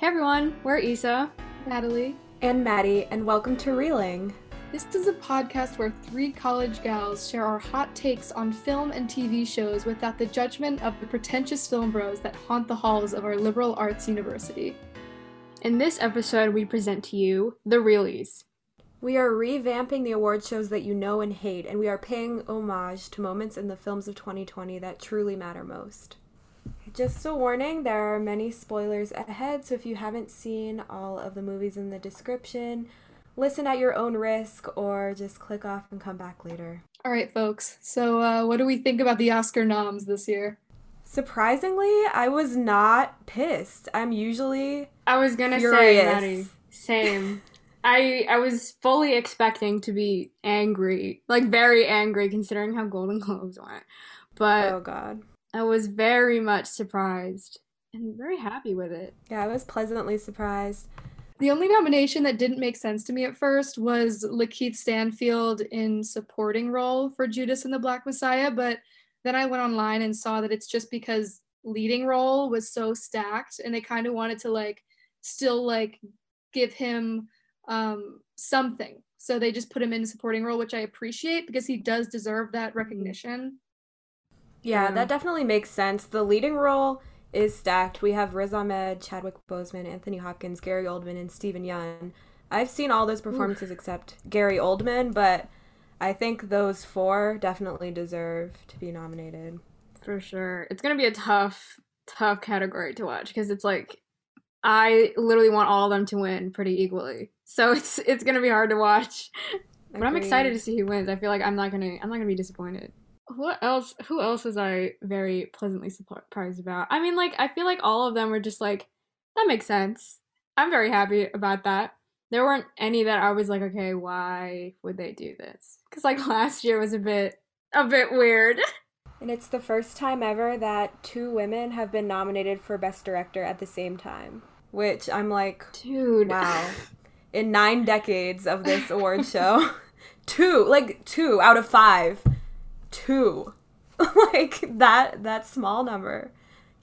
Hey 0.00 0.06
everyone, 0.06 0.58
we're 0.64 0.78
Isa, 0.78 1.30
Natalie, 1.66 2.16
and 2.40 2.64
Maddie, 2.64 3.04
and 3.10 3.22
welcome 3.22 3.54
to 3.58 3.72
Reeling. 3.72 4.32
This 4.72 4.86
is 4.94 5.08
a 5.08 5.12
podcast 5.12 5.76
where 5.76 5.90
three 5.90 6.32
college 6.32 6.82
gals 6.82 7.28
share 7.28 7.44
our 7.44 7.58
hot 7.58 7.94
takes 7.94 8.32
on 8.32 8.50
film 8.50 8.92
and 8.92 9.10
TV 9.10 9.46
shows 9.46 9.84
without 9.84 10.16
the 10.16 10.24
judgment 10.24 10.82
of 10.82 10.98
the 11.00 11.06
pretentious 11.06 11.66
film 11.66 11.90
bros 11.90 12.18
that 12.20 12.34
haunt 12.34 12.66
the 12.66 12.74
halls 12.74 13.12
of 13.12 13.26
our 13.26 13.36
liberal 13.36 13.74
arts 13.74 14.08
university. 14.08 14.74
In 15.60 15.76
this 15.76 16.00
episode, 16.00 16.54
we 16.54 16.64
present 16.64 17.04
to 17.04 17.18
you 17.18 17.58
The 17.66 17.76
Reelies. 17.76 18.44
We 19.02 19.18
are 19.18 19.28
revamping 19.28 20.04
the 20.04 20.12
award 20.12 20.42
shows 20.42 20.70
that 20.70 20.80
you 20.80 20.94
know 20.94 21.20
and 21.20 21.34
hate, 21.34 21.66
and 21.66 21.78
we 21.78 21.88
are 21.88 21.98
paying 21.98 22.42
homage 22.48 23.10
to 23.10 23.20
moments 23.20 23.58
in 23.58 23.68
the 23.68 23.76
films 23.76 24.08
of 24.08 24.14
2020 24.14 24.78
that 24.78 24.98
truly 24.98 25.36
matter 25.36 25.62
most. 25.62 26.16
Just 26.92 27.24
a 27.24 27.34
warning, 27.34 27.84
there 27.84 28.14
are 28.14 28.18
many 28.18 28.50
spoilers 28.50 29.12
ahead, 29.12 29.64
so 29.64 29.74
if 29.74 29.86
you 29.86 29.94
haven't 29.94 30.30
seen 30.30 30.82
all 30.90 31.18
of 31.18 31.34
the 31.34 31.42
movies 31.42 31.76
in 31.76 31.90
the 31.90 31.98
description, 31.98 32.88
listen 33.36 33.66
at 33.66 33.78
your 33.78 33.94
own 33.94 34.16
risk 34.16 34.76
or 34.76 35.14
just 35.16 35.38
click 35.38 35.64
off 35.64 35.84
and 35.92 36.00
come 36.00 36.16
back 36.16 36.44
later. 36.44 36.82
All 37.04 37.12
right, 37.12 37.32
folks. 37.32 37.78
So, 37.80 38.20
uh, 38.20 38.44
what 38.44 38.56
do 38.56 38.66
we 38.66 38.78
think 38.78 39.00
about 39.00 39.18
the 39.18 39.30
Oscar 39.30 39.64
noms 39.64 40.06
this 40.06 40.26
year? 40.26 40.58
Surprisingly, 41.04 42.02
I 42.12 42.28
was 42.28 42.56
not 42.56 43.24
pissed. 43.26 43.88
I'm 43.94 44.12
usually 44.12 44.88
I 45.06 45.16
was 45.18 45.36
gonna 45.36 45.58
furious. 45.58 46.02
say, 46.02 46.12
Maddie, 46.12 46.46
same. 46.70 47.42
I 47.84 48.26
I 48.28 48.36
was 48.38 48.72
fully 48.82 49.16
expecting 49.16 49.80
to 49.82 49.92
be 49.92 50.32
angry, 50.44 51.22
like 51.28 51.44
very 51.44 51.86
angry, 51.86 52.28
considering 52.28 52.74
how 52.74 52.84
Golden 52.84 53.18
Globes 53.20 53.58
went. 53.58 53.84
But 54.36 54.72
oh 54.72 54.80
god, 54.80 55.22
I 55.52 55.62
was 55.62 55.86
very 55.86 56.40
much 56.40 56.66
surprised 56.66 57.60
and 57.92 58.16
very 58.16 58.36
happy 58.36 58.74
with 58.74 58.92
it. 58.92 59.14
Yeah, 59.30 59.42
I 59.42 59.48
was 59.48 59.64
pleasantly 59.64 60.16
surprised. 60.16 60.86
The 61.38 61.50
only 61.50 61.68
nomination 61.68 62.22
that 62.24 62.38
didn't 62.38 62.60
make 62.60 62.76
sense 62.76 63.02
to 63.04 63.12
me 63.12 63.24
at 63.24 63.36
first 63.36 63.78
was 63.78 64.24
Lakeith 64.24 64.76
Stanfield 64.76 65.62
in 65.62 66.04
supporting 66.04 66.70
role 66.70 67.10
for 67.10 67.26
Judas 67.26 67.64
and 67.64 67.72
the 67.72 67.78
Black 67.78 68.04
Messiah, 68.04 68.50
but 68.50 68.78
then 69.24 69.34
I 69.34 69.46
went 69.46 69.62
online 69.62 70.02
and 70.02 70.14
saw 70.14 70.40
that 70.40 70.52
it's 70.52 70.66
just 70.66 70.90
because 70.90 71.40
leading 71.64 72.06
role 72.06 72.50
was 72.50 72.72
so 72.72 72.94
stacked 72.94 73.60
and 73.64 73.74
they 73.74 73.80
kind 73.80 74.06
of 74.06 74.14
wanted 74.14 74.38
to 74.40 74.50
like 74.50 74.82
still 75.20 75.64
like 75.66 75.98
give 76.52 76.72
him 76.72 77.28
um 77.68 78.20
something. 78.36 79.02
So 79.18 79.38
they 79.38 79.52
just 79.52 79.70
put 79.70 79.82
him 79.82 79.92
in 79.92 80.06
supporting 80.06 80.44
role, 80.44 80.58
which 80.58 80.74
I 80.74 80.80
appreciate 80.80 81.46
because 81.46 81.66
he 81.66 81.76
does 81.76 82.08
deserve 82.08 82.52
that 82.52 82.74
recognition. 82.74 83.58
Yeah, 84.62 84.84
Yeah. 84.84 84.90
that 84.92 85.08
definitely 85.08 85.44
makes 85.44 85.70
sense. 85.70 86.04
The 86.04 86.22
leading 86.22 86.56
role 86.56 87.02
is 87.32 87.56
stacked. 87.56 88.02
We 88.02 88.12
have 88.12 88.34
Riz 88.34 88.52
Ahmed, 88.52 89.00
Chadwick 89.00 89.34
Boseman, 89.48 89.86
Anthony 89.86 90.18
Hopkins, 90.18 90.60
Gary 90.60 90.84
Oldman, 90.84 91.20
and 91.20 91.30
Stephen 91.30 91.64
Yeun. 91.64 92.12
I've 92.50 92.68
seen 92.68 92.90
all 92.90 93.06
those 93.06 93.20
performances 93.20 93.70
except 93.70 94.16
Gary 94.28 94.56
Oldman, 94.58 95.14
but 95.14 95.48
I 96.00 96.12
think 96.12 96.48
those 96.48 96.84
four 96.84 97.38
definitely 97.38 97.90
deserve 97.92 98.66
to 98.68 98.78
be 98.78 98.90
nominated. 98.90 99.60
For 100.02 100.18
sure. 100.18 100.66
It's 100.70 100.82
going 100.82 100.96
to 100.96 101.00
be 101.00 101.06
a 101.06 101.12
tough, 101.12 101.78
tough 102.06 102.40
category 102.40 102.94
to 102.94 103.04
watch 103.04 103.28
because 103.28 103.50
it's 103.50 103.62
like 103.64 104.00
I 104.64 105.12
literally 105.16 105.50
want 105.50 105.68
all 105.68 105.84
of 105.84 105.90
them 105.96 106.06
to 106.06 106.16
win 106.16 106.50
pretty 106.52 106.82
equally. 106.82 107.30
So 107.44 107.70
it's 107.76 107.98
it's 108.00 108.24
going 108.24 108.34
to 108.34 108.40
be 108.40 108.48
hard 108.48 108.70
to 108.70 108.76
watch. 108.76 109.30
But 109.92 110.02
I'm 110.02 110.16
excited 110.16 110.52
to 110.52 110.58
see 110.58 110.78
who 110.78 110.86
wins. 110.86 111.08
I 111.08 111.16
feel 111.16 111.30
like 111.30 111.42
I'm 111.42 111.56
not 111.56 111.70
going 111.70 111.82
to 111.82 111.88
I'm 112.02 112.08
not 112.08 112.16
going 112.16 112.20
to 112.22 112.26
be 112.26 112.34
disappointed. 112.34 112.92
What 113.36 113.62
else 113.62 113.94
who 114.06 114.20
else 114.20 114.44
was 114.44 114.56
I 114.56 114.92
very 115.02 115.46
pleasantly 115.52 115.90
surprised 115.90 116.60
about? 116.60 116.88
I 116.90 117.00
mean 117.00 117.16
like 117.16 117.34
I 117.38 117.48
feel 117.48 117.64
like 117.64 117.80
all 117.82 118.06
of 118.06 118.14
them 118.14 118.30
were 118.30 118.40
just 118.40 118.60
like 118.60 118.86
that 119.36 119.46
makes 119.46 119.66
sense. 119.66 120.18
I'm 120.56 120.70
very 120.70 120.90
happy 120.90 121.28
about 121.32 121.64
that. 121.64 121.94
There 122.30 122.44
weren't 122.44 122.66
any 122.78 123.04
that 123.04 123.22
I 123.22 123.32
was 123.32 123.48
like 123.48 123.62
okay, 123.62 123.94
why 123.94 124.74
would 124.82 124.96
they 124.96 125.12
do 125.12 125.34
this? 125.38 125.78
Cuz 125.90 126.04
like 126.04 126.26
last 126.26 126.64
year 126.64 126.78
was 126.78 126.92
a 126.92 126.98
bit 126.98 127.40
a 127.72 127.84
bit 127.84 128.12
weird. 128.12 128.58
And 129.20 129.30
it's 129.30 129.48
the 129.48 129.60
first 129.60 129.96
time 129.98 130.22
ever 130.22 130.56
that 130.56 131.02
two 131.02 131.30
women 131.30 131.72
have 131.72 131.92
been 131.92 132.06
nominated 132.06 132.62
for 132.62 132.78
Best 132.78 133.04
Director 133.04 133.42
at 133.44 133.58
the 133.58 133.66
same 133.66 133.98
time, 133.98 134.42
which 134.70 135.10
I'm 135.10 135.28
like, 135.28 135.66
Dude. 135.82 136.28
wow. 136.30 136.70
In 137.32 137.50
nine 137.50 137.84
decades 137.84 138.46
of 138.46 138.64
this 138.64 138.90
award 138.90 139.26
show, 139.26 139.72
two, 140.26 140.64
like 140.66 141.04
two 141.04 141.38
out 141.40 141.58
of 141.58 141.68
five, 141.68 142.22
two, 142.90 143.54
like 144.32 144.64
that 144.78 145.22
that 145.22 145.46
small 145.46 145.84
number. 145.84 146.32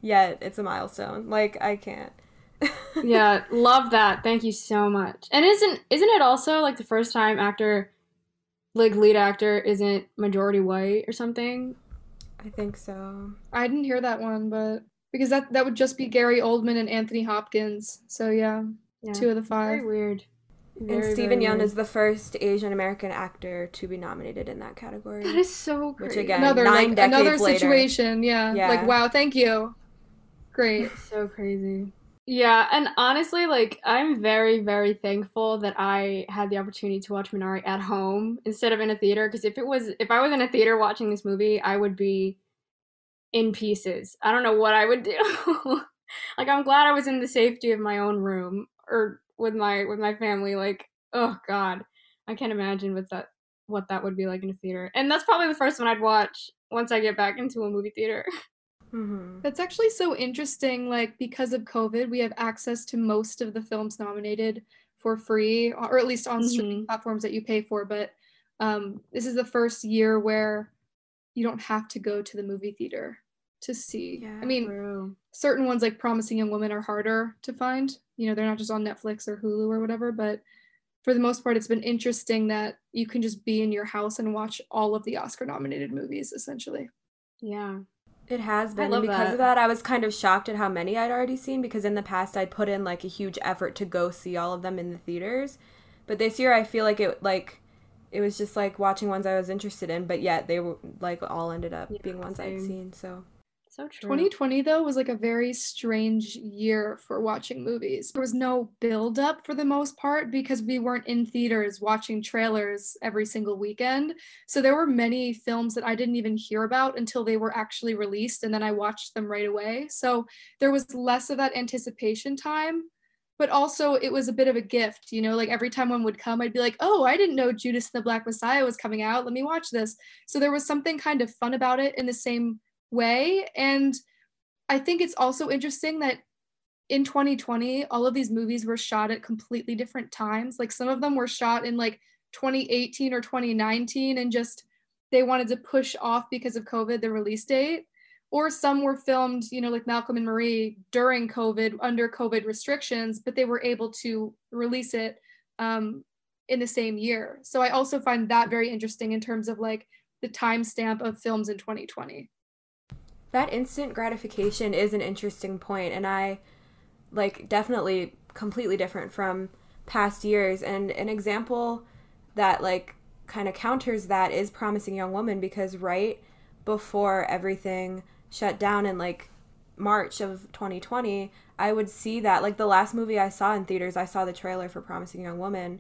Yet 0.02 0.38
it's 0.42 0.58
a 0.60 0.64
milestone. 0.64 1.30
Like 1.30 1.58
I 1.62 1.76
can't. 1.76 2.14
yeah, 3.04 3.44
love 3.52 3.92
that. 3.92 4.24
Thank 4.24 4.44
you 4.44 4.52
so 4.52 4.90
much. 4.90 5.28
And 5.32 5.46
isn't 5.46 5.82
isn't 5.90 6.10
it 6.10 6.22
also 6.22 6.60
like 6.62 6.78
the 6.78 6.84
first 6.84 7.14
time 7.14 7.40
actor 7.40 7.92
like 8.74 8.96
lead 8.96 9.16
actor 9.16 9.58
isn't 9.60 10.06
majority 10.18 10.60
white 10.60 11.06
or 11.08 11.12
something? 11.12 11.76
I 12.44 12.50
think 12.50 12.78
so. 12.78 13.32
I 13.52 13.68
didn't 13.68 13.86
hear 13.86 14.00
that 14.02 14.22
one, 14.22 14.50
but 14.50 14.84
because 15.12 15.30
that 15.30 15.52
that 15.54 15.66
would 15.66 15.76
just 15.76 15.98
be 15.98 16.08
Gary 16.08 16.40
Oldman 16.42 16.78
and 16.78 16.90
Anthony 16.90 17.24
Hopkins. 17.24 18.02
So 18.08 18.30
yeah, 18.30 18.64
Yeah. 19.02 19.14
two 19.14 19.30
of 19.30 19.36
the 19.36 19.44
five. 19.44 19.80
Very 19.80 19.86
weird. 19.86 20.24
And 20.80 21.04
Stephen 21.04 21.40
Yeun 21.40 21.62
is 21.62 21.74
the 21.74 21.86
first 21.86 22.38
Asian 22.40 22.72
American 22.72 23.12
actor 23.12 23.68
to 23.74 23.88
be 23.88 23.98
nominated 23.98 24.48
in 24.48 24.60
that 24.60 24.76
category. 24.76 25.24
That 25.24 25.36
is 25.36 25.54
so 25.54 25.94
Which 25.98 26.16
again- 26.16 26.42
another 26.42 26.64
nine 26.64 26.90
like, 26.90 26.96
decades 26.96 27.16
another 27.16 27.38
later. 27.38 27.60
situation. 27.60 28.24
Yeah. 28.24 28.54
Yeah. 28.54 28.70
Like 28.70 28.86
wow, 28.88 29.08
thank 29.10 29.36
you. 29.36 29.76
Great. 30.54 30.90
so 30.98 31.28
crazy. 31.28 31.92
Yeah, 32.30 32.68
and 32.72 32.90
honestly, 32.98 33.46
like 33.46 33.80
I'm 33.86 34.22
very, 34.22 34.60
very 34.60 34.94
thankful 34.94 35.60
that 35.60 35.76
I 35.78 36.26
had 36.28 36.50
the 36.50 36.58
opportunity 36.58 37.00
to 37.00 37.14
watch 37.14 37.32
Minari 37.32 37.66
at 37.66 37.80
home 37.80 38.40
instead 38.44 38.74
of 38.74 38.80
in 38.82 38.90
a 38.90 38.98
theater. 38.98 39.28
Because 39.28 39.46
if 39.46 39.58
it 39.58 39.66
was, 39.66 39.92
if 40.00 40.12
I 40.12 40.20
was 40.20 40.32
in 40.34 40.42
a 40.42 40.48
theater 40.50 40.78
watching 40.78 41.10
this 41.10 41.24
movie, 41.24 41.62
I 41.62 41.78
would 41.78 41.96
be 41.96 42.38
in 43.32 43.54
pieces. 43.54 44.18
I 44.22 44.32
don't 44.32 44.44
know 44.44 44.58
what 44.58 44.74
I 44.74 44.86
would 44.86 45.04
do. 45.04 45.18
like 46.38 46.50
I'm 46.50 46.64
glad 46.64 46.86
I 46.88 46.92
was 46.92 47.08
in 47.08 47.22
the 47.22 47.28
safety 47.28 47.72
of 47.72 47.80
my 47.80 48.00
own 48.00 48.18
room 48.18 48.68
or 48.90 49.22
with 49.38 49.56
my 49.56 49.86
with 49.86 50.00
my 50.00 50.16
family. 50.16 50.56
Like, 50.56 50.86
oh 51.14 51.38
God, 51.48 51.84
I 52.28 52.36
can't 52.36 52.52
imagine 52.52 52.94
what 52.94 53.10
that 53.10 53.30
what 53.68 53.88
that 53.90 54.04
would 54.04 54.16
be 54.16 54.26
like 54.26 54.44
in 54.44 54.50
a 54.50 54.54
theater. 54.54 54.92
And 54.96 55.10
that's 55.12 55.26
probably 55.26 55.48
the 55.48 55.54
first 55.54 55.80
one 55.80 55.88
I'd 55.88 56.02
watch 56.02 56.50
once 56.72 56.92
I 56.92 57.00
get 57.00 57.18
back 57.18 57.38
into 57.38 57.64
a 57.64 57.70
movie 57.70 57.92
theater. 57.92 58.26
hmm 58.92 59.40
That's 59.42 59.60
actually 59.60 59.90
so 59.90 60.16
interesting. 60.16 60.90
Like, 60.90 61.18
because 61.18 61.54
of 61.54 61.64
COVID, 61.64 62.10
we 62.10 62.20
have 62.20 62.34
access 62.38 62.86
to 62.86 62.98
most 62.98 63.42
of 63.42 63.54
the 63.54 63.62
films 63.62 64.00
nominated 64.00 64.64
for 64.98 65.18
free, 65.18 65.74
or 65.74 66.00
at 66.00 66.08
least 66.08 66.28
on 66.28 66.48
streaming 66.48 66.86
platforms 66.86 67.24
that 67.24 67.34
you 67.34 67.44
pay 67.44 67.62
for. 67.62 67.86
But 67.86 68.12
um, 68.60 69.02
this 69.12 69.26
is 69.26 69.36
the 69.36 69.46
first 69.46 69.84
year 69.84 70.20
where 70.20 70.72
you 71.36 71.44
don't 71.44 71.62
have 71.62 71.88
to 71.90 72.00
go 72.00 72.22
to 72.22 72.38
the 72.38 72.44
movie 72.44 72.72
theater 72.72 73.20
to 73.62 73.74
see. 73.76 74.20
Yeah, 74.24 74.40
I 74.42 74.46
mean, 74.46 74.66
True. 74.66 75.16
Certain 75.38 75.68
ones 75.68 75.84
like 75.84 76.00
Promising 76.00 76.40
Young 76.40 76.50
Women 76.50 76.72
are 76.72 76.82
harder 76.82 77.36
to 77.44 77.54
find. 77.54 77.96
You 78.16 78.28
know, 78.28 78.34
they're 78.34 78.48
not 78.48 78.58
just 78.58 78.72
on 78.72 78.84
Netflix 78.84 79.28
or 79.28 79.38
Hulu 79.38 79.70
or 79.70 79.80
whatever. 79.80 80.12
But 80.12 80.42
for 81.04 81.14
the 81.14 81.20
most 81.20 81.44
part, 81.44 81.56
it's 81.56 81.68
been 81.68 81.84
interesting 81.84 82.48
that 82.48 82.80
you 82.92 83.06
can 83.06 83.22
just 83.22 83.46
be 83.46 83.62
in 83.62 83.72
your 83.72 83.86
house 83.86 84.18
and 84.18 84.34
watch 84.34 84.60
all 84.72 84.96
of 84.96 85.04
the 85.04 85.16
Oscar 85.18 85.46
nominated 85.46 85.92
movies, 85.92 86.34
essentially. 86.34 86.90
Yeah. 87.40 87.82
It 88.28 88.40
has 88.40 88.74
been. 88.74 88.92
and 88.92 89.04
because 89.04 89.18
that. 89.28 89.32
of 89.34 89.38
that, 89.38 89.58
I 89.60 89.68
was 89.68 89.84
kind 89.84 90.04
of 90.04 90.12
shocked 90.12 90.50
at 90.50 90.56
how 90.56 90.70
many 90.70 90.98
I'd 90.98 91.12
already 91.12 91.38
seen 91.38 91.62
because 91.62 91.86
in 91.86 91.94
the 91.94 92.02
past 92.02 92.36
I'd 92.36 92.50
put 92.50 92.68
in 92.68 92.84
like 92.84 93.04
a 93.04 93.08
huge 93.08 93.38
effort 93.44 93.76
to 93.76 93.86
go 93.86 94.10
see 94.10 94.36
all 94.36 94.54
of 94.54 94.64
them 94.64 94.80
in 94.80 94.92
the 94.92 94.98
theaters. 94.98 95.60
But 96.08 96.18
this 96.18 96.40
year 96.40 96.52
I 96.52 96.64
feel 96.64 96.84
like 96.84 97.00
it 97.00 97.22
like 97.22 97.62
it 98.12 98.22
was 98.22 98.38
just 98.40 98.56
like 98.56 98.80
watching 98.80 99.08
ones 99.08 99.28
I 99.28 99.38
was 99.38 99.50
interested 99.50 99.92
in, 99.92 100.08
but 100.08 100.20
yet 100.22 100.48
they 100.48 100.60
were 100.60 100.78
like 101.00 101.22
all 101.22 101.52
ended 101.52 101.74
up 101.74 101.90
Yeah, 101.92 102.00
being 102.02 102.20
ones 102.20 102.40
I'd 102.40 102.60
seen. 102.60 102.92
So 102.92 103.24
So 103.78 103.88
true. 103.88 104.10
2020 104.10 104.64
though 104.64 104.82
was 104.82 104.96
like 104.96 105.08
a 105.08 105.16
very 105.16 105.54
strange 105.54 106.36
year 106.36 106.98
for 106.98 107.22
watching 107.22 107.64
movies. 107.64 108.12
There 108.12 108.22
was 108.22 108.34
no 108.34 108.72
build 108.80 109.20
up 109.20 109.46
for 109.46 109.54
the 109.54 109.66
most 109.66 109.96
part 109.98 110.32
because 110.32 110.64
we 110.64 110.80
weren't 110.80 111.06
in 111.06 111.28
theaters 111.28 111.80
watching 111.80 112.24
trailers 112.24 112.98
every 113.04 113.26
single 113.26 113.56
weekend. 113.56 114.16
So 114.48 114.64
there 114.64 114.76
were 114.76 114.88
many 114.88 115.32
films 115.32 115.76
that 115.76 115.86
I 115.86 115.94
didn't 115.94 116.16
even 116.16 116.36
hear 116.38 116.64
about 116.64 116.98
until 116.98 117.24
they 117.24 117.38
were 117.38 117.56
actually 117.56 117.94
released 117.94 118.44
and 118.44 118.52
then 118.52 118.64
I 118.64 118.72
watched 118.72 119.14
them 119.14 119.28
right 119.28 119.48
away. 119.48 119.88
So 119.90 120.26
there 120.60 120.72
was 120.72 120.92
less 120.96 121.30
of 121.30 121.38
that 121.38 121.56
anticipation 121.56 122.36
time. 122.36 122.84
But 123.40 123.52
also, 123.52 123.94
it 123.94 124.12
was 124.12 124.28
a 124.28 124.34
bit 124.34 124.48
of 124.48 124.56
a 124.56 124.62
gift, 124.62 125.12
you 125.12 125.22
know. 125.22 125.36
Like 125.36 125.50
every 125.50 125.70
time 125.70 125.90
one 125.90 126.04
would 126.04 126.18
come, 126.18 126.42
I'd 126.42 126.54
be 126.54 126.60
like, 126.60 126.76
"Oh, 126.80 127.04
I 127.06 127.16
didn't 127.18 127.36
know 127.36 127.52
Judas 127.52 127.92
and 127.94 128.00
the 128.00 128.04
Black 128.04 128.26
Messiah 128.26 128.66
was 128.66 128.76
coming 128.78 129.04
out. 129.04 129.26
Let 129.26 129.34
me 129.34 129.44
watch 129.44 129.70
this." 129.70 129.96
So 130.26 130.40
there 130.40 130.52
was 130.52 130.66
something 130.66 130.98
kind 130.98 131.22
of 131.22 131.30
fun 131.36 131.54
about 131.54 131.80
it 131.80 131.96
in 132.00 132.08
the 132.08 132.14
same 132.14 132.60
way. 132.92 133.48
And 133.56 133.94
I 134.70 134.80
think 134.80 135.02
it's 135.02 135.16
also 135.18 135.50
interesting 135.50 136.00
that 136.00 136.20
in 136.90 137.04
2020, 137.04 137.86
all 137.86 138.06
of 138.06 138.14
these 138.14 138.32
movies 138.32 138.66
were 138.66 138.78
shot 138.78 139.12
at 139.12 139.24
completely 139.24 139.76
different 139.76 140.12
times. 140.12 140.58
Like 140.60 140.72
some 140.72 140.88
of 140.88 141.02
them 141.02 141.16
were 141.16 141.28
shot 141.28 141.66
in 141.66 141.76
like 141.78 142.00
2018 142.34 143.14
or 143.14 143.22
2019 143.22 144.18
and 144.18 144.32
just 144.32 144.64
they 145.12 145.24
wanted 145.24 145.48
to 145.50 145.58
push 145.58 145.96
off 146.02 146.26
because 146.30 146.56
of 146.56 146.66
COVID 146.66 147.02
the 147.02 147.12
release 147.12 147.46
date. 147.46 147.86
or 148.30 148.50
some 148.50 148.84
were 148.84 148.98
filmed, 148.98 149.44
you 149.52 149.62
know, 149.62 149.70
like 149.70 149.88
Malcolm 149.88 150.18
and 150.18 150.26
Marie 150.26 150.78
during 150.92 151.30
COVID, 151.30 151.78
under 151.80 152.10
COVID 152.10 152.46
restrictions, 152.46 153.20
but 153.20 153.36
they 153.36 153.46
were 153.46 153.64
able 153.64 153.90
to 153.90 154.34
release 154.52 154.94
it 154.94 155.22
um, 155.60 156.04
in 156.50 156.60
the 156.60 156.68
same 156.68 156.98
year. 156.98 157.40
So 157.44 157.62
I 157.62 157.70
also 157.70 158.02
find 158.02 158.28
that 158.30 158.50
very 158.50 158.70
interesting 158.70 159.14
in 159.14 159.22
terms 159.22 159.48
of 159.48 159.60
like 159.60 159.88
the 160.22 160.28
timestamp 160.28 161.02
of 161.02 161.22
films 161.22 161.48
in 161.48 161.58
2020. 161.58 162.30
That 163.32 163.52
instant 163.52 163.94
gratification 163.94 164.74
is 164.74 164.94
an 164.94 165.02
interesting 165.02 165.60
point, 165.60 165.94
and 165.94 166.08
I 166.08 166.40
like 167.12 167.48
definitely 167.50 168.14
completely 168.34 168.78
different 168.78 169.12
from 169.12 169.50
past 169.86 170.24
years. 170.24 170.62
And 170.62 170.92
an 170.92 171.10
example 171.10 171.84
that 172.36 172.62
like 172.62 172.96
kind 173.26 173.48
of 173.48 173.54
counters 173.54 174.06
that 174.06 174.32
is 174.32 174.50
Promising 174.50 174.96
Young 174.96 175.12
Woman 175.12 175.40
because 175.40 175.78
right 175.78 176.22
before 176.66 177.26
everything 177.26 178.04
shut 178.30 178.60
down 178.60 178.86
in 178.86 178.98
like 178.98 179.30
March 179.76 180.22
of 180.22 180.52
2020, 180.54 181.32
I 181.60 181.74
would 181.74 181.90
see 181.90 182.20
that 182.22 182.42
like 182.42 182.58
the 182.58 182.66
last 182.66 182.94
movie 182.94 183.20
I 183.20 183.30
saw 183.30 183.54
in 183.56 183.66
theaters, 183.66 183.98
I 183.98 184.06
saw 184.06 184.26
the 184.26 184.34
trailer 184.34 184.70
for 184.70 184.82
Promising 184.82 185.22
Young 185.22 185.40
Woman 185.40 185.80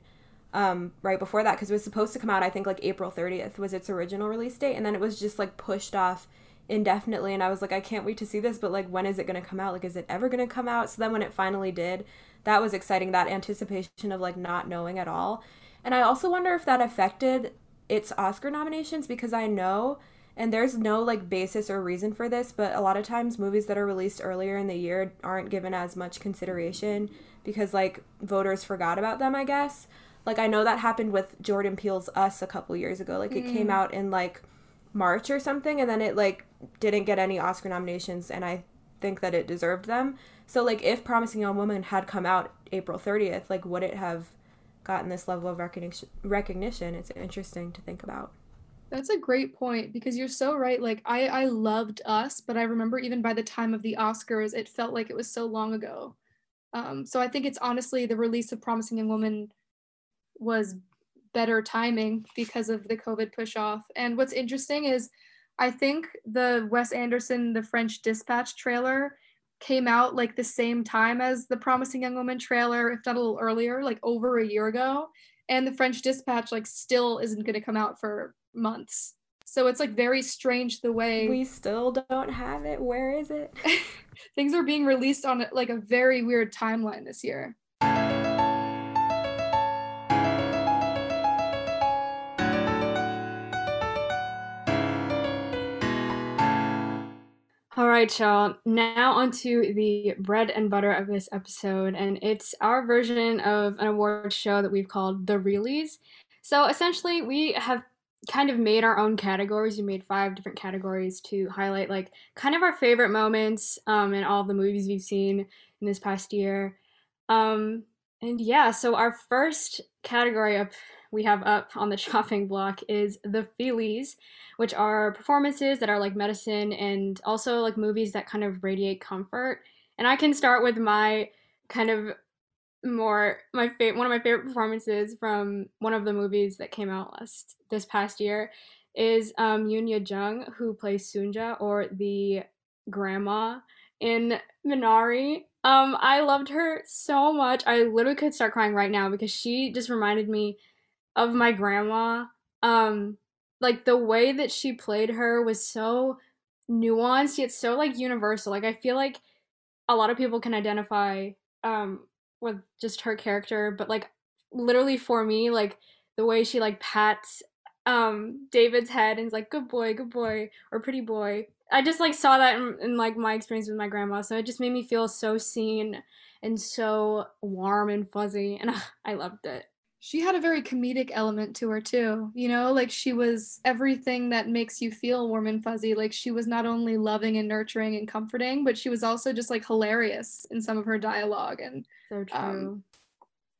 um, 0.53 0.93
right 1.01 1.19
before 1.19 1.43
that 1.43 1.53
because 1.53 1.69
it 1.69 1.73
was 1.73 1.83
supposed 1.83 2.13
to 2.13 2.19
come 2.19 2.29
out 2.29 2.41
I 2.41 2.49
think 2.49 2.65
like 2.65 2.79
April 2.81 3.11
30th 3.11 3.57
was 3.57 3.73
its 3.73 3.89
original 3.89 4.29
release 4.29 4.57
date 4.57 4.75
and 4.75 4.85
then 4.85 4.95
it 4.95 5.01
was 5.01 5.19
just 5.19 5.37
like 5.37 5.57
pushed 5.57 5.95
off 5.95 6.27
indefinitely 6.69 7.33
and 7.33 7.41
I 7.41 7.49
was 7.49 7.61
like 7.61 7.71
I 7.71 7.79
can't 7.79 8.05
wait 8.05 8.17
to 8.17 8.25
see 8.25 8.39
this 8.39 8.57
but 8.57 8.71
like 8.71 8.87
when 8.89 9.05
is 9.05 9.19
it 9.19 9.27
going 9.27 9.41
to 9.41 9.47
come 9.47 9.59
out? 9.59 9.73
Like 9.73 9.85
is 9.85 9.95
it 9.95 10.05
ever 10.09 10.27
going 10.27 10.45
to 10.45 10.53
come 10.53 10.67
out? 10.67 10.89
So 10.89 11.01
then 11.01 11.11
when 11.11 11.21
it 11.21 11.33
finally 11.33 11.71
did 11.71 12.05
that 12.43 12.61
was 12.61 12.73
exciting 12.73 13.11
that 13.11 13.27
anticipation 13.27 14.11
of 14.11 14.21
like 14.21 14.37
not 14.37 14.67
knowing 14.67 14.99
at 14.99 15.07
all. 15.07 15.43
And 15.83 15.95
I 15.95 16.01
also 16.01 16.29
wonder 16.29 16.53
if 16.53 16.65
that 16.65 16.81
affected 16.81 17.53
its 17.87 18.11
Oscar 18.17 18.51
nominations 18.51 19.07
because 19.07 19.31
I 19.31 19.47
know 19.47 19.99
and 20.35 20.53
there's 20.53 20.77
no 20.77 21.01
like 21.01 21.29
basis 21.29 21.69
or 21.69 21.81
reason 21.81 22.13
for 22.13 22.27
this 22.27 22.51
but 22.51 22.75
a 22.75 22.81
lot 22.81 22.97
of 22.97 23.05
times 23.05 23.39
movies 23.39 23.65
that 23.67 23.77
are 23.77 23.85
released 23.85 24.21
earlier 24.23 24.57
in 24.57 24.67
the 24.67 24.75
year 24.75 25.13
aren't 25.23 25.49
given 25.49 25.73
as 25.73 25.95
much 25.95 26.19
consideration 26.19 27.09
because 27.43 27.73
like 27.73 28.03
voters 28.21 28.63
forgot 28.63 28.99
about 28.99 29.19
them 29.19 29.35
I 29.35 29.45
guess. 29.45 29.87
Like 30.25 30.39
I 30.39 30.47
know 30.47 30.65
that 30.65 30.79
happened 30.79 31.13
with 31.13 31.41
Jordan 31.41 31.77
Peele's 31.77 32.09
Us 32.13 32.41
a 32.41 32.47
couple 32.47 32.75
years 32.75 32.99
ago. 32.99 33.17
Like 33.17 33.31
it 33.31 33.45
mm. 33.45 33.53
came 33.53 33.69
out 33.69 33.93
in 33.93 34.11
like 34.11 34.41
March 34.93 35.29
or 35.29 35.39
something 35.39 35.79
and 35.79 35.89
then 35.89 36.01
it 36.01 36.15
like 36.15 36.45
didn't 36.79 37.05
get 37.05 37.19
any 37.19 37.39
Oscar 37.39 37.69
nominations 37.69 38.31
and 38.31 38.43
I 38.43 38.63
think 38.99 39.19
that 39.21 39.33
it 39.33 39.47
deserved 39.47 39.85
them 39.85 40.17
so 40.45 40.63
like 40.63 40.83
if 40.83 41.03
Promising 41.03 41.41
Young 41.41 41.57
Woman 41.57 41.83
had 41.83 42.07
come 42.07 42.25
out 42.25 42.53
April 42.71 42.97
30th 42.97 43.49
like 43.49 43.65
would 43.65 43.83
it 43.83 43.95
have 43.95 44.27
gotten 44.83 45.09
this 45.09 45.27
level 45.27 45.49
of 45.49 45.59
recognition 45.59 46.09
recognition 46.23 46.95
it's 46.95 47.11
interesting 47.11 47.71
to 47.73 47.81
think 47.81 48.03
about 48.03 48.31
that's 48.89 49.09
a 49.09 49.17
great 49.17 49.55
point 49.55 49.91
because 49.91 50.17
you're 50.17 50.27
so 50.27 50.55
right. 50.55 50.81
Like 50.81 51.01
I 51.05 51.27
I 51.27 51.45
loved 51.45 52.01
Us, 52.05 52.39
but 52.39 52.57
I 52.57 52.63
remember 52.63 52.99
even 52.99 53.21
by 53.21 53.33
the 53.33 53.43
time 53.43 53.73
of 53.73 53.81
the 53.81 53.97
Oscars, 53.99 54.53
it 54.53 54.69
felt 54.69 54.93
like 54.93 55.09
it 55.09 55.15
was 55.15 55.29
so 55.29 55.45
long 55.45 55.73
ago. 55.73 56.15
Um, 56.73 57.05
so 57.05 57.19
I 57.19 57.27
think 57.27 57.45
it's 57.45 57.57
honestly 57.57 58.05
the 58.05 58.15
release 58.15 58.51
of 58.51 58.61
Promising 58.61 58.97
Young 58.97 59.09
Woman 59.09 59.51
was 60.39 60.75
better 61.33 61.61
timing 61.61 62.25
because 62.35 62.69
of 62.69 62.87
the 62.87 62.97
COVID 62.97 63.33
push 63.33 63.55
off. 63.55 63.83
And 63.95 64.17
what's 64.17 64.33
interesting 64.33 64.85
is 64.85 65.09
I 65.59 65.71
think 65.71 66.07
the 66.25 66.67
Wes 66.71 66.91
Anderson 66.91 67.53
The 67.53 67.63
French 67.63 68.01
Dispatch 68.01 68.55
trailer 68.57 69.17
came 69.59 69.87
out 69.87 70.15
like 70.15 70.35
the 70.35 70.43
same 70.43 70.83
time 70.83 71.19
as 71.19 71.47
the 71.47 71.57
Promising 71.57 72.03
Young 72.03 72.15
Woman 72.15 72.37
trailer, 72.37 72.91
if 72.91 72.99
not 73.05 73.15
a 73.15 73.19
little 73.19 73.39
earlier, 73.41 73.83
like 73.83 73.99
over 74.03 74.37
a 74.37 74.47
year 74.47 74.67
ago. 74.67 75.07
And 75.49 75.65
the 75.65 75.73
French 75.73 76.01
Dispatch 76.01 76.51
like 76.51 76.67
still 76.67 77.19
isn't 77.19 77.45
going 77.45 77.55
to 77.55 77.61
come 77.61 77.77
out 77.77 77.99
for 77.99 78.35
months. 78.53 79.15
So 79.45 79.67
it's 79.67 79.79
like 79.79 79.95
very 79.95 80.21
strange 80.21 80.81
the 80.81 80.91
way 80.91 81.29
we 81.29 81.45
still 81.45 81.91
don't 82.09 82.29
have 82.29 82.65
it. 82.65 82.81
Where 82.81 83.17
is 83.17 83.31
it? 83.31 83.53
things 84.35 84.53
are 84.53 84.63
being 84.63 84.85
released 84.85 85.25
on 85.25 85.45
like 85.53 85.69
a 85.69 85.77
very 85.77 86.21
weird 86.21 86.53
timeline 86.53 87.05
this 87.05 87.23
year. 87.23 87.55
All 97.77 97.87
right, 97.87 98.19
y'all. 98.19 98.55
Now 98.65 99.11
onto 99.11 99.71
the 99.75 100.15
bread 100.17 100.49
and 100.49 100.67
butter 100.67 100.91
of 100.91 101.05
this 101.05 101.29
episode, 101.31 101.93
and 101.93 102.17
it's 102.23 102.55
our 102.59 102.83
version 102.87 103.39
of 103.41 103.77
an 103.77 103.85
award 103.85 104.33
show 104.33 104.63
that 104.63 104.71
we've 104.71 104.87
called 104.87 105.27
the 105.27 105.33
Reelies. 105.33 105.99
So 106.41 106.65
essentially, 106.65 107.21
we 107.21 107.51
have 107.51 107.83
kind 108.31 108.49
of 108.49 108.57
made 108.57 108.83
our 108.83 108.97
own 108.97 109.15
categories. 109.15 109.77
We 109.77 109.83
made 109.83 110.03
five 110.05 110.33
different 110.33 110.57
categories 110.57 111.21
to 111.27 111.47
highlight 111.49 111.87
like 111.87 112.11
kind 112.35 112.55
of 112.55 112.63
our 112.63 112.75
favorite 112.77 113.09
moments 113.09 113.77
um, 113.85 114.15
in 114.15 114.23
all 114.23 114.43
the 114.43 114.55
movies 114.55 114.87
we've 114.87 114.99
seen 114.99 115.45
in 115.79 115.87
this 115.87 115.99
past 115.99 116.33
year. 116.33 116.79
Um, 117.29 117.83
and 118.23 118.41
yeah, 118.41 118.71
so 118.71 118.95
our 118.95 119.15
first 119.29 119.81
category 120.01 120.57
up 120.57 120.71
we 121.11 121.23
have 121.23 121.43
up 121.43 121.71
on 121.75 121.89
the 121.89 121.97
chopping 121.97 122.47
block 122.47 122.81
is 122.87 123.19
the 123.23 123.47
feelies, 123.59 124.15
which 124.57 124.73
are 124.73 125.11
performances 125.13 125.79
that 125.79 125.89
are 125.89 125.99
like 125.99 126.15
medicine 126.15 126.73
and 126.73 127.21
also 127.25 127.59
like 127.61 127.77
movies 127.77 128.11
that 128.13 128.27
kind 128.27 128.43
of 128.43 128.63
radiate 128.63 129.01
comfort. 129.01 129.61
And 129.97 130.07
I 130.07 130.15
can 130.15 130.33
start 130.33 130.63
with 130.63 130.77
my 130.77 131.29
kind 131.69 131.89
of 131.89 132.15
more 132.85 133.39
my 133.53 133.69
favorite 133.69 133.97
one 133.97 134.05
of 134.05 134.11
my 134.11 134.19
favorite 134.19 134.45
performances 134.45 135.15
from 135.19 135.65
one 135.79 135.93
of 135.93 136.05
the 136.05 136.13
movies 136.13 136.57
that 136.57 136.71
came 136.71 136.89
out 136.89 137.11
last 137.13 137.55
this 137.69 137.85
past 137.85 138.19
year 138.19 138.51
is 138.95 139.33
um 139.37 139.67
Yuh 139.67 140.03
Jung 140.05 140.45
who 140.57 140.73
plays 140.73 141.11
Sunja 141.11 141.59
or 141.59 141.87
the 141.91 142.43
grandma 142.89 143.59
in 143.99 144.39
Minari. 144.65 145.45
Um 145.63 145.97
I 145.99 146.21
loved 146.21 146.49
her 146.49 146.83
so 146.85 147.33
much. 147.33 147.63
I 147.65 147.83
literally 147.83 148.15
could 148.15 148.33
start 148.33 148.53
crying 148.53 148.73
right 148.73 148.91
now 148.91 149.09
because 149.09 149.31
she 149.31 149.71
just 149.71 149.89
reminded 149.89 150.29
me 150.29 150.57
of 151.17 151.33
my 151.33 151.51
grandma. 151.51 152.25
Um 152.63 153.17
like 153.59 153.83
the 153.83 153.97
way 153.97 154.31
that 154.31 154.51
she 154.51 154.73
played 154.73 155.09
her 155.09 155.41
was 155.43 155.67
so 155.67 156.19
nuanced 156.69 157.37
yet 157.39 157.51
so 157.51 157.75
like 157.75 157.97
universal. 157.97 158.51
Like 158.51 158.63
I 158.63 158.73
feel 158.73 158.95
like 158.95 159.19
a 159.89 159.95
lot 159.95 160.09
of 160.09 160.17
people 160.17 160.39
can 160.39 160.53
identify 160.53 161.31
um 161.63 162.01
with 162.39 162.57
just 162.79 163.01
her 163.01 163.15
character, 163.15 163.71
but 163.77 163.89
like 163.89 164.09
literally 164.53 164.97
for 164.97 165.23
me, 165.25 165.49
like 165.49 165.77
the 166.15 166.25
way 166.25 166.43
she 166.43 166.59
like 166.59 166.79
pats 166.79 167.43
um 167.85 168.47
David's 168.51 168.89
head 168.89 169.17
and 169.17 169.27
is 169.27 169.33
like 169.33 169.49
good 169.49 169.67
boy, 169.67 169.93
good 169.93 170.11
boy, 170.11 170.51
or 170.71 170.79
pretty 170.79 171.01
boy. 171.01 171.47
I 171.71 171.81
just 171.81 171.99
like 171.99 172.13
saw 172.13 172.37
that 172.37 172.55
in, 172.55 172.77
in 172.81 172.97
like 172.97 173.17
my 173.17 173.33
experience 173.33 173.67
with 173.67 173.77
my 173.77 173.87
grandma, 173.87 174.21
so 174.21 174.37
it 174.37 174.45
just 174.45 174.59
made 174.59 174.71
me 174.71 174.83
feel 174.83 175.07
so 175.07 175.37
seen 175.37 176.01
and 176.43 176.59
so 176.59 177.25
warm 177.41 177.89
and 177.89 178.09
fuzzy, 178.11 178.57
and 178.57 178.69
uh, 178.69 178.79
I 179.05 179.15
loved 179.15 179.45
it 179.45 179.65
she 179.99 180.21
had 180.21 180.35
a 180.35 180.41
very 180.41 180.61
comedic 180.61 181.09
element 181.13 181.55
to 181.55 181.69
her 181.69 181.81
too 181.81 182.31
you 182.35 182.47
know 182.47 182.71
like 182.71 182.91
she 182.91 183.13
was 183.13 183.59
everything 183.65 184.29
that 184.29 184.47
makes 184.47 184.81
you 184.81 184.91
feel 184.91 185.27
warm 185.27 185.47
and 185.47 185.63
fuzzy. 185.63 185.93
Like 185.93 186.13
she 186.13 186.31
was 186.31 186.47
not 186.47 186.65
only 186.65 186.97
loving 186.97 187.37
and 187.37 187.47
nurturing 187.47 187.95
and 187.95 188.07
comforting 188.07 188.63
but 188.63 188.77
she 188.77 188.89
was 188.89 189.03
also 189.03 189.33
just 189.33 189.49
like 189.49 189.65
hilarious 189.65 190.45
in 190.51 190.61
some 190.61 190.77
of 190.77 190.85
her 190.85 190.97
dialogue 190.97 191.59
and 191.59 191.85
so 192.09 192.23
true. 192.23 192.37
um, 192.37 192.83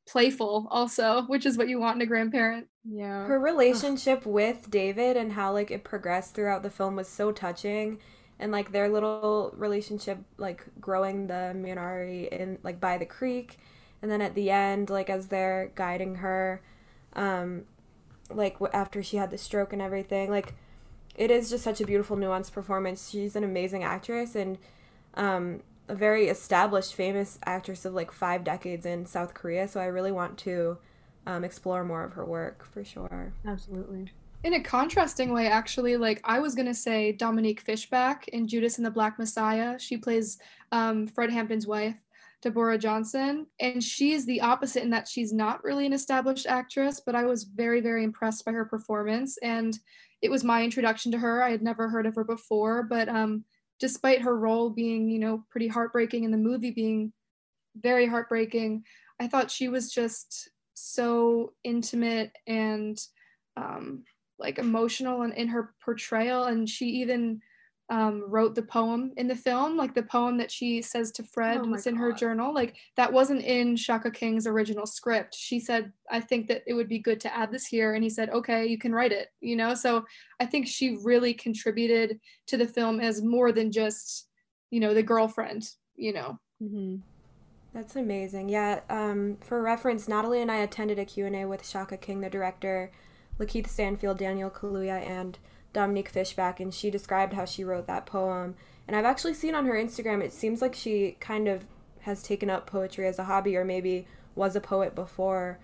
playful 0.07 0.67
also 0.71 1.23
which 1.23 1.45
is 1.45 1.57
what 1.57 1.67
you 1.67 1.79
want 1.79 1.95
in 1.95 2.01
a 2.01 2.05
grandparent. 2.05 2.67
Yeah. 2.89 3.25
Her 3.25 3.39
relationship 3.39 4.19
Ugh. 4.19 4.27
with 4.27 4.71
david 4.71 5.17
and 5.17 5.33
how 5.33 5.51
like 5.51 5.71
it 5.71 5.83
progressed 5.83 6.33
throughout 6.33 6.63
the 6.63 6.69
film 6.69 6.95
was 6.95 7.07
so 7.07 7.31
touching. 7.31 7.99
And 8.39 8.51
like 8.51 8.71
their 8.71 8.87
little 8.87 9.51
relationship 9.57 10.19
like 10.37 10.63
growing 10.79 11.25
the 11.27 11.53
minari 11.55 12.27
in 12.29 12.59
like 12.61 12.79
by 12.79 12.99
the 12.99 13.05
creek 13.05 13.57
and 14.01 14.11
then 14.11 14.21
at 14.21 14.35
the 14.35 14.49
end 14.49 14.89
like 14.89 15.09
as 15.09 15.27
they're 15.27 15.71
guiding 15.75 16.15
her 16.15 16.61
um 17.13 17.63
like 18.29 18.57
after 18.73 19.01
she 19.01 19.17
had 19.17 19.31
the 19.31 19.37
stroke 19.37 19.73
and 19.73 19.81
everything 19.81 20.29
like 20.29 20.53
it 21.17 21.31
is 21.31 21.49
just 21.49 21.63
such 21.63 21.81
a 21.81 21.85
beautiful 21.85 22.15
nuanced 22.15 22.53
performance. 22.53 23.09
She's 23.09 23.35
an 23.35 23.43
amazing 23.43 23.83
actress 23.83 24.35
and 24.35 24.57
um 25.15 25.61
a 25.89 25.95
very 25.95 26.27
established 26.27 26.93
famous 26.93 27.39
actress 27.45 27.85
of 27.85 27.93
like 27.93 28.11
five 28.11 28.43
decades 28.43 28.85
in 28.85 29.05
south 29.05 29.33
korea. 29.33 29.67
So 29.67 29.79
i 29.79 29.85
really 29.85 30.11
want 30.11 30.37
to 30.39 30.77
um, 31.25 31.43
explore 31.43 31.83
more 31.83 32.03
of 32.03 32.13
her 32.13 32.23
work 32.23 32.65
for 32.65 32.85
sure. 32.85 33.33
Absolutely. 33.45 34.11
In 34.43 34.53
a 34.53 34.61
contrasting 34.61 35.33
way 35.33 35.47
actually 35.47 35.97
like 35.97 36.21
i 36.23 36.39
was 36.39 36.55
going 36.55 36.67
to 36.67 36.73
say 36.73 37.11
dominique 37.11 37.61
fishback 37.61 38.27
in 38.27 38.47
judas 38.47 38.77
and 38.77 38.85
the 38.85 38.91
black 38.91 39.17
messiah. 39.17 39.79
She 39.79 39.97
plays 39.97 40.37
um, 40.71 41.07
fred 41.07 41.31
hampton's 41.31 41.65
wife 41.65 41.95
Deborah 42.41 42.77
Johnson. 42.77 43.47
And 43.59 43.83
she's 43.83 44.25
the 44.25 44.41
opposite 44.41 44.83
in 44.83 44.89
that 44.91 45.07
she's 45.07 45.33
not 45.33 45.63
really 45.63 45.85
an 45.85 45.93
established 45.93 46.47
actress, 46.47 47.01
but 47.05 47.15
I 47.15 47.25
was 47.25 47.43
very, 47.43 47.81
very 47.81 48.03
impressed 48.03 48.45
by 48.45 48.51
her 48.51 48.65
performance. 48.65 49.37
And 49.41 49.77
it 50.21 50.29
was 50.29 50.43
my 50.43 50.63
introduction 50.63 51.11
to 51.11 51.17
her. 51.17 51.43
I 51.43 51.51
had 51.51 51.61
never 51.61 51.89
heard 51.89 52.05
of 52.05 52.15
her 52.15 52.23
before, 52.23 52.83
but 52.83 53.09
um, 53.09 53.43
despite 53.79 54.21
her 54.21 54.37
role 54.37 54.69
being, 54.69 55.09
you 55.09 55.19
know, 55.19 55.43
pretty 55.49 55.67
heartbreaking 55.67 56.25
and 56.25 56.33
the 56.33 56.37
movie 56.37 56.71
being 56.71 57.13
very 57.75 58.07
heartbreaking, 58.07 58.83
I 59.19 59.27
thought 59.27 59.51
she 59.51 59.67
was 59.67 59.91
just 59.91 60.49
so 60.73 61.53
intimate 61.63 62.31
and 62.45 62.99
um, 63.55 64.03
like 64.39 64.59
emotional 64.59 65.23
and 65.23 65.33
in 65.33 65.47
her 65.47 65.73
portrayal. 65.83 66.45
And 66.45 66.69
she 66.69 66.85
even 67.01 67.41
um, 67.89 68.23
wrote 68.27 68.53
the 68.53 68.63
poem 68.63 69.13
in 69.15 69.27
the 69.27 69.35
film, 69.35 69.77
like 69.77 69.93
the 69.93 70.03
poem 70.03 70.37
that 70.37 70.51
she 70.51 70.81
says 70.81 71.11
to 71.13 71.23
Fred 71.23 71.61
Oh 71.63 71.73
it's 71.73 71.87
in 71.87 71.95
her 71.95 72.11
journal. 72.11 72.53
Like 72.53 72.75
that 72.97 73.11
wasn't 73.11 73.43
in 73.43 73.77
Shaka 73.77 74.11
King's 74.11 74.45
original 74.45 74.85
script. 74.85 75.33
She 75.33 75.59
said, 75.59 75.93
I 76.11 76.19
think 76.19 76.47
that 76.47 76.63
it 76.67 76.73
would 76.73 76.89
be 76.89 76.99
good 76.99 77.21
to 77.21 77.33
add 77.35 77.51
this 77.51 77.65
here. 77.65 77.93
And 77.93 78.03
he 78.03 78.09
said, 78.09 78.29
okay, 78.29 78.65
you 78.65 78.77
can 78.77 78.93
write 78.93 79.13
it, 79.13 79.29
you 79.39 79.55
know? 79.55 79.73
So 79.73 80.05
I 80.39 80.45
think 80.45 80.67
she 80.67 80.97
really 81.03 81.33
contributed 81.33 82.19
to 82.47 82.57
the 82.57 82.67
film 82.67 82.99
as 82.99 83.21
more 83.21 83.53
than 83.53 83.71
just, 83.71 84.27
you 84.69 84.81
know, 84.81 84.93
the 84.93 85.03
girlfriend, 85.03 85.69
you 85.95 86.11
know? 86.11 86.39
Mhm. 86.61 87.01
That's 87.73 87.95
amazing. 87.95 88.49
Yeah, 88.49 88.81
um, 88.89 89.37
for 89.39 89.61
reference, 89.61 90.07
Natalie 90.07 90.41
and 90.41 90.51
I 90.51 90.57
attended 90.57 90.97
a 90.97 91.05
Q&A 91.05 91.45
with 91.45 91.65
Shaka 91.65 91.95
King, 91.95 92.21
the 92.21 92.29
director, 92.29 92.91
Lakeith 93.39 93.67
Stanfield, 93.67 94.17
Daniel 94.17 94.49
Kaluuya, 94.49 94.99
and 95.07 95.37
Dominique 95.73 96.09
Fishback, 96.09 96.59
and 96.59 96.73
she 96.73 96.89
described 96.89 97.33
how 97.33 97.45
she 97.45 97.63
wrote 97.63 97.87
that 97.87 98.05
poem. 98.05 98.55
And 98.87 98.95
I've 98.95 99.05
actually 99.05 99.33
seen 99.33 99.53
on 99.53 99.65
her 99.65 99.75
Instagram, 99.75 100.23
it 100.23 100.33
seems 100.33 100.61
like 100.61 100.73
she 100.73 101.17
kind 101.19 101.47
of 101.47 101.65
has 102.01 102.23
taken 102.23 102.49
up 102.49 102.65
poetry 102.65 103.05
as 103.05 103.19
a 103.19 103.25
hobby 103.25 103.57
or 103.57 103.65
maybe 103.65 104.07
was 104.33 104.55
a 104.55 104.61
poet 104.61 104.95
before, 104.95 105.59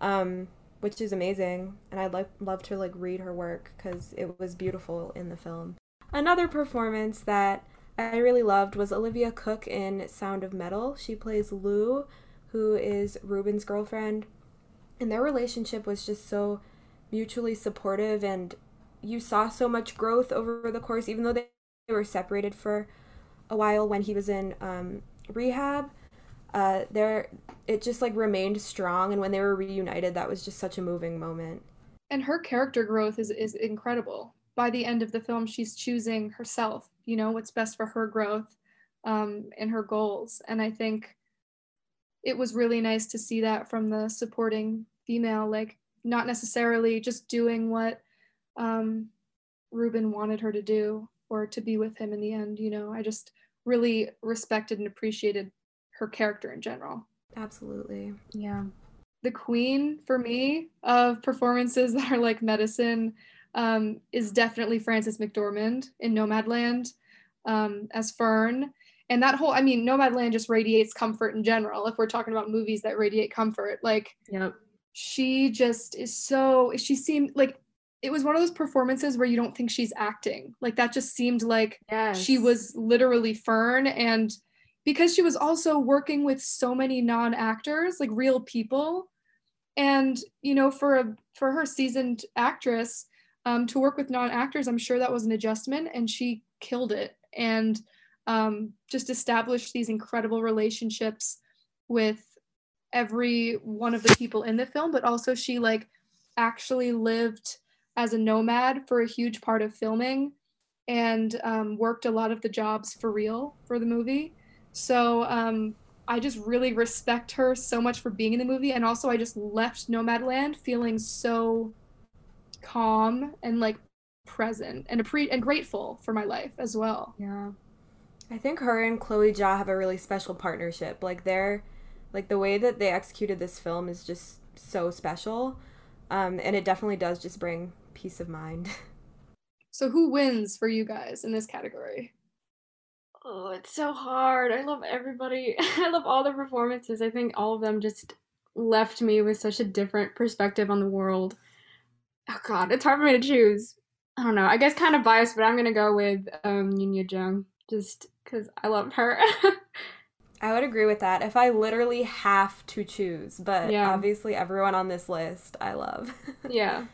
um, 0.00 0.48
which 0.80 1.00
is 1.00 1.12
amazing. 1.12 1.76
And 1.90 2.00
I'd 2.00 2.12
like, 2.12 2.28
love 2.40 2.62
to 2.64 2.76
like 2.76 2.92
read 2.94 3.20
her 3.20 3.34
work 3.34 3.72
because 3.76 4.14
it 4.16 4.38
was 4.38 4.54
beautiful 4.54 5.12
in 5.16 5.28
the 5.28 5.36
film. 5.36 5.76
Another 6.12 6.46
performance 6.46 7.20
that 7.20 7.64
I 7.98 8.18
really 8.18 8.44
loved 8.44 8.76
was 8.76 8.92
Olivia 8.92 9.32
Cooke 9.32 9.66
in 9.66 10.06
Sound 10.08 10.44
of 10.44 10.54
Metal. 10.54 10.94
She 10.96 11.16
plays 11.16 11.50
Lou, 11.50 12.06
who 12.52 12.76
is 12.76 13.18
Ruben's 13.24 13.64
girlfriend. 13.64 14.26
And 15.00 15.10
their 15.10 15.22
relationship 15.22 15.84
was 15.84 16.06
just 16.06 16.28
so 16.28 16.60
mutually 17.10 17.54
supportive, 17.54 18.22
and 18.22 18.54
you 19.02 19.20
saw 19.20 19.48
so 19.48 19.68
much 19.68 19.96
growth 19.96 20.32
over 20.32 20.70
the 20.72 20.80
course, 20.80 21.08
even 21.08 21.24
though 21.24 21.32
they 21.32 21.48
were 21.88 22.04
separated 22.04 22.54
for 22.54 22.88
a 23.50 23.56
while 23.56 23.88
when 23.88 24.02
he 24.02 24.14
was 24.14 24.28
in 24.28 24.54
um, 24.60 25.02
rehab. 25.32 25.90
Uh, 26.54 26.84
there, 26.90 27.28
it 27.66 27.82
just 27.82 28.00
like 28.02 28.16
remained 28.16 28.60
strong, 28.60 29.12
and 29.12 29.20
when 29.20 29.30
they 29.32 29.40
were 29.40 29.54
reunited, 29.56 30.14
that 30.14 30.28
was 30.28 30.44
just 30.44 30.58
such 30.58 30.78
a 30.78 30.82
moving 30.82 31.18
moment. 31.20 31.62
and 32.10 32.22
her 32.24 32.38
character 32.38 32.84
growth 32.84 33.18
is 33.18 33.30
is 33.30 33.54
incredible. 33.54 34.34
By 34.56 34.70
the 34.70 34.84
end 34.84 35.02
of 35.02 35.12
the 35.12 35.20
film, 35.20 35.46
she's 35.46 35.76
choosing 35.76 36.30
herself, 36.30 36.90
you 37.06 37.16
know, 37.16 37.30
what's 37.30 37.50
best 37.50 37.76
for 37.76 37.86
her 37.86 38.06
growth 38.06 38.56
um, 39.04 39.50
and 39.58 39.70
her 39.70 39.82
goals. 39.82 40.42
And 40.48 40.60
I 40.60 40.70
think 40.70 41.16
it 42.24 42.36
was 42.36 42.54
really 42.54 42.80
nice 42.80 43.06
to 43.08 43.18
see 43.18 43.40
that 43.42 43.68
from 43.70 43.90
the 43.90 44.08
supporting 44.08 44.86
female, 45.06 45.48
like 45.48 45.78
not 46.04 46.26
necessarily 46.26 47.00
just 47.00 47.28
doing 47.28 47.70
what 47.70 48.00
um, 48.58 49.08
Ruben 49.70 50.10
wanted 50.12 50.40
her 50.40 50.52
to 50.52 50.60
do 50.62 51.08
or 51.30 51.46
to 51.46 51.60
be 51.60 51.78
with 51.78 51.96
him 51.96 52.12
in 52.12 52.20
the 52.20 52.32
end. 52.32 52.58
You 52.58 52.70
know, 52.70 52.92
I 52.92 53.02
just 53.02 53.32
really 53.64 54.10
respected 54.22 54.78
and 54.78 54.86
appreciated 54.86 55.50
her 55.98 56.06
character 56.08 56.52
in 56.52 56.60
general 56.60 57.06
Absolutely. 57.36 58.14
Yeah. 58.32 58.64
the 59.22 59.30
queen 59.30 59.98
for 60.06 60.18
me 60.18 60.68
of 60.82 61.22
performances 61.22 61.92
that 61.94 62.12
are 62.12 62.18
like 62.18 62.40
medicine 62.42 63.14
um, 63.54 64.00
is 64.12 64.30
definitely 64.30 64.78
Frances 64.78 65.18
McDormand 65.18 65.86
in 66.00 66.14
Nomadland 66.14 66.92
um, 67.46 67.88
as 67.92 68.10
Fern. 68.12 68.72
And 69.10 69.22
that 69.22 69.34
whole, 69.36 69.52
I 69.52 69.62
mean, 69.62 69.86
Nomadland 69.86 70.32
just 70.32 70.48
radiates 70.48 70.92
comfort 70.92 71.34
in 71.34 71.42
general. 71.42 71.86
If 71.86 71.96
we're 71.96 72.06
talking 72.06 72.34
about 72.34 72.50
movies 72.50 72.82
that 72.82 72.98
radiate 72.98 73.32
comfort, 73.32 73.80
like 73.82 74.14
Yep. 74.30 74.54
she 74.92 75.50
just 75.50 75.96
is 75.96 76.16
so, 76.16 76.72
she 76.76 76.94
seemed 76.94 77.32
like 77.34 77.58
it 78.02 78.10
was 78.12 78.22
one 78.24 78.36
of 78.36 78.42
those 78.42 78.50
performances 78.50 79.16
where 79.18 79.26
you 79.26 79.36
don't 79.36 79.56
think 79.56 79.70
she's 79.70 79.92
acting. 79.96 80.54
Like 80.60 80.76
that 80.76 80.92
just 80.92 81.14
seemed 81.14 81.42
like 81.42 81.80
Yes. 81.90 82.22
she 82.22 82.38
was 82.38 82.72
literally 82.76 83.34
Fern 83.34 83.86
and 83.86 84.30
because 84.84 85.14
she 85.14 85.22
was 85.22 85.36
also 85.36 85.78
working 85.78 86.24
with 86.24 86.40
so 86.40 86.74
many 86.74 87.02
non-actors 87.02 87.96
like 88.00 88.08
real 88.12 88.40
people 88.40 89.10
and 89.76 90.18
you 90.40 90.54
know 90.54 90.70
for 90.70 90.96
a 90.96 91.14
for 91.34 91.52
her 91.52 91.66
seasoned 91.66 92.22
actress 92.36 93.06
um, 93.44 93.66
to 93.66 93.78
work 93.78 93.96
with 93.98 94.08
non-actors 94.08 94.66
i'm 94.66 94.78
sure 94.78 94.98
that 94.98 95.12
was 95.12 95.24
an 95.24 95.32
adjustment 95.32 95.88
and 95.92 96.08
she 96.08 96.42
killed 96.60 96.92
it 96.92 97.16
and 97.36 97.80
um, 98.26 98.72
just 98.90 99.10
established 99.10 99.72
these 99.74 99.88
incredible 99.90 100.42
relationships 100.42 101.38
with 101.88 102.22
every 102.92 103.54
one 103.62 103.94
of 103.94 104.02
the 104.02 104.14
people 104.16 104.42
in 104.44 104.56
the 104.56 104.66
film 104.66 104.90
but 104.90 105.04
also 105.04 105.34
she 105.34 105.58
like 105.58 105.86
actually 106.38 106.92
lived 106.92 107.58
as 107.98 108.12
a 108.12 108.18
nomad 108.18 108.86
for 108.86 109.00
a 109.00 109.06
huge 109.06 109.40
part 109.40 109.60
of 109.60 109.74
filming 109.74 110.30
and 110.86 111.38
um, 111.42 111.76
worked 111.76 112.06
a 112.06 112.10
lot 112.10 112.30
of 112.30 112.40
the 112.40 112.48
jobs 112.48 112.94
for 112.94 113.10
real 113.10 113.56
for 113.66 113.80
the 113.80 113.84
movie. 113.84 114.32
So 114.72 115.24
um, 115.24 115.74
I 116.06 116.20
just 116.20 116.38
really 116.38 116.72
respect 116.72 117.32
her 117.32 117.56
so 117.56 117.80
much 117.80 117.98
for 117.98 118.10
being 118.10 118.32
in 118.32 118.38
the 118.38 118.44
movie, 118.44 118.72
and 118.72 118.84
also 118.84 119.10
I 119.10 119.16
just 119.16 119.36
left 119.36 119.90
Nomadland 119.90 120.56
feeling 120.56 120.96
so 120.96 121.72
calm 122.62 123.34
and 123.42 123.58
like 123.58 123.76
present 124.26 124.86
and 124.88 125.04
appre- 125.04 125.28
and 125.32 125.42
grateful 125.42 125.98
for 126.04 126.14
my 126.14 126.24
life 126.24 126.52
as 126.56 126.76
well. 126.76 127.16
Yeah. 127.18 127.50
I 128.30 128.38
think 128.38 128.60
her 128.60 128.80
and 128.80 129.00
Chloe 129.00 129.32
Zhao 129.32 129.58
have 129.58 129.68
a 129.68 129.76
really 129.76 129.96
special 129.96 130.36
partnership. 130.36 131.02
Like 131.02 131.24
they're 131.24 131.64
like 132.12 132.28
the 132.28 132.38
way 132.38 132.58
that 132.58 132.78
they 132.78 132.90
executed 132.90 133.40
this 133.40 133.58
film 133.58 133.88
is 133.88 134.04
just 134.04 134.38
so 134.54 134.92
special. 134.92 135.58
Um, 136.10 136.40
and 136.42 136.54
it 136.54 136.64
definitely 136.64 136.96
does 136.96 137.18
just 137.18 137.38
bring 137.38 137.72
peace 138.00 138.20
of 138.20 138.28
mind. 138.28 138.68
So 139.70 139.90
who 139.90 140.10
wins 140.10 140.56
for 140.56 140.66
you 140.66 140.84
guys 140.84 141.22
in 141.22 141.30
this 141.30 141.46
category? 141.46 142.12
Oh, 143.24 143.50
it's 143.50 143.72
so 143.72 143.92
hard. 143.92 144.50
I 144.50 144.62
love 144.62 144.82
everybody. 144.82 145.54
I 145.60 145.88
love 145.90 146.02
all 146.04 146.24
the 146.24 146.32
performances. 146.32 147.00
I 147.00 147.10
think 147.10 147.34
all 147.36 147.54
of 147.54 147.60
them 147.60 147.80
just 147.80 148.14
left 148.56 149.00
me 149.00 149.22
with 149.22 149.38
such 149.38 149.60
a 149.60 149.64
different 149.64 150.16
perspective 150.16 150.68
on 150.68 150.80
the 150.80 150.88
world. 150.88 151.36
Oh 152.28 152.38
god, 152.44 152.72
it's 152.72 152.82
hard 152.82 152.98
for 152.98 153.04
me 153.04 153.12
to 153.12 153.20
choose. 153.20 153.76
I 154.16 154.24
don't 154.24 154.34
know. 154.34 154.46
I 154.46 154.56
guess 154.56 154.74
kind 154.74 154.96
of 154.96 155.04
biased, 155.04 155.36
but 155.36 155.44
I'm 155.44 155.56
gonna 155.56 155.72
go 155.72 155.94
with 155.94 156.26
um 156.42 156.72
Yin 156.72 157.06
Jung 157.08 157.44
just 157.70 158.06
because 158.24 158.48
I 158.60 158.66
love 158.66 158.94
her. 158.94 159.20
I 160.42 160.52
would 160.54 160.64
agree 160.64 160.86
with 160.86 161.00
that 161.00 161.22
if 161.22 161.36
I 161.36 161.50
literally 161.50 162.02
have 162.02 162.66
to 162.68 162.82
choose, 162.82 163.38
but 163.38 163.70
Yeah. 163.70 163.88
obviously 163.92 164.34
everyone 164.34 164.74
on 164.74 164.88
this 164.88 165.08
list 165.08 165.56
I 165.60 165.74
love. 165.74 166.12
yeah, 166.48 166.86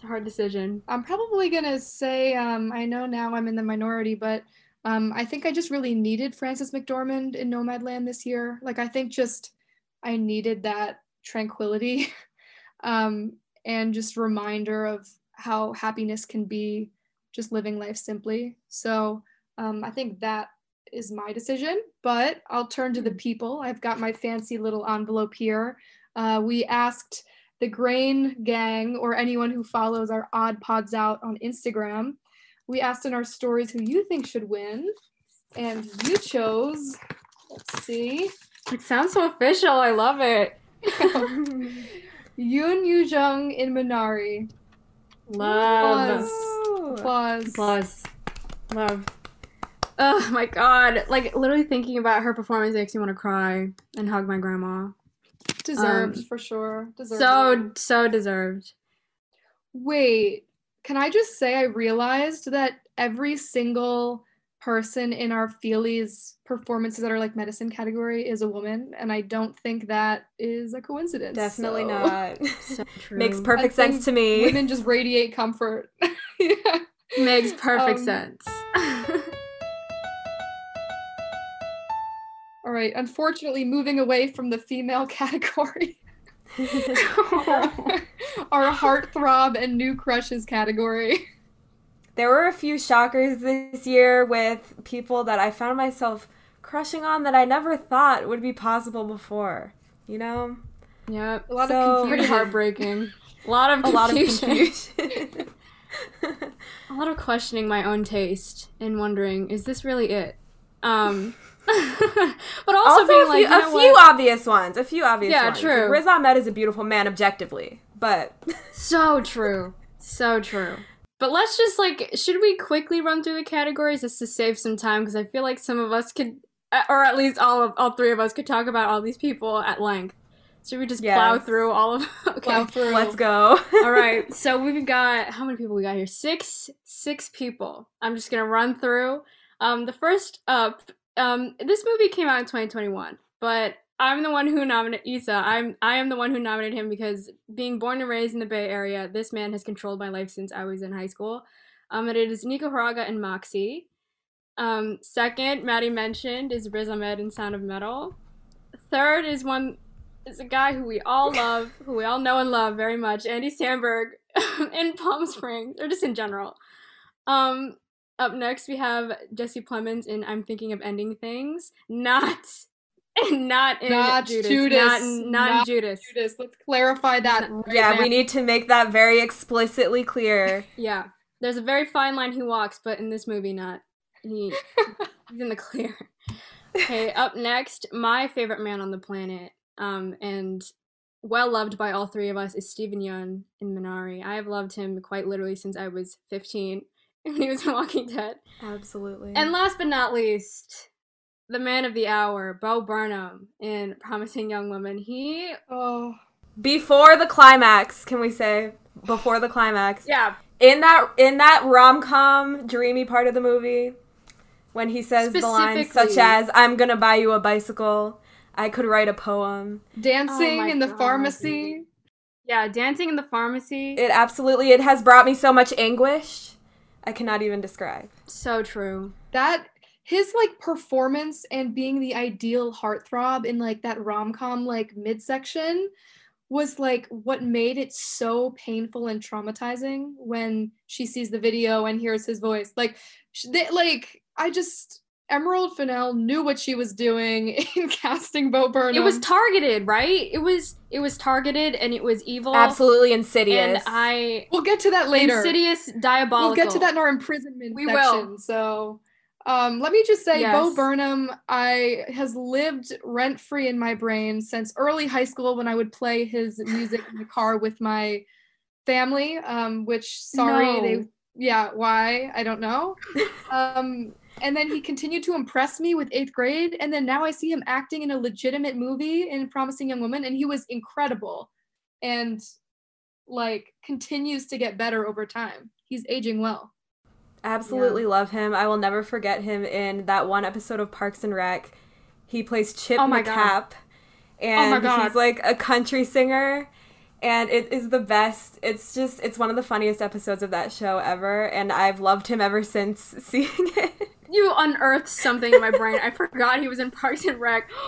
it's 0.00 0.06
a 0.06 0.08
hard 0.08 0.24
decision. 0.24 0.82
I'm 0.88 1.04
probably 1.04 1.50
gonna 1.50 1.78
say 1.78 2.34
um, 2.34 2.72
I 2.72 2.86
know 2.86 3.04
now 3.04 3.34
I'm 3.34 3.48
in 3.48 3.54
the 3.54 3.62
minority, 3.62 4.14
but 4.14 4.42
um, 4.86 5.12
I 5.14 5.26
think 5.26 5.44
I 5.44 5.52
just 5.52 5.70
really 5.70 5.94
needed 5.94 6.34
Frances 6.34 6.70
McDormand 6.70 7.36
in 7.36 7.50
Nomadland 7.50 8.06
this 8.06 8.24
year. 8.24 8.58
Like 8.62 8.78
I 8.78 8.88
think 8.88 9.12
just 9.12 9.52
I 10.02 10.16
needed 10.16 10.62
that 10.62 11.00
tranquility 11.22 12.14
um, 12.82 13.34
and 13.66 13.92
just 13.92 14.16
reminder 14.16 14.86
of 14.86 15.06
how 15.32 15.74
happiness 15.74 16.24
can 16.24 16.46
be 16.46 16.92
just 17.32 17.52
living 17.52 17.78
life 17.78 17.98
simply. 17.98 18.56
So 18.68 19.22
um, 19.58 19.84
I 19.84 19.90
think 19.90 20.18
that 20.20 20.48
is 20.94 21.12
my 21.12 21.30
decision, 21.30 21.82
but 22.02 22.40
I'll 22.48 22.68
turn 22.68 22.94
to 22.94 23.02
the 23.02 23.10
people. 23.10 23.60
I've 23.62 23.82
got 23.82 24.00
my 24.00 24.14
fancy 24.14 24.56
little 24.56 24.86
envelope 24.86 25.34
here. 25.34 25.76
Uh, 26.16 26.40
we 26.42 26.64
asked 26.64 27.24
the 27.60 27.68
Grain 27.68 28.42
Gang 28.42 28.96
or 28.96 29.14
anyone 29.16 29.50
who 29.50 29.62
follows 29.62 30.10
our 30.10 30.28
Odd 30.32 30.60
Pods 30.60 30.94
Out 30.94 31.20
on 31.22 31.38
Instagram. 31.44 32.14
We 32.66 32.80
asked 32.80 33.04
in 33.04 33.14
our 33.14 33.24
stories 33.24 33.70
who 33.70 33.82
you 33.82 34.04
think 34.04 34.26
should 34.26 34.48
win, 34.48 34.88
and 35.56 35.84
you 36.04 36.16
chose. 36.16 36.96
Let's 37.50 37.84
see, 37.84 38.30
It 38.72 38.80
sounds 38.80 39.12
so 39.12 39.26
official. 39.26 39.70
I 39.70 39.90
love 39.90 40.20
it. 40.20 40.58
Yoon 42.38 42.86
Yu 42.86 43.04
Jung 43.04 43.50
in 43.50 43.74
Minari. 43.74 44.50
Love. 45.28 46.20
Applause. 46.20 46.98
Applause. 47.00 47.48
Applause. 47.48 48.02
Love. 48.74 49.04
Oh 49.98 50.30
my 50.30 50.46
god. 50.46 51.04
Like 51.08 51.34
literally 51.36 51.64
thinking 51.64 51.98
about 51.98 52.22
her 52.22 52.32
performance 52.32 52.74
makes 52.74 52.94
me 52.94 53.00
want 53.00 53.10
to 53.10 53.14
cry 53.14 53.68
and 53.98 54.08
hug 54.08 54.26
my 54.26 54.38
grandma. 54.38 54.88
Deserved 55.64 56.18
Um, 56.18 56.22
for 56.24 56.38
sure. 56.38 56.88
Deserved. 56.96 57.20
So 57.20 57.72
so 57.76 58.08
deserved. 58.08 58.72
Wait, 59.72 60.46
can 60.82 60.96
I 60.96 61.10
just 61.10 61.38
say 61.38 61.54
I 61.54 61.62
realized 61.64 62.50
that 62.50 62.80
every 62.98 63.36
single 63.36 64.24
person 64.60 65.12
in 65.12 65.32
our 65.32 65.48
Feelies 65.48 66.34
performances 66.44 67.00
that 67.02 67.10
are 67.10 67.18
like 67.18 67.34
medicine 67.34 67.70
category 67.70 68.28
is 68.28 68.42
a 68.42 68.48
woman, 68.48 68.92
and 68.98 69.10
I 69.12 69.20
don't 69.22 69.58
think 69.60 69.86
that 69.86 70.26
is 70.38 70.74
a 70.74 70.82
coincidence. 70.82 71.36
Definitely 71.36 71.82
so- 71.82 71.88
not. 71.88 72.38
So 72.60 72.84
true. 72.98 73.18
Makes 73.18 73.40
perfect 73.40 73.72
I 73.78 73.88
sense 73.90 74.04
to 74.06 74.12
me. 74.12 74.42
Women 74.44 74.68
just 74.68 74.84
radiate 74.84 75.34
comfort. 75.34 75.90
yeah. 76.38 76.78
Makes 77.18 77.52
perfect 77.54 78.00
Um, 78.00 78.04
sense. 78.04 78.46
Right. 82.80 82.92
Unfortunately, 82.96 83.64
moving 83.64 83.98
away 84.00 84.28
from 84.28 84.50
the 84.50 84.58
female 84.58 85.06
category, 85.20 85.98
our 88.52 88.72
heartthrob 88.72 89.60
and 89.62 89.76
new 89.76 89.94
crushes 89.94 90.44
category. 90.44 91.26
there 92.16 92.28
were 92.28 92.46
a 92.46 92.52
few 92.52 92.78
shockers 92.78 93.38
this 93.40 93.86
year 93.86 94.24
with 94.24 94.74
people 94.84 95.24
that 95.24 95.38
I 95.38 95.50
found 95.50 95.76
myself 95.76 96.28
crushing 96.62 97.04
on 97.04 97.22
that 97.24 97.34
I 97.34 97.44
never 97.44 97.76
thought 97.76 98.28
would 98.28 98.42
be 98.42 98.52
possible 98.52 99.04
before. 99.04 99.74
You 100.06 100.18
know? 100.18 100.56
Yeah, 101.08 101.40
A 101.48 101.54
lot 101.54 101.68
So- 101.68 101.80
of 101.80 101.86
confusion. 102.02 102.08
pretty 102.08 102.26
heartbreaking. 102.26 103.12
A 103.46 103.50
lot 103.50 103.70
of 103.78 103.84
A 103.84 103.88
lot 103.88 104.10
of 104.10 104.16
confusion. 104.16 104.74
confusion. 104.98 105.48
a 106.90 106.92
lot 106.94 107.08
of 107.08 107.16
questioning 107.16 107.66
my 107.66 107.82
own 107.84 108.04
taste 108.04 108.68
and 108.78 108.98
wondering, 108.98 109.48
is 109.48 109.64
this 109.64 109.82
really 109.84 110.10
it? 110.10 110.36
Um, 110.82 111.34
but 111.66 112.74
also, 112.74 112.90
also, 112.90 113.06
being 113.06 113.22
a 113.22 113.24
like, 113.26 113.46
few, 113.46 113.54
you 113.56 113.60
know 113.62 113.68
a 113.68 113.80
few 113.80 113.92
what? 113.92 114.10
obvious 114.10 114.46
ones. 114.46 114.76
A 114.76 114.84
few 114.84 115.04
obvious 115.04 115.30
Yeah, 115.32 115.44
ones. 115.46 115.60
true. 115.60 115.90
Riz 115.90 116.06
Ahmed 116.06 116.36
is 116.36 116.46
a 116.46 116.52
beautiful 116.52 116.84
man 116.84 117.06
objectively, 117.06 117.80
but 117.98 118.32
So 118.72 119.20
true. 119.20 119.74
So 119.98 120.40
true. 120.40 120.76
But 121.18 121.32
let's 121.32 121.56
just 121.56 121.78
like, 121.78 122.10
should 122.14 122.40
we 122.40 122.56
quickly 122.56 123.00
run 123.00 123.22
through 123.22 123.36
the 123.36 123.44
categories 123.44 124.00
just 124.00 124.18
to 124.20 124.26
save 124.26 124.58
some 124.58 124.76
time? 124.76 125.02
Because 125.02 125.16
I 125.16 125.24
feel 125.24 125.42
like 125.42 125.58
some 125.58 125.78
of 125.78 125.92
us 125.92 126.12
could, 126.12 126.36
or 126.88 127.04
at 127.04 127.16
least 127.16 127.38
all 127.38 127.62
of 127.62 127.74
all 127.76 127.90
three 127.92 128.10
of 128.10 128.18
us 128.18 128.32
could 128.32 128.46
talk 128.46 128.66
about 128.66 128.88
all 128.88 129.02
these 129.02 129.18
people 129.18 129.58
at 129.58 129.80
length. 129.82 130.14
Should 130.66 130.78
we 130.78 130.86
just 130.86 131.02
plow 131.02 131.38
through 131.38 131.72
all 131.72 131.94
of? 131.94 132.08
Okay. 132.28 132.40
Plow 132.40 132.64
through. 132.64 132.92
let's 132.94 133.16
go. 133.16 133.58
all 133.82 133.90
right. 133.90 134.32
So 134.32 134.58
we've 134.62 134.86
got 134.86 135.30
how 135.30 135.44
many 135.44 135.56
people 135.58 135.74
we 135.74 135.82
got 135.82 135.96
here? 135.96 136.06
Six. 136.06 136.70
Six 136.84 137.28
people. 137.30 137.88
I'm 138.00 138.14
just 138.14 138.30
gonna 138.30 138.46
run 138.46 138.78
through. 138.78 139.22
Um, 139.60 139.84
the 139.84 139.92
first 139.92 140.40
up. 140.48 140.90
Um, 141.20 141.54
this 141.62 141.84
movie 141.84 142.08
came 142.08 142.28
out 142.28 142.38
in 142.40 142.46
2021, 142.46 143.18
but 143.40 143.74
I'm 143.98 144.22
the 144.22 144.30
one 144.30 144.46
who 144.46 144.64
nominated 144.64 145.06
Issa. 145.06 145.34
I'm 145.34 145.76
I 145.82 145.96
am 145.96 146.08
the 146.08 146.16
one 146.16 146.30
who 146.30 146.40
nominated 146.40 146.78
him 146.78 146.88
because 146.88 147.30
being 147.54 147.78
born 147.78 148.00
and 148.00 148.08
raised 148.08 148.32
in 148.32 148.40
the 148.40 148.46
Bay 148.46 148.70
Area, 148.70 149.06
this 149.06 149.30
man 149.30 149.52
has 149.52 149.62
controlled 149.62 149.98
my 149.98 150.08
life 150.08 150.30
since 150.30 150.50
I 150.50 150.64
was 150.64 150.80
in 150.80 150.92
high 150.92 151.08
school. 151.08 151.42
Um, 151.90 152.08
and 152.08 152.16
it 152.16 152.30
is 152.30 152.42
Nico 152.42 152.70
Hiraga 152.70 153.06
and 153.06 153.20
Moxie. 153.20 153.88
Um, 154.56 154.98
second, 155.02 155.62
Maddie 155.62 155.90
mentioned 155.90 156.52
is 156.52 156.70
Riz 156.72 156.88
Ahmed 156.88 157.20
in 157.20 157.30
Sound 157.30 157.54
of 157.54 157.60
Metal. 157.60 158.14
Third 158.90 159.26
is 159.26 159.44
one 159.44 159.76
is 160.24 160.40
a 160.40 160.44
guy 160.44 160.72
who 160.72 160.84
we 160.84 161.02
all 161.02 161.30
love, 161.34 161.70
who 161.84 161.96
we 161.96 162.04
all 162.04 162.18
know 162.18 162.38
and 162.38 162.50
love 162.50 162.76
very 162.76 162.96
much, 162.96 163.26
Andy 163.26 163.54
Samberg 163.54 164.12
in 164.72 164.94
Palm 164.94 165.26
Springs, 165.26 165.76
or 165.78 165.86
just 165.86 166.02
in 166.02 166.14
general. 166.14 166.56
Um, 167.26 167.76
up 168.20 168.34
next 168.34 168.68
we 168.68 168.76
have 168.76 169.16
Jesse 169.34 169.62
Plemons 169.62 170.06
in 170.06 170.22
I'm 170.24 170.44
Thinking 170.44 170.72
of 170.72 170.80
Ending 170.82 171.16
Things. 171.16 171.72
Not 171.88 172.38
not 173.30 173.82
in 173.82 173.90
Not 173.90 174.26
Judas. 174.26 174.48
Judas. 174.48 174.78
Not, 174.78 175.00
in- 175.00 175.30
not, 175.30 175.58
in 175.60 175.74
Judas. 175.74 176.00
Judas, 176.06 176.34
let's 176.38 176.54
clarify 176.64 177.18
that. 177.20 177.50
Right 177.50 177.74
yeah, 177.74 177.92
now. 177.92 178.02
we 178.02 178.08
need 178.08 178.28
to 178.28 178.42
make 178.42 178.68
that 178.68 178.92
very 178.92 179.20
explicitly 179.20 180.04
clear. 180.04 180.64
Yeah. 180.76 181.06
There's 181.40 181.56
a 181.56 181.62
very 181.62 181.86
fine 181.86 182.16
line 182.16 182.32
he 182.32 182.42
walks, 182.42 182.80
but 182.84 182.98
in 182.98 183.08
this 183.08 183.26
movie 183.26 183.54
not. 183.54 183.80
He 184.22 184.52
he's 185.30 185.40
in 185.40 185.48
the 185.48 185.56
clear. 185.56 185.96
Okay, 186.76 187.12
up 187.14 187.34
next, 187.34 187.86
my 187.92 188.28
favorite 188.28 188.60
man 188.60 188.82
on 188.82 188.90
the 188.90 188.98
planet, 188.98 189.52
um, 189.78 190.14
and 190.20 190.62
well 191.22 191.50
loved 191.50 191.78
by 191.78 191.92
all 191.92 192.06
three 192.06 192.28
of 192.28 192.36
us 192.36 192.54
is 192.54 192.70
Stephen 192.70 193.00
Yeun 193.00 193.44
in 193.58 193.74
Minari. 193.74 194.22
I 194.22 194.34
have 194.34 194.46
loved 194.46 194.74
him 194.74 195.00
quite 195.00 195.26
literally 195.26 195.56
since 195.56 195.78
I 195.78 195.88
was 195.88 196.18
15 196.28 196.82
when 197.22 197.40
he 197.40 197.48
was 197.48 197.66
in 197.66 197.72
Walking 197.72 198.06
Dead. 198.06 198.36
Absolutely. 198.62 199.32
And 199.34 199.52
last 199.52 199.78
but 199.78 199.86
not 199.86 200.12
least, 200.12 200.88
the 201.48 201.58
man 201.58 201.84
of 201.84 201.94
the 201.94 202.06
hour, 202.06 202.58
Bo 202.60 202.80
Burnham 202.80 203.48
in 203.60 203.96
Promising 204.00 204.50
Young 204.50 204.70
Woman. 204.70 204.98
He, 204.98 205.52
Oh, 205.70 206.14
before 206.60 207.16
the 207.16 207.26
climax, 207.26 208.04
can 208.04 208.20
we 208.20 208.30
say 208.30 208.72
before 209.04 209.40
the 209.40 209.48
climax? 209.48 210.04
yeah, 210.06 210.34
In 210.58 210.80
that 210.80 211.08
in 211.16 211.38
that 211.38 211.62
rom 211.64 212.02
com 212.02 212.66
dreamy 212.66 213.04
part 213.04 213.26
of 213.26 213.34
the 213.34 213.40
movie, 213.40 213.94
when 214.72 214.88
he 214.90 215.02
says 215.02 215.32
the 215.32 215.40
lines 215.40 215.90
such 215.92 216.16
as 216.18 216.50
"I'm 216.54 216.76
gonna 216.76 216.96
buy 216.96 217.16
you 217.16 217.32
a 217.32 217.40
bicycle," 217.40 218.20
I 218.54 218.68
could 218.68 218.84
write 218.84 219.08
a 219.08 219.14
poem. 219.14 219.80
dancing 219.98 220.60
oh 220.60 220.62
my 220.62 220.68
in 220.68 220.78
the 220.80 220.88
God. 220.88 220.98
pharmacy. 220.98 221.84
yeah, 222.46 222.68
dancing 222.68 223.08
in 223.08 223.16
the 223.16 223.22
pharmacy. 223.22 223.94
It 223.94 224.10
absolutely 224.10 224.70
it 224.72 224.80
has 224.80 225.02
brought 225.02 225.24
me 225.24 225.34
so 225.34 225.52
much 225.52 225.72
anguish. 225.78 226.52
I 227.04 227.12
cannot 227.12 227.42
even 227.42 227.60
describe. 227.60 228.08
so 228.26 228.62
true. 228.62 229.12
That 229.32 229.66
his 230.02 230.32
like 230.34 230.58
performance 230.58 231.44
and 231.50 231.74
being 231.74 232.00
the 232.00 232.14
ideal 232.14 232.72
heartthrob 232.72 233.44
in 233.44 233.58
like 233.58 233.82
that 233.82 234.04
rom-com 234.04 234.66
like 234.66 234.96
midsection 234.96 235.88
was 236.48 236.80
like 236.80 237.06
what 237.10 237.44
made 237.44 237.78
it 237.78 237.92
so 237.92 238.50
painful 238.50 239.06
and 239.06 239.22
traumatizing 239.22 240.12
when 240.16 240.72
she 240.88 241.06
sees 241.06 241.30
the 241.30 241.38
video 241.38 241.86
and 241.86 242.00
hears 242.00 242.26
his 242.26 242.40
voice. 242.40 242.72
Like 242.76 242.96
sh- 243.32 243.46
they, 243.52 243.70
like 243.70 244.20
I 244.36 244.50
just 244.50 245.02
Emerald 245.30 245.76
Fennell 245.76 246.12
knew 246.14 246.42
what 246.42 246.58
she 246.58 246.74
was 246.74 246.92
doing 246.92 247.48
in 247.76 247.88
casting 247.88 248.50
Bo 248.50 248.68
Burnham. 248.68 249.00
It 249.00 249.04
was 249.04 249.18
targeted, 249.20 249.86
right? 249.86 250.28
It 250.32 250.38
was 250.42 250.76
it 250.90 251.00
was 251.00 251.16
targeted 251.16 251.74
and 251.76 251.94
it 251.94 252.02
was 252.02 252.22
evil. 252.24 252.54
Absolutely 252.54 253.12
insidious. 253.12 253.56
And 253.78 253.82
I 253.86 254.48
we'll 254.50 254.62
get 254.62 254.80
to 254.80 254.90
that 254.90 255.08
later. 255.08 255.36
insidious 255.36 255.90
diabolical. 256.00 256.48
We'll 256.48 256.56
get 256.56 256.70
to 256.70 256.78
that 256.80 256.92
in 256.92 256.98
our 256.98 257.08
imprisonment 257.08 257.74
We 257.74 257.86
section. 257.86 258.30
will. 258.30 258.38
So, 258.38 259.00
um, 259.46 259.80
let 259.80 259.92
me 259.92 260.02
just 260.06 260.24
say, 260.24 260.42
Bo 260.50 260.74
Burnham, 260.74 261.30
I 261.48 262.04
has 262.12 262.34
lived 262.34 262.92
rent 263.04 263.40
free 263.40 263.68
in 263.68 263.78
my 263.78 263.94
brain 263.94 264.40
since 264.42 264.72
early 264.76 265.06
high 265.06 265.24
school 265.24 265.56
when 265.56 265.68
I 265.68 265.74
would 265.74 265.92
play 265.92 266.24
his 266.24 266.58
music 266.58 267.02
in 267.10 267.18
the 267.18 267.24
car 267.24 267.56
with 267.56 267.80
my 267.80 268.24
family. 268.84 269.38
Um, 269.38 269.84
which 269.86 270.20
sorry, 270.20 270.66
No. 270.66 270.82
they 270.82 271.04
yeah, 271.36 271.70
why 271.72 272.30
I 272.34 272.42
don't 272.42 272.60
know. 272.60 272.96
um, 273.50 274.12
and 274.40 274.56
then 274.56 274.70
he 274.70 274.80
continued 274.80 275.22
to 275.24 275.34
impress 275.34 275.80
me 275.80 275.94
with 275.94 276.08
eighth 276.12 276.32
grade, 276.32 276.76
and 276.80 276.92
then 276.92 277.06
now 277.06 277.24
I 277.24 277.30
see 277.30 277.50
him 277.50 277.62
acting 277.66 278.02
in 278.02 278.10
a 278.10 278.18
legitimate 278.18 278.76
movie 278.76 279.28
in 279.28 279.48
Promising 279.48 279.88
Young 279.88 280.00
Woman, 280.00 280.24
and 280.24 280.36
he 280.36 280.44
was 280.44 280.66
incredible, 280.68 281.50
and 282.02 282.40
like 283.26 283.74
continues 283.84 284.46
to 284.46 284.58
get 284.58 284.78
better 284.78 285.06
over 285.06 285.24
time. 285.24 285.70
He's 285.88 286.04
aging 286.08 286.40
well. 286.40 286.72
Absolutely 287.42 288.04
love 288.04 288.30
him. 288.30 288.54
I 288.54 288.66
will 288.66 288.76
never 288.76 289.02
forget 289.02 289.42
him 289.42 289.64
in 289.64 290.06
that 290.06 290.28
one 290.28 290.44
episode 290.44 290.78
of 290.78 290.90
Parks 290.90 291.24
and 291.24 291.34
Rec. 291.34 291.72
He 292.26 292.42
plays 292.42 292.74
Chip 292.74 293.00
Oh 293.00 293.06
my 293.06 293.22
God. 293.22 293.36
McCap, 293.36 293.72
oh 293.72 294.46
and 294.46 294.84
my 294.84 295.04
he's 295.04 295.14
like 295.14 295.40
a 295.42 295.54
country 295.54 296.04
singer, 296.04 296.68
and 297.22 297.48
it 297.50 297.72
is 297.72 297.88
the 297.88 297.98
best. 297.98 298.58
It's 298.62 298.94
just 298.94 299.20
it's 299.22 299.38
one 299.38 299.50
of 299.50 299.56
the 299.56 299.62
funniest 299.62 300.02
episodes 300.02 300.42
of 300.42 300.50
that 300.50 300.70
show 300.70 300.98
ever, 300.98 301.48
and 301.48 301.72
I've 301.72 302.00
loved 302.00 302.26
him 302.26 302.40
ever 302.40 302.62
since 302.62 303.00
seeing 303.20 303.48
it. 303.58 304.10
You 304.30 304.52
unearthed 304.56 305.08
something 305.08 305.52
in 305.52 305.60
my 305.60 305.70
brain. 305.70 305.98
I 306.02 306.10
forgot 306.10 306.60
he 306.60 306.68
was 306.68 306.78
in 306.78 306.90
Parks 306.90 307.24
and 307.24 307.40
Rec. 307.40 307.68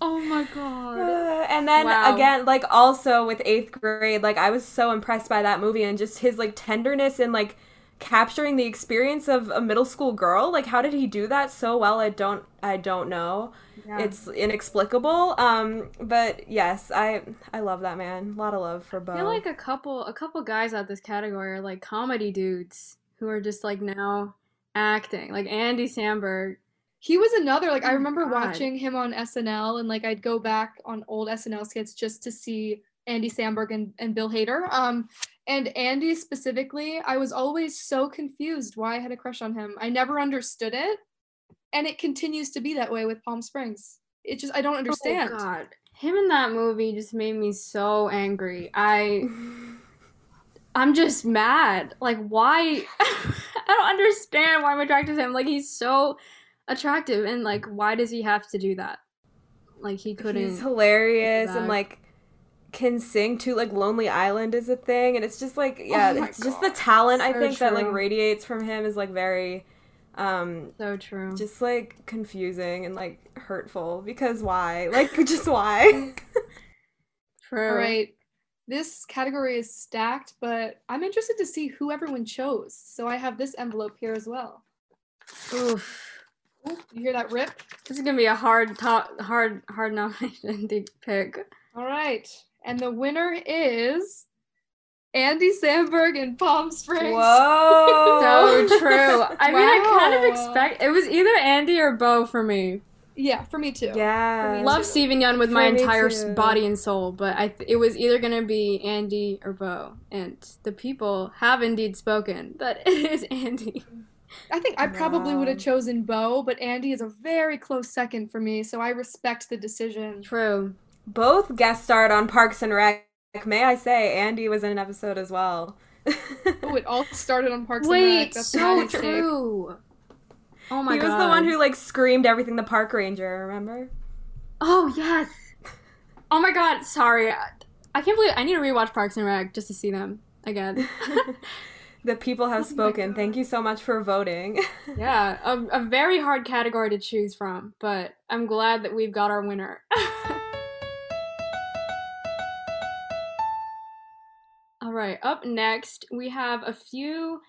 Oh 0.00 0.20
my 0.20 0.44
god. 0.54 1.00
Uh, 1.00 1.46
and 1.50 1.66
then 1.66 1.86
Wow. 1.86 2.14
again, 2.14 2.44
like 2.44 2.62
also 2.70 3.26
with 3.26 3.42
eighth 3.44 3.72
grade, 3.72 4.22
like 4.22 4.36
I 4.38 4.48
was 4.50 4.64
so 4.64 4.92
impressed 4.92 5.28
by 5.28 5.42
that 5.42 5.58
movie 5.58 5.82
and 5.82 5.98
just 5.98 6.20
his 6.20 6.38
like 6.38 6.52
tenderness 6.54 7.18
and 7.18 7.32
like 7.32 7.56
capturing 7.98 8.54
the 8.54 8.62
experience 8.64 9.26
of 9.26 9.50
a 9.50 9.60
middle 9.60 9.84
school 9.84 10.12
girl. 10.12 10.52
Like 10.52 10.66
how 10.66 10.82
did 10.82 10.92
he 10.92 11.08
do 11.08 11.26
that 11.26 11.50
so 11.50 11.76
well? 11.76 11.98
I 11.98 12.10
don't 12.10 12.44
I 12.62 12.76
don't 12.76 13.08
know. 13.08 13.52
Yeah. 13.84 13.98
It's 14.02 14.28
inexplicable. 14.28 15.34
Um, 15.36 15.90
but 16.00 16.48
yes, 16.48 16.92
I 16.94 17.22
I 17.52 17.58
love 17.58 17.80
that 17.80 17.98
man. 17.98 18.34
A 18.36 18.40
lot 18.40 18.54
of 18.54 18.60
love 18.60 18.84
for 18.84 19.00
Bo. 19.00 19.14
I 19.14 19.16
feel 19.16 19.26
like 19.26 19.46
a 19.46 19.54
couple 19.54 20.04
a 20.04 20.12
couple 20.12 20.40
guys 20.42 20.72
out 20.74 20.86
this 20.86 21.00
category 21.00 21.54
are 21.54 21.60
like 21.60 21.80
comedy 21.82 22.30
dudes 22.30 22.98
who 23.18 23.26
are 23.26 23.40
just 23.40 23.64
like 23.64 23.80
now 23.80 24.36
acting. 24.78 25.32
Like 25.32 25.46
Andy 25.50 25.88
Samberg. 25.88 26.56
He 27.00 27.18
was 27.18 27.32
another 27.32 27.68
like 27.68 27.84
Oh 27.84 27.88
I 27.88 27.92
remember 27.92 28.24
God. 28.24 28.32
watching 28.32 28.76
him 28.76 28.96
on 28.96 29.12
SNL 29.12 29.80
and 29.80 29.88
like 29.88 30.04
I'd 30.04 30.22
go 30.22 30.38
back 30.38 30.74
on 30.84 31.04
old 31.08 31.28
SNL 31.28 31.66
skits 31.66 31.94
just 31.94 32.22
to 32.22 32.32
see 32.32 32.82
Andy 33.06 33.30
Samberg 33.30 33.72
and, 33.72 33.92
and 33.98 34.14
Bill 34.14 34.30
Hader. 34.30 34.72
Um 34.72 35.08
and 35.46 35.68
Andy 35.76 36.14
specifically, 36.14 37.00
I 37.00 37.16
was 37.16 37.32
always 37.32 37.80
so 37.80 38.08
confused 38.08 38.76
why 38.76 38.96
I 38.96 38.98
had 38.98 39.12
a 39.12 39.16
crush 39.16 39.40
on 39.40 39.54
him. 39.54 39.76
I 39.80 39.88
never 39.88 40.20
understood 40.20 40.74
it. 40.74 40.98
And 41.72 41.86
it 41.86 41.98
continues 41.98 42.50
to 42.50 42.60
be 42.60 42.74
that 42.74 42.92
way 42.92 43.06
with 43.06 43.22
Palm 43.24 43.42
Springs. 43.42 43.98
It 44.24 44.38
just 44.38 44.54
I 44.54 44.60
don't 44.60 44.76
understand. 44.76 45.30
Oh 45.32 45.38
god. 45.38 45.68
Him 45.94 46.14
in 46.14 46.28
that 46.28 46.52
movie 46.52 46.92
just 46.92 47.14
made 47.14 47.34
me 47.34 47.52
so 47.52 48.08
angry. 48.08 48.70
I 48.74 49.24
I'm 50.74 50.94
just 50.94 51.24
mad. 51.24 51.94
Like 52.00 52.18
why 52.28 52.84
I 53.68 53.72
don't 53.74 53.86
understand 53.86 54.62
why 54.62 54.72
I'm 54.72 54.80
attracted 54.80 55.16
to 55.16 55.22
him. 55.22 55.32
Like 55.32 55.46
he's 55.46 55.70
so 55.70 56.18
attractive 56.68 57.24
and 57.24 57.42
like 57.44 57.66
why 57.66 57.94
does 57.94 58.10
he 58.10 58.22
have 58.22 58.48
to 58.50 58.58
do 58.58 58.74
that? 58.76 58.98
Like 59.80 59.98
he 59.98 60.14
couldn't 60.14 60.42
He's 60.42 60.58
hilarious 60.60 61.54
and 61.54 61.68
like 61.68 61.98
can 62.72 63.00
sing 63.00 63.38
too. 63.38 63.54
Like 63.54 63.72
Lonely 63.72 64.08
Island 64.08 64.54
is 64.54 64.68
a 64.68 64.76
thing, 64.76 65.16
and 65.16 65.24
it's 65.24 65.38
just 65.38 65.56
like 65.56 65.80
yeah, 65.84 66.12
Oh 66.12 66.16
it's 66.24 66.42
just 66.42 66.60
the 66.60 66.66
God. 66.66 66.74
talent 66.74 67.22
I 67.22 67.32
So 67.32 67.40
think 67.40 67.58
that 67.58 67.74
like 67.74 67.90
radiates 67.92 68.44
from 68.44 68.64
him 68.64 68.84
is 68.84 68.96
like 68.96 69.10
very, 69.10 69.64
um, 70.16 70.72
so 70.78 70.96
true. 70.96 71.34
just 71.36 71.62
like 71.62 72.04
confusing 72.06 72.84
and 72.86 72.94
like 72.94 73.36
hurtful 73.38 74.02
because 74.04 74.42
why? 74.42 74.88
Like 74.92 75.14
just 75.26 75.46
why? 75.48 76.14
true. 77.48 77.68
All 77.70 77.74
right. 77.76 78.14
This 78.68 79.06
category 79.06 79.58
is 79.58 79.74
stacked, 79.74 80.34
but 80.40 80.82
I'm 80.88 81.02
interested 81.02 81.38
to 81.38 81.46
see 81.46 81.68
who 81.68 81.90
everyone 81.90 82.26
chose. 82.26 82.74
So 82.74 83.08
I 83.08 83.16
have 83.16 83.38
this 83.38 83.54
envelope 83.58 83.96
here 83.98 84.12
as 84.12 84.26
well. 84.26 84.62
Oof. 85.54 86.26
Ooh, 86.68 86.76
you 86.92 87.02
hear 87.02 87.14
that 87.14 87.32
rip? 87.32 87.50
This 87.86 87.98
is 87.98 88.04
gonna 88.04 88.16
be 88.16 88.26
a 88.26 88.34
hard 88.34 88.78
top, 88.78 89.18
hard, 89.20 89.62
hard 89.70 89.92
nomination 89.94 90.68
to 90.68 90.84
pick. 91.00 91.46
All 91.74 91.86
right. 91.86 92.28
And 92.64 92.78
the 92.78 92.90
winner 92.90 93.36
is 93.46 94.26
Andy 95.14 95.50
Samberg 95.50 96.16
in 96.16 96.36
Palm 96.36 96.70
Springs. 96.70 97.14
Whoa. 97.14 98.18
So 98.68 98.78
true. 98.78 99.22
I 99.40 99.50
mean, 99.50 99.62
I 99.62 99.96
kind 99.98 100.14
of 100.14 100.24
expect 100.24 100.82
it 100.82 100.90
was 100.90 101.08
either 101.08 101.34
Andy 101.38 101.80
or 101.80 101.92
Bo 101.92 102.26
for 102.26 102.42
me. 102.42 102.82
Yeah, 103.20 103.42
for 103.42 103.58
me 103.58 103.72
too. 103.72 103.90
Yeah. 103.96 104.62
Love 104.64 104.86
Steven 104.86 105.20
Yeun 105.20 105.38
with 105.40 105.50
my 105.50 105.68
For 105.70 105.74
me 105.74 105.80
entire 105.82 106.08
too. 106.08 106.34
body 106.34 106.64
and 106.64 106.78
soul, 106.78 107.10
but 107.10 107.36
I 107.36 107.48
th- 107.48 107.68
it 107.68 107.76
was 107.76 107.96
either 107.96 108.18
gonna 108.20 108.42
be 108.42 108.80
Andy 108.84 109.40
or 109.44 109.52
Bo, 109.52 109.94
and 110.12 110.36
the 110.62 110.70
people 110.70 111.32
have 111.38 111.60
indeed 111.62 111.96
spoken 111.96 112.54
but 112.56 112.80
it 112.86 113.10
is 113.10 113.24
Andy. 113.30 113.84
I 114.52 114.60
think 114.60 114.78
I 114.80 114.86
probably 114.86 115.34
would 115.34 115.48
have 115.48 115.58
chosen 115.58 116.04
Bo, 116.04 116.42
but 116.44 116.60
Andy 116.60 116.92
is 116.92 117.00
a 117.00 117.08
very 117.08 117.58
close 117.58 117.88
second 117.88 118.30
for 118.30 118.40
me, 118.40 118.62
so 118.62 118.80
I 118.80 118.90
respect 118.90 119.48
the 119.48 119.56
decision. 119.56 120.22
True. 120.22 120.74
Both 121.06 121.56
guest 121.56 121.84
starred 121.84 122.10
on 122.12 122.28
Parks 122.28 122.62
and 122.62 122.72
Rec. 122.72 123.04
May 123.46 123.64
I 123.64 123.74
say, 123.74 124.16
Andy 124.18 124.48
was 124.48 124.62
in 124.62 124.70
an 124.70 124.78
episode 124.78 125.18
as 125.18 125.30
well. 125.30 125.76
Oh, 126.62 126.76
it 126.76 126.86
all 126.86 127.04
started 127.06 127.52
on 127.52 127.66
Parks 127.66 127.86
and 127.86 127.92
Rec. 127.92 128.02
Wait, 128.02 128.34
That's 128.34 128.48
so 128.48 128.76
my 128.76 128.82
mistake. 128.84 129.00
true. 129.00 129.76
Oh 130.70 130.82
my 130.82 130.94
he 130.94 130.98
god. 130.98 131.06
He 131.06 131.12
was 131.12 131.22
the 131.22 131.28
one 131.28 131.44
who 131.44 131.58
like 131.58 131.74
screamed 131.74 132.26
everything 132.26 132.56
the 132.56 132.62
park 132.62 132.92
ranger, 132.92 133.46
remember? 133.46 133.90
Oh 134.60 134.92
yes. 134.96 135.28
Oh 136.30 136.40
my 136.40 136.52
god. 136.52 136.82
Sorry. 136.82 137.32
I, 137.94 138.02
can't 138.02 138.16
believe 138.16 138.32
I 138.36 138.44
need 138.44 138.54
to 138.54 138.60
rewatch 138.60 138.92
Parks 138.92 139.16
and 139.16 139.24
Rec 139.24 139.54
just 139.54 139.68
to 139.68 139.74
see 139.74 139.90
them 139.90 140.20
again. 140.44 140.88
the 142.04 142.16
people 142.16 142.48
have 142.48 142.64
Oh 142.64 142.68
spoken. 142.68 143.14
Thank 143.14 143.36
you 143.36 143.44
so 143.44 143.62
much 143.62 143.82
for 143.82 144.02
voting. 144.02 144.62
yeah, 144.96 145.38
a, 145.42 145.80
a 145.80 145.84
very 145.84 146.20
hard 146.20 146.44
category 146.44 146.90
to 146.90 146.98
choose 146.98 147.34
from, 147.34 147.74
but 147.80 148.14
I'm 148.28 148.46
glad 148.46 148.82
that 148.84 148.94
we've 148.94 149.12
got 149.12 149.30
our 149.30 149.42
winner. 149.42 149.82
All 154.80 154.92
right, 154.92 155.18
up 155.22 155.44
next, 155.44 156.06
we 156.12 156.30
have 156.30 156.62
a 156.64 156.72
few 156.72 157.40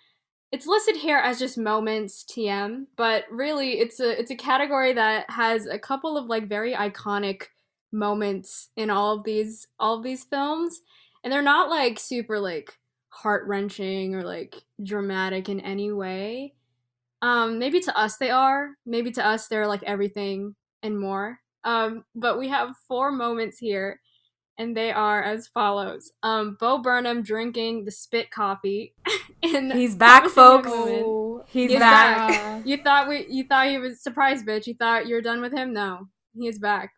it's 0.51 0.65
listed 0.65 0.95
here 0.95 1.17
as 1.17 1.37
just 1.37 1.57
moments 1.57 2.23
TM, 2.23 2.85
but 2.95 3.25
really 3.29 3.79
it's 3.79 3.99
a 3.99 4.19
it's 4.19 4.31
a 4.31 4.35
category 4.35 4.93
that 4.93 5.29
has 5.29 5.67
a 5.67 5.77
couple 5.77 6.17
of 6.17 6.25
like 6.25 6.47
very 6.47 6.73
iconic 6.73 7.43
moments 7.91 8.69
in 8.75 8.89
all 8.89 9.15
of 9.17 9.23
these 9.23 9.67
all 9.79 9.97
of 9.97 10.03
these 10.03 10.23
films 10.23 10.81
and 11.23 11.33
they're 11.33 11.41
not 11.41 11.69
like 11.69 11.99
super 11.99 12.39
like 12.39 12.77
heart-wrenching 13.09 14.13
or 14.15 14.21
like 14.23 14.55
dramatic 14.83 15.49
in 15.49 15.59
any 15.61 15.91
way. 15.91 16.53
Um 17.21 17.59
maybe 17.59 17.79
to 17.81 17.97
us 17.97 18.17
they 18.17 18.29
are, 18.29 18.71
maybe 18.85 19.11
to 19.11 19.25
us 19.25 19.47
they're 19.47 19.67
like 19.67 19.83
everything 19.83 20.55
and 20.83 20.99
more. 20.99 21.39
Um 21.63 22.05
but 22.15 22.39
we 22.39 22.47
have 22.49 22.75
four 22.87 23.11
moments 23.11 23.57
here 23.57 23.99
and 24.59 24.75
they 24.75 24.91
are 24.91 25.23
as 25.23 25.47
follows. 25.47 26.11
Um, 26.21 26.57
Bo 26.59 26.77
Burnham 26.79 27.23
drinking 27.23 27.85
the 27.85 27.91
spit 27.91 28.29
coffee. 28.29 28.93
in 29.41 29.71
He's 29.71 29.95
back, 29.95 30.27
folks. 30.27 30.69
Oh, 30.69 31.43
He's 31.47 31.71
He's 31.71 31.79
back. 31.79 32.33
yeah. 32.33 32.61
You 32.65 32.77
thought 32.77 33.07
we, 33.07 33.25
you 33.29 33.45
thought 33.45 33.67
he 33.67 33.77
was 33.77 34.03
surprised, 34.03 34.45
bitch. 34.45 34.67
You 34.67 34.75
thought 34.75 35.07
you 35.07 35.15
were 35.15 35.21
done 35.21 35.41
with 35.41 35.53
him. 35.53 35.73
No, 35.73 36.09
he 36.33 36.47
is 36.47 36.59
back. 36.59 36.91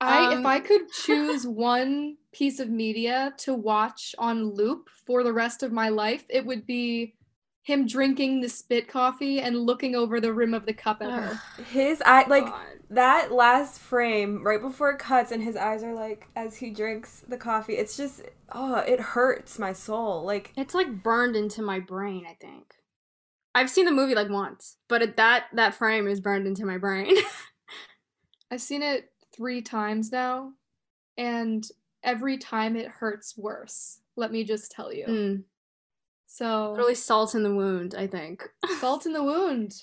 I 0.00 0.32
Um, 0.32 0.40
if 0.40 0.46
I 0.46 0.60
could 0.60 0.90
choose 1.04 1.46
one 1.46 2.16
piece 2.32 2.60
of 2.60 2.70
media 2.70 3.34
to 3.38 3.52
watch 3.52 4.14
on 4.16 4.54
loop 4.54 4.88
for 5.06 5.22
the 5.24 5.32
rest 5.32 5.62
of 5.62 5.72
my 5.72 5.88
life, 5.88 6.24
it 6.30 6.46
would 6.46 6.66
be 6.66 7.14
him 7.62 7.86
drinking 7.86 8.40
the 8.40 8.48
spit 8.48 8.88
coffee 8.88 9.40
and 9.40 9.56
looking 9.56 9.94
over 9.94 10.20
the 10.20 10.32
rim 10.32 10.52
of 10.52 10.66
the 10.66 10.72
cup 10.72 11.00
at 11.00 11.10
her. 11.10 11.40
His 11.70 12.02
eye 12.04 12.26
like 12.28 12.46
God. 12.46 12.66
that 12.90 13.32
last 13.32 13.78
frame 13.80 14.44
right 14.44 14.60
before 14.60 14.90
it 14.90 14.98
cuts 14.98 15.30
and 15.30 15.42
his 15.42 15.56
eyes 15.56 15.84
are 15.84 15.94
like 15.94 16.26
as 16.34 16.56
he 16.56 16.70
drinks 16.70 17.24
the 17.26 17.36
coffee. 17.36 17.74
It's 17.74 17.96
just 17.96 18.22
oh, 18.50 18.76
it 18.76 19.00
hurts 19.00 19.58
my 19.58 19.72
soul. 19.72 20.24
Like 20.24 20.52
It's 20.56 20.74
like 20.74 21.02
burned 21.02 21.36
into 21.36 21.62
my 21.62 21.78
brain. 21.78 22.26
I 22.28 22.34
think. 22.34 22.74
I've 23.54 23.70
seen 23.70 23.84
the 23.84 23.92
movie 23.92 24.14
like 24.14 24.30
once, 24.30 24.76
but 24.88 25.02
it, 25.02 25.16
that 25.16 25.44
that 25.52 25.74
frame 25.74 26.08
is 26.08 26.20
burned 26.20 26.46
into 26.46 26.66
my 26.66 26.78
brain. 26.78 27.14
I've 28.50 28.60
seen 28.60 28.82
it 28.82 29.10
three 29.34 29.62
times 29.62 30.10
now, 30.10 30.52
and 31.16 31.64
every 32.02 32.38
time 32.38 32.76
it 32.76 32.88
hurts 32.88 33.36
worse. 33.36 34.00
Let 34.16 34.32
me 34.32 34.44
just 34.44 34.72
tell 34.72 34.92
you. 34.92 35.06
mm, 35.06 35.42
So 36.34 36.72
really 36.76 36.94
salt 36.94 37.34
in 37.34 37.42
the 37.42 37.54
wound. 37.54 37.94
I 37.94 38.06
think. 38.06 38.48
salt 38.80 39.04
in 39.04 39.12
the 39.12 39.22
wound. 39.22 39.74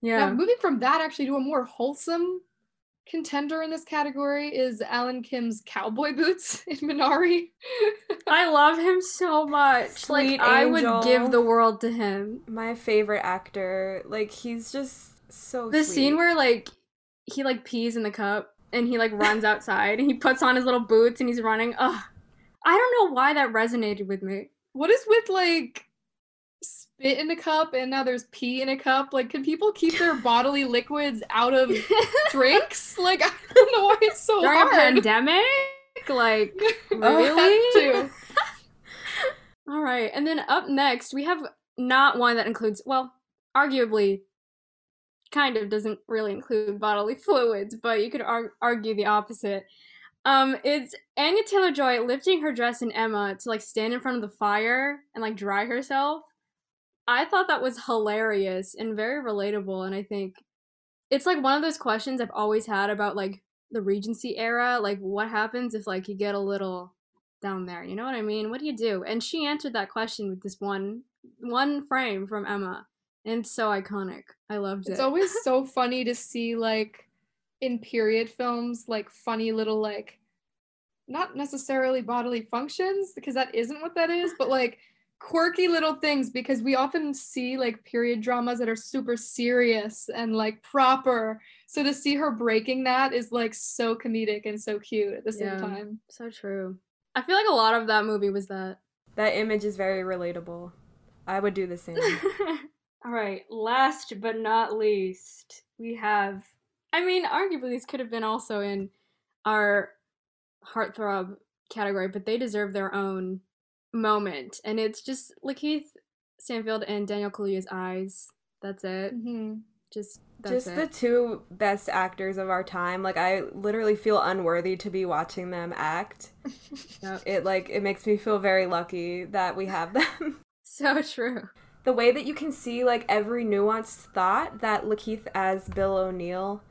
Yeah. 0.00 0.26
Now, 0.26 0.32
moving 0.32 0.56
from 0.60 0.78
that 0.80 1.02
actually 1.02 1.26
to 1.26 1.36
a 1.36 1.40
more 1.40 1.64
wholesome 1.64 2.40
contender 3.06 3.62
in 3.62 3.70
this 3.70 3.84
category 3.84 4.48
is 4.48 4.80
Alan 4.80 5.22
Kim's 5.22 5.62
cowboy 5.66 6.14
boots 6.14 6.64
in 6.66 6.76
Minari. 6.78 7.50
I 8.26 8.48
love 8.50 8.78
him 8.78 9.00
so 9.02 9.46
much. 9.46 9.90
Sweet 9.90 10.38
like 10.38 10.40
I 10.40 10.64
would 10.64 11.04
give 11.04 11.30
the 11.30 11.42
world 11.42 11.82
to 11.82 11.92
him. 11.92 12.40
my 12.46 12.74
favorite 12.74 13.20
actor. 13.22 14.02
Like 14.06 14.30
he's 14.30 14.72
just 14.72 15.12
so 15.30 15.68
The 15.70 15.84
sweet. 15.84 15.94
scene 15.94 16.16
where 16.16 16.34
like 16.34 16.70
he 17.26 17.42
like 17.44 17.64
pees 17.66 17.96
in 17.96 18.02
the 18.02 18.10
cup 18.10 18.54
and 18.72 18.88
he 18.88 18.96
like 18.96 19.12
runs 19.12 19.44
outside 19.52 19.98
and 20.00 20.10
he 20.10 20.14
puts 20.14 20.42
on 20.42 20.56
his 20.56 20.64
little 20.64 20.80
boots 20.80 21.20
and 21.20 21.28
he's 21.28 21.42
running. 21.42 21.74
Ugh. 21.78 22.02
I 22.64 22.70
don't 22.76 23.10
know 23.10 23.14
why 23.14 23.34
that 23.34 23.52
resonated 23.52 24.06
with 24.06 24.22
me. 24.22 24.48
What 24.76 24.90
is 24.90 25.04
with 25.06 25.28
like 25.28 25.86
spit 26.62 27.18
in 27.18 27.30
a 27.30 27.36
cup 27.36 27.74
and 27.74 27.90
now 27.90 28.02
there's 28.02 28.24
pee 28.24 28.62
in 28.62 28.68
a 28.68 28.76
cup? 28.76 29.12
Like, 29.12 29.30
can 29.30 29.44
people 29.44 29.72
keep 29.72 29.98
their 29.98 30.14
bodily 30.22 30.64
liquids 30.64 31.22
out 31.30 31.54
of 31.54 31.70
drinks? 32.30 32.98
Like, 32.98 33.22
I 33.24 33.30
don't 33.54 33.72
know 33.72 33.86
why 33.86 33.96
it's 34.02 34.20
so 34.20 34.40
During 34.40 34.62
a 34.62 34.70
pandemic? 34.70 35.44
Like 36.08 36.54
really? 36.90 38.10
All 39.68 39.80
right. 39.80 40.10
And 40.14 40.26
then 40.26 40.40
up 40.40 40.68
next, 40.68 41.14
we 41.14 41.24
have 41.24 41.38
not 41.78 42.18
one 42.18 42.36
that 42.36 42.46
includes, 42.46 42.82
well, 42.86 43.12
arguably 43.56 44.20
kind 45.32 45.56
of 45.56 45.68
doesn't 45.68 45.98
really 46.06 46.32
include 46.32 46.78
bodily 46.78 47.14
fluids, 47.14 47.74
but 47.74 48.04
you 48.04 48.10
could 48.10 48.20
ar- 48.20 48.52
argue 48.62 48.94
the 48.94 49.06
opposite. 49.06 49.64
Um, 50.26 50.56
it's 50.64 50.92
Anya 51.16 51.44
Taylor 51.44 51.70
Joy 51.70 52.04
lifting 52.04 52.42
her 52.42 52.52
dress 52.52 52.82
in 52.82 52.90
Emma 52.90 53.36
to 53.38 53.48
like 53.48 53.60
stand 53.60 53.94
in 53.94 54.00
front 54.00 54.16
of 54.16 54.28
the 54.28 54.36
fire 54.36 54.98
and 55.14 55.22
like 55.22 55.36
dry 55.36 55.66
herself. 55.66 56.22
I 57.06 57.24
thought 57.24 57.46
that 57.46 57.62
was 57.62 57.84
hilarious 57.86 58.74
and 58.76 58.96
very 58.96 59.22
relatable, 59.22 59.86
and 59.86 59.94
I 59.94 60.02
think 60.02 60.34
it's 61.10 61.26
like 61.26 61.40
one 61.40 61.54
of 61.54 61.62
those 61.62 61.78
questions 61.78 62.20
I've 62.20 62.32
always 62.34 62.66
had 62.66 62.90
about 62.90 63.14
like 63.14 63.40
the 63.70 63.80
Regency 63.80 64.36
era. 64.36 64.80
Like, 64.80 64.98
what 64.98 65.28
happens 65.28 65.74
if 65.74 65.86
like 65.86 66.08
you 66.08 66.16
get 66.16 66.34
a 66.34 66.40
little 66.40 66.92
down 67.40 67.64
there? 67.64 67.84
You 67.84 67.94
know 67.94 68.04
what 68.04 68.16
I 68.16 68.22
mean? 68.22 68.50
What 68.50 68.58
do 68.58 68.66
you 68.66 68.76
do? 68.76 69.04
And 69.04 69.22
she 69.22 69.46
answered 69.46 69.74
that 69.74 69.90
question 69.90 70.28
with 70.28 70.42
this 70.42 70.56
one 70.58 71.02
one 71.38 71.86
frame 71.86 72.26
from 72.26 72.46
Emma, 72.46 72.84
and 73.24 73.40
it's 73.40 73.52
so 73.52 73.68
iconic. 73.68 74.24
I 74.50 74.56
loved 74.56 74.88
it. 74.88 74.92
It's 74.92 75.00
always 75.00 75.32
so 75.44 75.64
funny 75.64 76.02
to 76.02 76.16
see 76.16 76.56
like 76.56 77.05
in 77.60 77.78
period 77.78 78.28
films 78.28 78.84
like 78.88 79.08
funny 79.10 79.52
little 79.52 79.80
like 79.80 80.18
not 81.08 81.36
necessarily 81.36 82.02
bodily 82.02 82.42
functions 82.42 83.12
because 83.14 83.34
that 83.34 83.54
isn't 83.54 83.80
what 83.80 83.94
that 83.94 84.10
is, 84.10 84.32
but 84.38 84.48
like 84.48 84.78
quirky 85.18 85.66
little 85.68 85.94
things 85.94 86.28
because 86.30 86.60
we 86.62 86.74
often 86.74 87.14
see 87.14 87.56
like 87.56 87.82
period 87.84 88.20
dramas 88.20 88.58
that 88.58 88.68
are 88.68 88.76
super 88.76 89.16
serious 89.16 90.10
and 90.14 90.34
like 90.36 90.60
proper. 90.62 91.40
So 91.68 91.82
to 91.84 91.94
see 91.94 92.16
her 92.16 92.30
breaking 92.30 92.84
that 92.84 93.12
is 93.12 93.30
like 93.32 93.54
so 93.54 93.94
comedic 93.94 94.42
and 94.46 94.60
so 94.60 94.78
cute 94.78 95.14
at 95.14 95.24
the 95.24 95.32
same 95.32 95.46
Yeah. 95.48 95.56
time. 95.58 96.00
so 96.08 96.28
true. 96.28 96.76
I 97.14 97.22
feel 97.22 97.36
like 97.36 97.48
a 97.48 97.54
lot 97.54 97.74
of 97.80 97.86
that 97.86 98.04
movie 98.04 98.30
was 98.30 98.48
that. 98.48 98.78
that 99.14 99.36
image 99.36 99.64
is 99.64 99.76
very 99.76 100.02
relatable. 100.02 100.72
I 101.26 101.40
would 101.40 101.54
do 101.54 101.66
the 101.66 101.78
same. 101.78 101.98
All 103.04 103.12
right, 103.12 103.42
last 103.48 104.12
but 104.20 104.38
not 104.38 104.76
least, 104.76 105.62
we 105.78 105.94
have. 105.94 106.44
I 106.92 107.04
mean, 107.04 107.24
arguably, 107.26 107.70
these 107.70 107.84
could 107.86 108.00
have 108.00 108.10
been 108.10 108.24
also 108.24 108.60
in 108.60 108.90
our 109.44 109.90
heartthrob 110.74 111.36
category, 111.70 112.08
but 112.08 112.26
they 112.26 112.38
deserve 112.38 112.72
their 112.72 112.94
own 112.94 113.40
moment. 113.92 114.60
And 114.64 114.78
it's 114.80 115.02
just 115.02 115.32
Lakeith 115.44 115.86
Stanfield 116.38 116.84
and 116.84 117.06
Daniel 117.06 117.30
Kaluuya's 117.30 117.66
eyes. 117.70 118.28
That's 118.62 118.84
it. 118.84 119.14
Mhm. 119.14 119.60
Just 119.92 120.20
that's 120.40 120.64
Just 120.64 120.66
it. 120.68 120.76
the 120.76 120.86
two 120.86 121.42
best 121.50 121.88
actors 121.88 122.36
of 122.38 122.50
our 122.50 122.62
time. 122.64 123.02
Like 123.02 123.16
I 123.16 123.40
literally 123.52 123.96
feel 123.96 124.20
unworthy 124.20 124.76
to 124.76 124.90
be 124.90 125.04
watching 125.06 125.50
them 125.50 125.72
act. 125.76 126.32
Yep. 127.02 127.22
It 127.26 127.44
like 127.44 127.68
it 127.70 127.82
makes 127.82 128.06
me 128.06 128.16
feel 128.16 128.38
very 128.38 128.66
lucky 128.66 129.24
that 129.24 129.56
we 129.56 129.66
have 129.66 129.92
them. 129.94 130.40
so 130.62 131.00
true. 131.02 131.48
the 131.84 131.92
way 131.92 132.10
that 132.10 132.26
you 132.26 132.34
can 132.34 132.50
see 132.52 132.84
like 132.84 133.04
every 133.08 133.44
nuanced 133.44 134.12
thought 134.12 134.60
that 134.60 134.84
Lakeith 134.84 135.26
as 135.34 135.68
Bill 135.68 135.96
O'Neal 135.96 136.62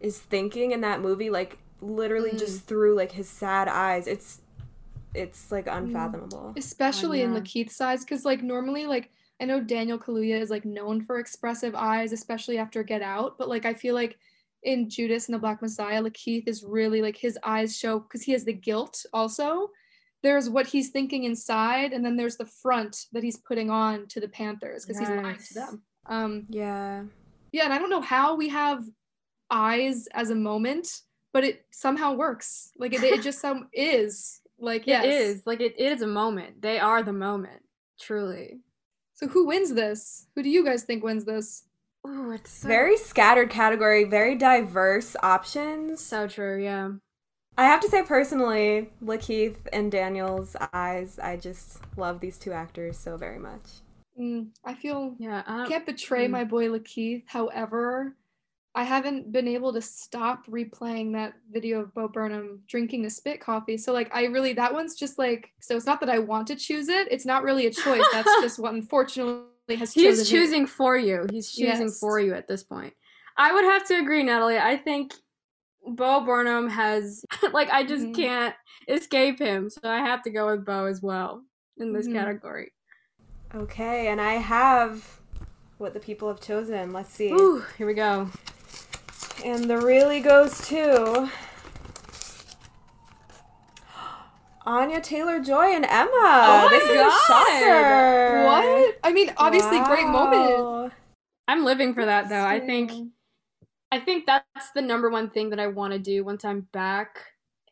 is 0.00 0.18
thinking 0.18 0.72
in 0.72 0.80
that 0.82 1.00
movie, 1.00 1.30
like 1.30 1.58
literally 1.80 2.30
Mm. 2.32 2.38
just 2.38 2.64
through 2.64 2.94
like 2.96 3.12
his 3.12 3.28
sad 3.28 3.68
eyes. 3.68 4.06
It's 4.06 4.40
it's 5.14 5.50
like 5.50 5.66
unfathomable. 5.66 6.54
especially 6.56 7.22
in 7.22 7.32
yeah. 7.34 7.40
Lakeith's 7.40 7.80
eyes, 7.80 8.04
because 8.04 8.24
like 8.24 8.42
normally, 8.42 8.86
like 8.86 9.10
I 9.40 9.44
know 9.44 9.60
Daniel 9.60 9.98
Kaluuya 9.98 10.38
is 10.40 10.50
like 10.50 10.64
known 10.64 11.02
for 11.02 11.18
expressive 11.18 11.74
eyes, 11.74 12.12
especially 12.12 12.58
after 12.58 12.82
Get 12.82 13.02
Out, 13.02 13.36
but 13.38 13.48
like 13.48 13.64
I 13.64 13.74
feel 13.74 13.94
like 13.94 14.18
in 14.62 14.88
Judas 14.90 15.26
and 15.26 15.34
the 15.34 15.38
Black 15.38 15.62
Messiah, 15.62 16.02
Lakeith 16.02 16.46
is 16.46 16.62
really 16.62 17.00
like 17.02 17.16
his 17.16 17.38
eyes 17.42 17.76
show 17.76 17.98
because 17.98 18.22
he 18.22 18.32
has 18.32 18.44
the 18.44 18.52
guilt 18.52 19.04
also. 19.12 19.70
There's 20.22 20.50
what 20.50 20.66
he's 20.66 20.90
thinking 20.90 21.24
inside, 21.24 21.92
and 21.94 22.04
then 22.04 22.16
there's 22.16 22.36
the 22.36 22.44
front 22.46 23.06
that 23.12 23.22
he's 23.24 23.38
putting 23.38 23.70
on 23.70 24.06
to 24.08 24.20
the 24.20 24.28
Panthers 24.28 24.84
because 24.84 25.00
he's 25.00 25.08
lying 25.08 25.38
to 25.38 25.54
them. 25.54 25.82
Um, 26.06 26.46
Yeah. 26.50 27.04
yeah, 27.52 27.64
and 27.64 27.72
I 27.72 27.78
don't 27.78 27.88
know 27.90 28.02
how 28.02 28.36
we 28.36 28.48
have 28.48 28.84
eyes 29.50 30.06
as 30.12 30.30
a 30.30 30.34
moment, 30.34 31.02
but 31.32 31.44
it 31.44 31.64
somehow 31.70 32.14
works. 32.14 32.70
Like 32.78 32.92
it, 32.92 33.02
it 33.02 33.22
just 33.22 33.40
some 33.40 33.68
is 33.72 34.40
like 34.58 34.86
yes. 34.86 35.04
It 35.04 35.10
is 35.10 35.42
like 35.46 35.60
it, 35.60 35.74
it 35.78 35.92
is 35.92 36.02
a 36.02 36.06
moment. 36.06 36.62
They 36.62 36.78
are 36.78 37.02
the 37.02 37.12
moment, 37.12 37.62
truly. 38.00 38.60
So 39.14 39.28
who 39.28 39.46
wins 39.46 39.74
this? 39.74 40.26
Who 40.34 40.42
do 40.42 40.48
you 40.48 40.64
guys 40.64 40.84
think 40.84 41.04
wins 41.04 41.24
this? 41.24 41.64
Ooh, 42.06 42.30
it's 42.32 42.50
so, 42.50 42.68
Very 42.68 42.96
scattered 42.96 43.50
category, 43.50 44.04
very 44.04 44.34
diverse 44.34 45.16
options. 45.22 46.00
so 46.02 46.26
true. 46.26 46.62
Yeah. 46.62 46.92
I 47.58 47.64
have 47.64 47.80
to 47.80 47.88
say 47.88 48.02
personally, 48.02 48.90
Lakeith 49.04 49.56
and 49.72 49.92
Daniel's 49.92 50.56
eyes, 50.72 51.18
I 51.18 51.36
just 51.36 51.80
love 51.98 52.20
these 52.20 52.38
two 52.38 52.52
actors 52.52 52.96
so 52.96 53.18
very 53.18 53.38
much. 53.38 53.82
Mm, 54.18 54.48
I 54.64 54.74
feel 54.74 55.14
Yeah. 55.18 55.42
I 55.46 55.66
can't 55.68 55.84
betray 55.84 56.26
mm. 56.26 56.30
my 56.30 56.44
boy 56.44 56.68
Lakeith. 56.68 57.24
However, 57.26 58.16
I 58.74 58.84
haven't 58.84 59.32
been 59.32 59.48
able 59.48 59.72
to 59.72 59.82
stop 59.82 60.46
replaying 60.46 61.12
that 61.14 61.34
video 61.50 61.80
of 61.80 61.92
Bo 61.92 62.06
Burnham 62.06 62.62
drinking 62.68 63.02
the 63.02 63.10
spit 63.10 63.40
coffee. 63.40 63.76
So 63.76 63.92
like 63.92 64.08
I 64.14 64.26
really 64.26 64.52
that 64.52 64.72
one's 64.72 64.94
just 64.94 65.18
like 65.18 65.50
so 65.60 65.76
it's 65.76 65.86
not 65.86 65.98
that 66.00 66.08
I 66.08 66.20
want 66.20 66.46
to 66.48 66.56
choose 66.56 66.88
it. 66.88 67.08
It's 67.10 67.26
not 67.26 67.42
really 67.42 67.66
a 67.66 67.70
choice. 67.72 68.06
That's 68.12 68.30
just 68.40 68.58
what 68.60 68.72
unfortunately 68.80 69.46
has 69.76 69.92
chosen 69.92 70.10
He's 70.10 70.18
me. 70.18 70.38
choosing 70.38 70.66
for 70.66 70.96
you. 70.96 71.26
He's 71.32 71.50
choosing 71.50 71.86
Yes. 71.88 71.98
for 71.98 72.20
you 72.20 72.32
at 72.34 72.46
this 72.46 72.62
point. 72.62 72.94
I 73.36 73.52
would 73.52 73.64
have 73.64 73.86
to 73.88 73.98
agree, 73.98 74.22
Natalie. 74.22 74.58
I 74.58 74.76
think 74.76 75.14
Bo 75.84 76.24
Burnham 76.24 76.68
has 76.68 77.24
like 77.52 77.70
I 77.70 77.82
just 77.84 78.06
Mhm. 78.06 78.14
can't 78.14 78.54
escape 78.86 79.40
him, 79.40 79.68
so 79.68 79.80
I 79.84 79.98
have 79.98 80.22
to 80.22 80.30
go 80.30 80.46
with 80.46 80.64
Bo 80.64 80.84
as 80.86 81.02
well 81.02 81.44
in 81.78 81.92
this 81.92 82.06
Mhm. 82.06 82.12
category. 82.12 82.72
Okay, 83.52 84.06
and 84.08 84.20
I 84.20 84.34
have 84.34 85.20
what 85.78 85.92
the 85.92 85.98
people 86.00 86.28
have 86.28 86.40
chosen. 86.40 86.92
Let's 86.92 87.10
see. 87.10 87.32
Ooh, 87.32 87.64
here 87.76 87.86
we 87.86 87.94
go. 87.94 88.28
And 89.44 89.64
the 89.70 89.74
Reelie 89.74 90.22
goes 90.22 90.66
to 90.68 91.30
Anya 94.66 95.00
Taylor 95.00 95.40
Joy 95.40 95.74
and 95.74 95.84
Emma. 95.84 96.10
Oh 96.14 96.64
my 96.66 96.68
this 96.70 96.84
is 96.84 96.90
a 96.90 96.94
God. 97.04 97.26
shocker. 97.26 98.44
What? 98.44 98.98
I 99.02 99.12
mean, 99.12 99.32
obviously 99.36 99.80
great 99.80 100.06
moment. 100.06 100.92
I'm 101.48 101.64
living 101.64 101.94
for 101.94 102.04
that 102.04 102.28
though. 102.28 102.44
I 102.44 102.60
think 102.60 102.92
I 103.90 103.98
think 103.98 104.26
that's 104.26 104.70
the 104.74 104.82
number 104.82 105.10
one 105.10 105.30
thing 105.30 105.50
that 105.50 105.58
I 105.58 105.66
want 105.68 105.92
to 105.94 105.98
do 105.98 106.22
once 106.22 106.44
I'm 106.44 106.68
back 106.72 107.18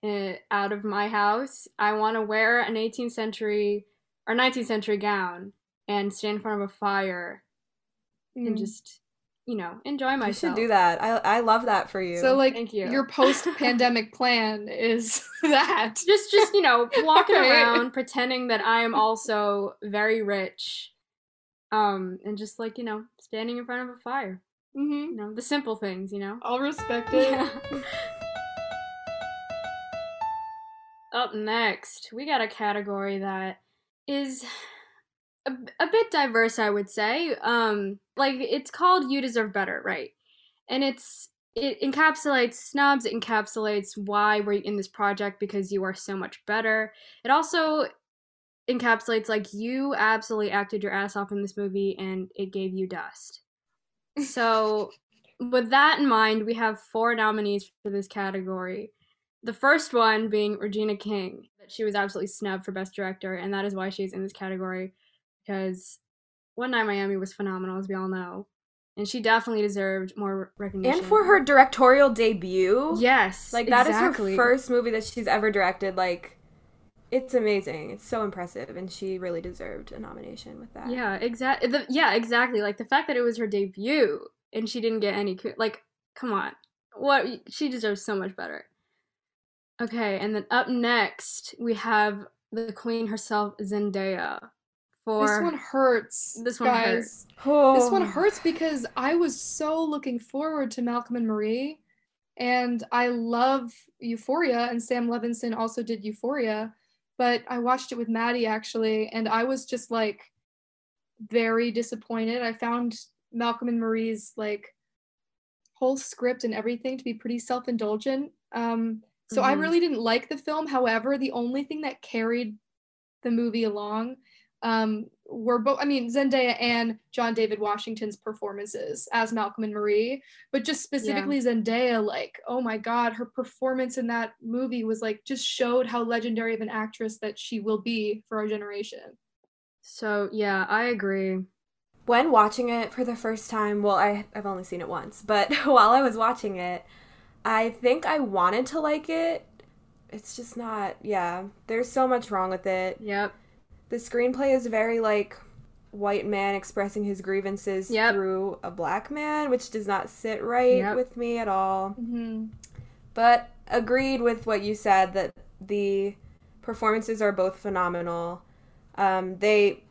uh, 0.02 0.33
out 0.50 0.72
of 0.72 0.83
my 0.85 1.09
house. 1.09 1.68
I 1.78 1.92
want 1.92 2.16
to 2.16 2.22
wear 2.22 2.61
an 2.61 2.74
18th 2.74 3.12
century 3.12 3.85
or 4.26 4.35
19th 4.35 4.66
century 4.66 4.96
gown 4.96 5.52
and 5.87 6.12
stand 6.12 6.37
in 6.37 6.42
front 6.42 6.62
of 6.62 6.70
a 6.70 6.72
fire 6.72 7.44
and 8.35 8.54
Mm. 8.54 8.59
just, 8.59 9.00
you 9.48 9.56
know, 9.56 9.80
enjoy 9.87 10.11
You 10.12 10.18
myself. 10.18 10.54
should 10.54 10.61
do 10.61 10.68
that. 10.68 11.02
I 11.02 11.16
I 11.38 11.40
love 11.40 11.64
that 11.64 11.88
for 11.90 12.02
you. 12.02 12.18
So 12.18 12.37
like 12.37 12.52
Thank 12.52 12.74
you. 12.74 12.90
your 12.90 13.06
post-pandemic 13.06 14.12
plan 14.18 14.68
is 14.68 15.26
that. 15.42 15.94
Just, 16.06 16.30
just 16.30 16.52
you 16.52 16.61
know, 16.61 16.88
walking 16.98 17.34
Right. 17.34 17.50
around 17.50 17.92
pretending 17.92 18.48
that 18.48 18.61
I 18.61 18.82
am 18.82 18.94
also 18.94 19.72
very 19.82 20.22
rich, 20.22 20.92
um, 21.72 22.18
and 22.26 22.37
just 22.37 22.58
like 22.58 22.76
you 22.76 22.84
know, 22.84 23.04
standing 23.18 23.56
in 23.56 23.64
front 23.64 23.88
of 23.88 23.96
a 23.96 23.98
fire. 24.00 24.42
Mm-hmm. 24.76 24.92
You 24.92 25.16
know, 25.16 25.32
the 25.32 25.40
simple 25.42 25.76
things. 25.76 26.12
You 26.12 26.18
know. 26.18 26.38
I'll 26.42 26.61
respect 26.61 27.14
it. 27.14 27.30
Yeah. 27.30 27.48
Up 31.14 31.34
next, 31.34 32.11
we 32.12 32.26
got 32.26 32.42
a 32.42 32.48
category 32.48 33.20
that 33.20 33.61
is 34.06 34.44
a, 35.48 35.84
a 35.84 35.90
bit 35.90 36.11
diverse, 36.11 36.58
I 36.58 36.70
would 36.70 36.90
say. 36.90 37.34
Um, 37.42 37.98
like 38.16 38.37
it's 38.38 38.70
called 38.70 39.11
"You 39.11 39.20
Deserve 39.20 39.52
Better," 39.52 39.82
right? 39.84 40.11
And 40.68 40.84
it's 40.84 41.30
it 41.54 41.80
encapsulates 41.80 42.54
snubs. 42.54 43.04
It 43.04 43.14
encapsulates 43.14 43.96
why 43.96 44.40
we're 44.40 44.61
in 44.61 44.76
this 44.76 44.88
project 44.88 45.40
because 45.40 45.72
you 45.72 45.82
are 45.84 45.94
so 45.94 46.16
much 46.16 46.44
better. 46.46 46.92
It 47.24 47.30
also 47.30 47.87
encapsulates 48.70 49.28
like 49.28 49.52
you 49.52 49.94
absolutely 49.96 50.50
acted 50.50 50.82
your 50.82 50.92
ass 50.92 51.16
off 51.16 51.32
in 51.32 51.40
this 51.40 51.56
movie 51.56 51.96
and 51.98 52.28
it 52.37 52.52
gave 52.52 52.74
you 52.74 52.87
dust. 52.87 53.40
So, 54.22 54.90
with 55.40 55.70
that 55.70 55.98
in 55.98 56.06
mind, 56.06 56.44
we 56.44 56.54
have 56.54 56.80
four 56.80 57.14
nominees 57.14 57.70
for 57.82 57.90
this 57.90 58.08
category. 58.08 58.92
The 59.44 59.52
first 59.52 59.94
one 59.94 60.28
being 60.28 60.58
Regina 60.58 60.96
King, 60.96 61.46
that 61.61 61.70
she 61.70 61.84
was 61.84 61.94
absolutely 61.94 62.26
snubbed 62.26 62.64
for 62.64 62.72
Best 62.72 62.94
Director, 62.94 63.37
and 63.37 63.54
that 63.54 63.64
is 63.64 63.74
why 63.74 63.88
she's 63.88 64.12
in 64.12 64.22
this 64.22 64.32
category 64.32 64.92
because 65.48 65.98
One 66.54 66.72
Night 66.72 66.84
Miami 66.84 67.16
was 67.16 67.32
phenomenal, 67.32 67.78
as 67.78 67.88
we 67.88 67.94
all 67.94 68.08
know, 68.08 68.46
and 68.96 69.08
she 69.08 69.20
definitely 69.20 69.62
deserved 69.62 70.12
more 70.16 70.52
recognition. 70.58 70.98
and 70.98 71.06
for 71.06 71.24
her 71.24 71.40
directorial 71.40 72.11
debut, 72.11 72.94
yes, 72.98 73.52
like 73.52 73.68
that 73.68 73.87
is 73.87 73.96
exactly. 73.96 74.32
her 74.32 74.37
first 74.37 74.70
movie 74.70 74.90
that 74.90 75.04
she's 75.04 75.26
ever 75.26 75.50
directed. 75.50 75.96
Like, 75.96 76.38
it's 77.11 77.32
amazing. 77.32 77.90
It's 77.90 78.06
so 78.06 78.22
impressive, 78.22 78.76
and 78.76 78.90
she 78.90 79.18
really 79.18 79.40
deserved 79.40 79.92
a 79.92 79.98
nomination 79.98 80.61
with 80.61 80.72
that. 80.74 80.90
Yeah, 80.90 81.14
exactly. 81.14 81.72
Yeah, 81.88 82.14
exactly. 82.14 82.61
Like 82.61 82.76
the 82.76 82.84
fact 82.84 83.08
that 83.08 83.16
it 83.16 83.22
was 83.22 83.38
her 83.38 83.46
debut 83.46 84.20
and 84.52 84.68
she 84.68 84.80
didn't 84.80 85.00
get 85.00 85.14
any 85.14 85.38
like, 85.56 85.82
come 86.14 86.32
on, 86.32 86.52
what 86.94 87.26
she 87.48 87.68
deserves 87.68 88.04
so 88.04 88.14
much 88.14 88.37
better. 88.37 88.66
Okay, 89.80 90.18
and 90.18 90.34
then 90.34 90.44
up 90.50 90.68
next 90.68 91.54
we 91.58 91.74
have 91.74 92.26
the 92.50 92.72
queen 92.72 93.06
herself, 93.06 93.54
Zendaya. 93.62 94.50
For 95.08 95.26
This 95.26 95.42
one 95.42 95.54
hurts. 95.58 96.40
This 96.44 96.60
one 96.60 96.68
guys. 96.68 97.26
Oh. 97.46 97.74
This 97.80 97.90
one 97.90 98.02
hurts 98.04 98.40
because 98.40 98.84
I 98.94 99.14
was 99.14 99.40
so 99.40 99.82
looking 99.82 100.18
forward 100.18 100.70
to 100.72 100.82
Malcolm 100.82 101.16
and 101.16 101.26
Marie, 101.26 101.78
and 102.36 102.84
I 102.92 103.08
love 103.08 103.72
Euphoria, 104.00 104.66
and 104.70 104.82
Sam 104.82 105.08
Levinson 105.08 105.56
also 105.56 105.82
did 105.82 106.04
Euphoria, 106.04 106.74
but 107.16 107.42
I 107.48 107.58
watched 107.58 107.90
it 107.90 107.96
with 107.96 108.08
Maddie 108.10 108.44
actually, 108.44 109.08
and 109.08 109.30
I 109.30 109.44
was 109.44 109.64
just 109.64 109.90
like 109.90 110.30
very 111.30 111.70
disappointed. 111.70 112.42
I 112.42 112.52
found 112.52 112.94
Malcolm 113.32 113.68
and 113.68 113.80
Marie's 113.80 114.34
like 114.36 114.74
whole 115.72 115.96
script 115.96 116.44
and 116.44 116.52
everything 116.52 116.98
to 116.98 117.04
be 117.04 117.14
pretty 117.14 117.38
self-indulgent. 117.38 118.30
Um, 118.52 119.02
so 119.32 119.42
I 119.42 119.54
Mhm. 119.54 119.60
really 119.60 119.80
didn't 119.80 120.00
like 120.00 120.28
the 120.28 120.36
film. 120.36 120.66
However, 120.66 121.16
the 121.16 121.32
only 121.32 121.64
thing 121.64 121.80
that 121.80 122.02
carried 122.02 122.58
the 123.22 123.30
movie 123.30 123.64
along 123.64 124.16
um, 124.62 125.06
were 125.26 125.58
both, 125.58 125.78
I 125.80 125.84
mean, 125.84 126.12
Zendaya 126.12 126.56
and 126.60 126.98
John 127.12 127.34
David 127.34 127.60
Washington's 127.60 128.16
performances 128.16 129.08
as 129.12 129.32
Malcolm 129.32 129.64
and 129.64 129.72
Marie, 129.72 130.22
but 130.52 130.64
just 130.64 130.82
specifically 130.82 131.38
Zendaya, 131.40 132.04
like, 132.04 132.40
oh 132.48 132.60
my 132.60 132.78
God, 132.78 133.12
her 133.12 133.26
performance 133.26 133.98
in 133.98 134.06
that 134.08 134.32
movie 134.42 134.84
was 134.84 135.02
like, 135.02 135.22
just 135.24 135.46
showed 135.46 135.86
how 135.86 136.02
legendary 136.02 136.54
of 136.54 136.60
an 136.60 136.70
actress 136.70 137.18
that 137.18 137.38
she 137.38 137.60
will 137.60 137.80
be 137.80 138.24
for 138.28 138.38
our 138.38 138.48
generation. 138.48 139.16
So 139.82 140.28
yeah, 140.32 140.66
I 140.68 140.84
agree. 140.84 141.44
when 142.06 142.30
watching 142.30 142.70
it 142.70 142.92
for 142.92 143.04
the 143.04 143.14
first 143.14 143.50
time, 143.50 143.82
well, 143.82 143.96
I, 143.96 144.24
I've 144.34 144.46
only 144.46 144.64
seen 144.64 144.80
it 144.80 144.88
once, 144.88 145.22
but 145.24 145.52
while 145.66 145.90
I 145.90 146.00
was 146.00 146.16
watching 146.16 146.56
it, 146.56 146.84
I 147.44 147.70
think 147.70 148.06
I 148.06 148.18
wanted 148.18 148.66
to 148.66 148.80
like 148.80 149.08
it. 149.10 149.46
It's 150.08 150.34
just 150.34 150.56
not, 150.56 150.96
yeah, 151.02 151.44
there's 151.66 151.90
so 151.90 152.08
much 152.08 152.30
wrong 152.30 152.48
with 152.48 152.66
it. 152.66 152.96
Yep. 153.00 153.34
The 153.88 153.96
screenplay 153.96 154.55
is 154.55 154.66
very 154.66 155.01
like 155.01 155.37
white 155.90 156.27
man 156.27 156.55
expressing 156.55 157.05
his 157.05 157.20
grievances 157.22 157.90
Yep. 157.90 158.14
through 158.14 158.59
a 158.62 158.70
black 158.70 159.11
man, 159.11 159.48
which 159.51 159.70
does 159.70 159.87
not 159.87 160.11
sit 160.11 160.42
right 160.42 160.77
Yep. 160.79 160.96
with 160.96 161.16
me 161.16 161.38
at 161.38 161.48
all. 161.48 161.90
Mm-hmm. 161.90 162.46
But 163.14 163.48
agreed 163.68 164.20
with 164.20 164.46
what 164.46 164.62
you 164.62 164.74
said 164.74 165.14
that 165.14 165.33
the 165.61 166.14
performances 166.62 167.22
are 167.22 167.33
both 167.33 167.57
phenomenal. 167.57 168.42
Um, 168.96 169.38
they 169.38 169.83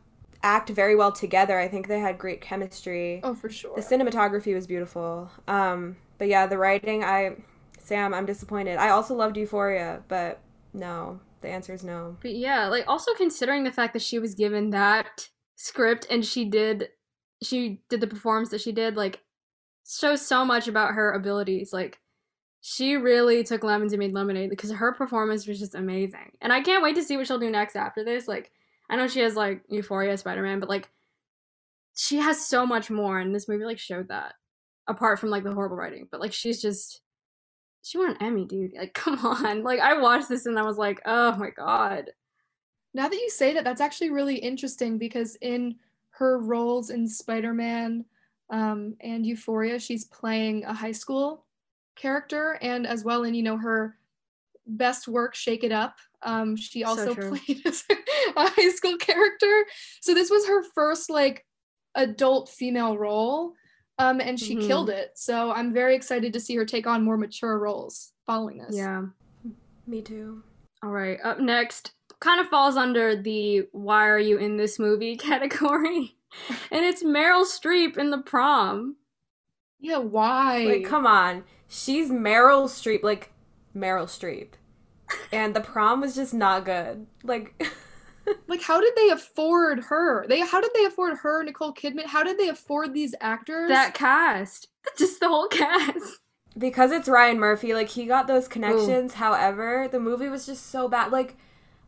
act 0.42 0.70
very 0.70 0.94
well 0.94 1.10
together. 1.10 1.58
I 1.58 1.66
think 1.66 1.88
they 1.88 1.98
had 1.98 2.16
great 2.18 2.40
chemistry. 2.40 3.20
Oh, 3.24 3.34
for 3.34 3.48
sure. 3.50 3.74
The 3.74 3.82
cinematography 3.82 4.54
was 4.54 4.66
beautiful. 4.68 5.30
Um, 5.48 5.96
but 6.16 6.28
yeah, 6.28 6.46
the 6.46 6.56
writing, 6.58 7.02
I, 7.02 7.36
Sam, 7.80 8.14
I'm 8.14 8.24
disappointed. 8.26 8.76
I 8.78 8.90
also 8.90 9.14
loved 9.14 9.36
Euphoria, 9.36 10.02
but 10.08 10.38
no, 10.72 11.18
the 11.40 11.48
answer 11.48 11.72
is 11.72 11.84
no. 11.84 12.16
But 12.20 12.34
yeah, 12.34 12.66
like 12.68 12.84
also 12.86 13.14
considering 13.14 13.64
the 13.64 13.72
fact 13.72 13.92
that 13.92 14.02
she 14.02 14.18
was 14.18 14.34
given 14.34 14.70
that 14.70 15.28
script 15.56 16.06
and 16.10 16.24
she 16.24 16.44
did 16.44 16.88
she 17.42 17.80
did 17.88 18.00
the 18.00 18.06
performance 18.06 18.50
that 18.50 18.60
she 18.60 18.72
did, 18.72 18.96
like 18.96 19.20
shows 19.88 20.26
so 20.26 20.44
much 20.44 20.68
about 20.68 20.94
her 20.94 21.12
abilities. 21.12 21.72
Like 21.72 21.98
she 22.60 22.96
really 22.96 23.44
took 23.44 23.62
lemons 23.62 23.92
and 23.92 24.00
made 24.00 24.12
lemonade 24.12 24.50
because 24.50 24.70
her 24.70 24.92
performance 24.92 25.46
was 25.46 25.58
just 25.58 25.74
amazing. 25.74 26.32
And 26.40 26.52
I 26.52 26.60
can't 26.60 26.82
wait 26.82 26.96
to 26.96 27.02
see 27.02 27.16
what 27.16 27.26
she'll 27.26 27.38
do 27.38 27.50
next 27.50 27.76
after 27.76 28.04
this. 28.04 28.26
Like, 28.26 28.50
I 28.90 28.96
know 28.96 29.06
she 29.06 29.20
has 29.20 29.36
like 29.36 29.62
Euphoria, 29.68 30.16
Spider 30.16 30.42
Man, 30.42 30.60
but 30.60 30.68
like, 30.68 30.88
she 31.94 32.16
has 32.18 32.46
so 32.46 32.64
much 32.64 32.90
more, 32.90 33.18
and 33.18 33.34
this 33.34 33.48
movie 33.48 33.64
like 33.64 33.78
showed 33.78 34.08
that. 34.08 34.34
Apart 34.86 35.18
from 35.18 35.28
like 35.30 35.44
the 35.44 35.52
horrible 35.52 35.76
writing, 35.76 36.08
but 36.10 36.20
like 36.20 36.32
she's 36.32 36.62
just 36.62 37.02
she 37.82 37.98
won 37.98 38.10
an 38.10 38.16
Emmy, 38.20 38.44
dude. 38.44 38.72
Like, 38.76 38.94
come 38.94 39.18
on. 39.24 39.62
Like, 39.62 39.80
I 39.80 40.00
watched 40.00 40.28
this 40.28 40.46
and 40.46 40.58
I 40.58 40.62
was 40.62 40.78
like, 40.78 41.00
oh 41.06 41.36
my 41.36 41.50
god. 41.50 42.10
Now 42.94 43.08
that 43.08 43.16
you 43.16 43.30
say 43.30 43.54
that, 43.54 43.64
that's 43.64 43.80
actually 43.80 44.10
really 44.10 44.36
interesting 44.36 44.98
because 44.98 45.36
in 45.36 45.76
her 46.10 46.38
roles 46.38 46.90
in 46.90 47.06
Spider 47.06 47.54
Man 47.54 48.04
um, 48.50 48.96
and 49.00 49.24
Euphoria, 49.24 49.78
she's 49.78 50.06
playing 50.06 50.64
a 50.64 50.72
high 50.74 50.92
school 50.92 51.44
character, 51.96 52.58
and 52.62 52.86
as 52.86 53.04
well 53.04 53.24
in 53.24 53.34
you 53.34 53.42
know 53.42 53.56
her 53.58 53.96
best 54.66 55.08
work, 55.08 55.34
Shake 55.34 55.64
It 55.64 55.72
Up. 55.72 55.96
Um, 56.22 56.56
she 56.56 56.84
also 56.84 57.14
true. 57.14 57.36
played 57.36 57.64
a 57.66 58.48
high 58.48 58.70
school 58.70 58.96
character. 58.96 59.66
So 60.00 60.14
this 60.14 60.30
was 60.30 60.46
her 60.46 60.62
first 60.74 61.10
like 61.10 61.44
adult 61.94 62.48
female 62.48 62.96
role, 62.96 63.52
um, 63.98 64.20
and 64.20 64.38
she 64.38 64.56
Mhm. 64.56 64.66
killed 64.66 64.90
it. 64.90 65.12
So 65.16 65.50
I'm 65.52 65.72
very 65.72 65.94
excited 65.94 66.32
to 66.32 66.40
see 66.40 66.54
her 66.56 66.64
take 66.64 66.86
on 66.86 67.02
more 67.04 67.16
mature 67.16 67.58
roles 67.58 68.12
following 68.26 68.58
this. 68.58 68.76
Yeah. 68.76 69.06
Me 69.86 70.02
too. 70.02 70.42
All 70.82 70.90
right. 70.90 71.18
Up 71.24 71.40
next, 71.40 71.92
kind 72.20 72.40
of 72.40 72.48
falls 72.48 72.76
under 72.76 73.16
the 73.16 73.68
"Why 73.72 74.06
are 74.08 74.18
you 74.18 74.38
in 74.38 74.56
this 74.56 74.78
movie?" 74.78 75.16
category, 75.28 76.16
and 76.70 76.84
it's 76.84 77.02
Meryl 77.02 77.44
Streep 77.44 77.96
in 77.96 78.10
the 78.10 78.18
prom. 78.18 78.96
Yeah. 79.80 79.98
Why? 79.98 80.64
Like, 80.64 80.84
come 80.84 81.06
on. 81.06 81.44
She's 81.68 82.10
Meryl 82.10 82.64
Streep, 82.64 83.02
like 83.02 83.32
Meryl 83.76 84.06
Streep. 84.06 84.52
And 85.32 85.54
the 85.56 85.60
prom 85.62 86.02
was 86.02 86.14
just 86.14 86.34
not 86.34 86.66
good. 86.66 87.06
Like, 87.24 87.54
like 88.46 88.62
how 88.62 88.80
did 88.80 88.94
they 88.96 89.10
afford 89.10 89.80
her 89.84 90.26
they 90.26 90.40
how 90.40 90.60
did 90.60 90.70
they 90.74 90.84
afford 90.84 91.16
her 91.18 91.42
nicole 91.42 91.72
kidman 91.72 92.06
how 92.06 92.22
did 92.22 92.38
they 92.38 92.48
afford 92.48 92.94
these 92.94 93.14
actors 93.20 93.68
That 93.68 93.94
cast, 93.94 94.68
just 94.98 95.20
the 95.20 95.28
whole 95.28 95.48
cast. 95.48 96.18
because 96.56 96.90
it's 96.92 97.08
Ryan 97.08 97.38
Murphy, 97.38 97.74
like, 97.74 97.90
he 97.90 98.06
got 98.06 98.26
those 98.26 98.48
connections. 98.48 99.14
However, 99.14 99.88
the 99.90 100.00
movie 100.00 100.28
was 100.28 100.44
just 100.46 100.70
so 100.70 100.88
bad. 100.88 101.12
Like, 101.12 101.36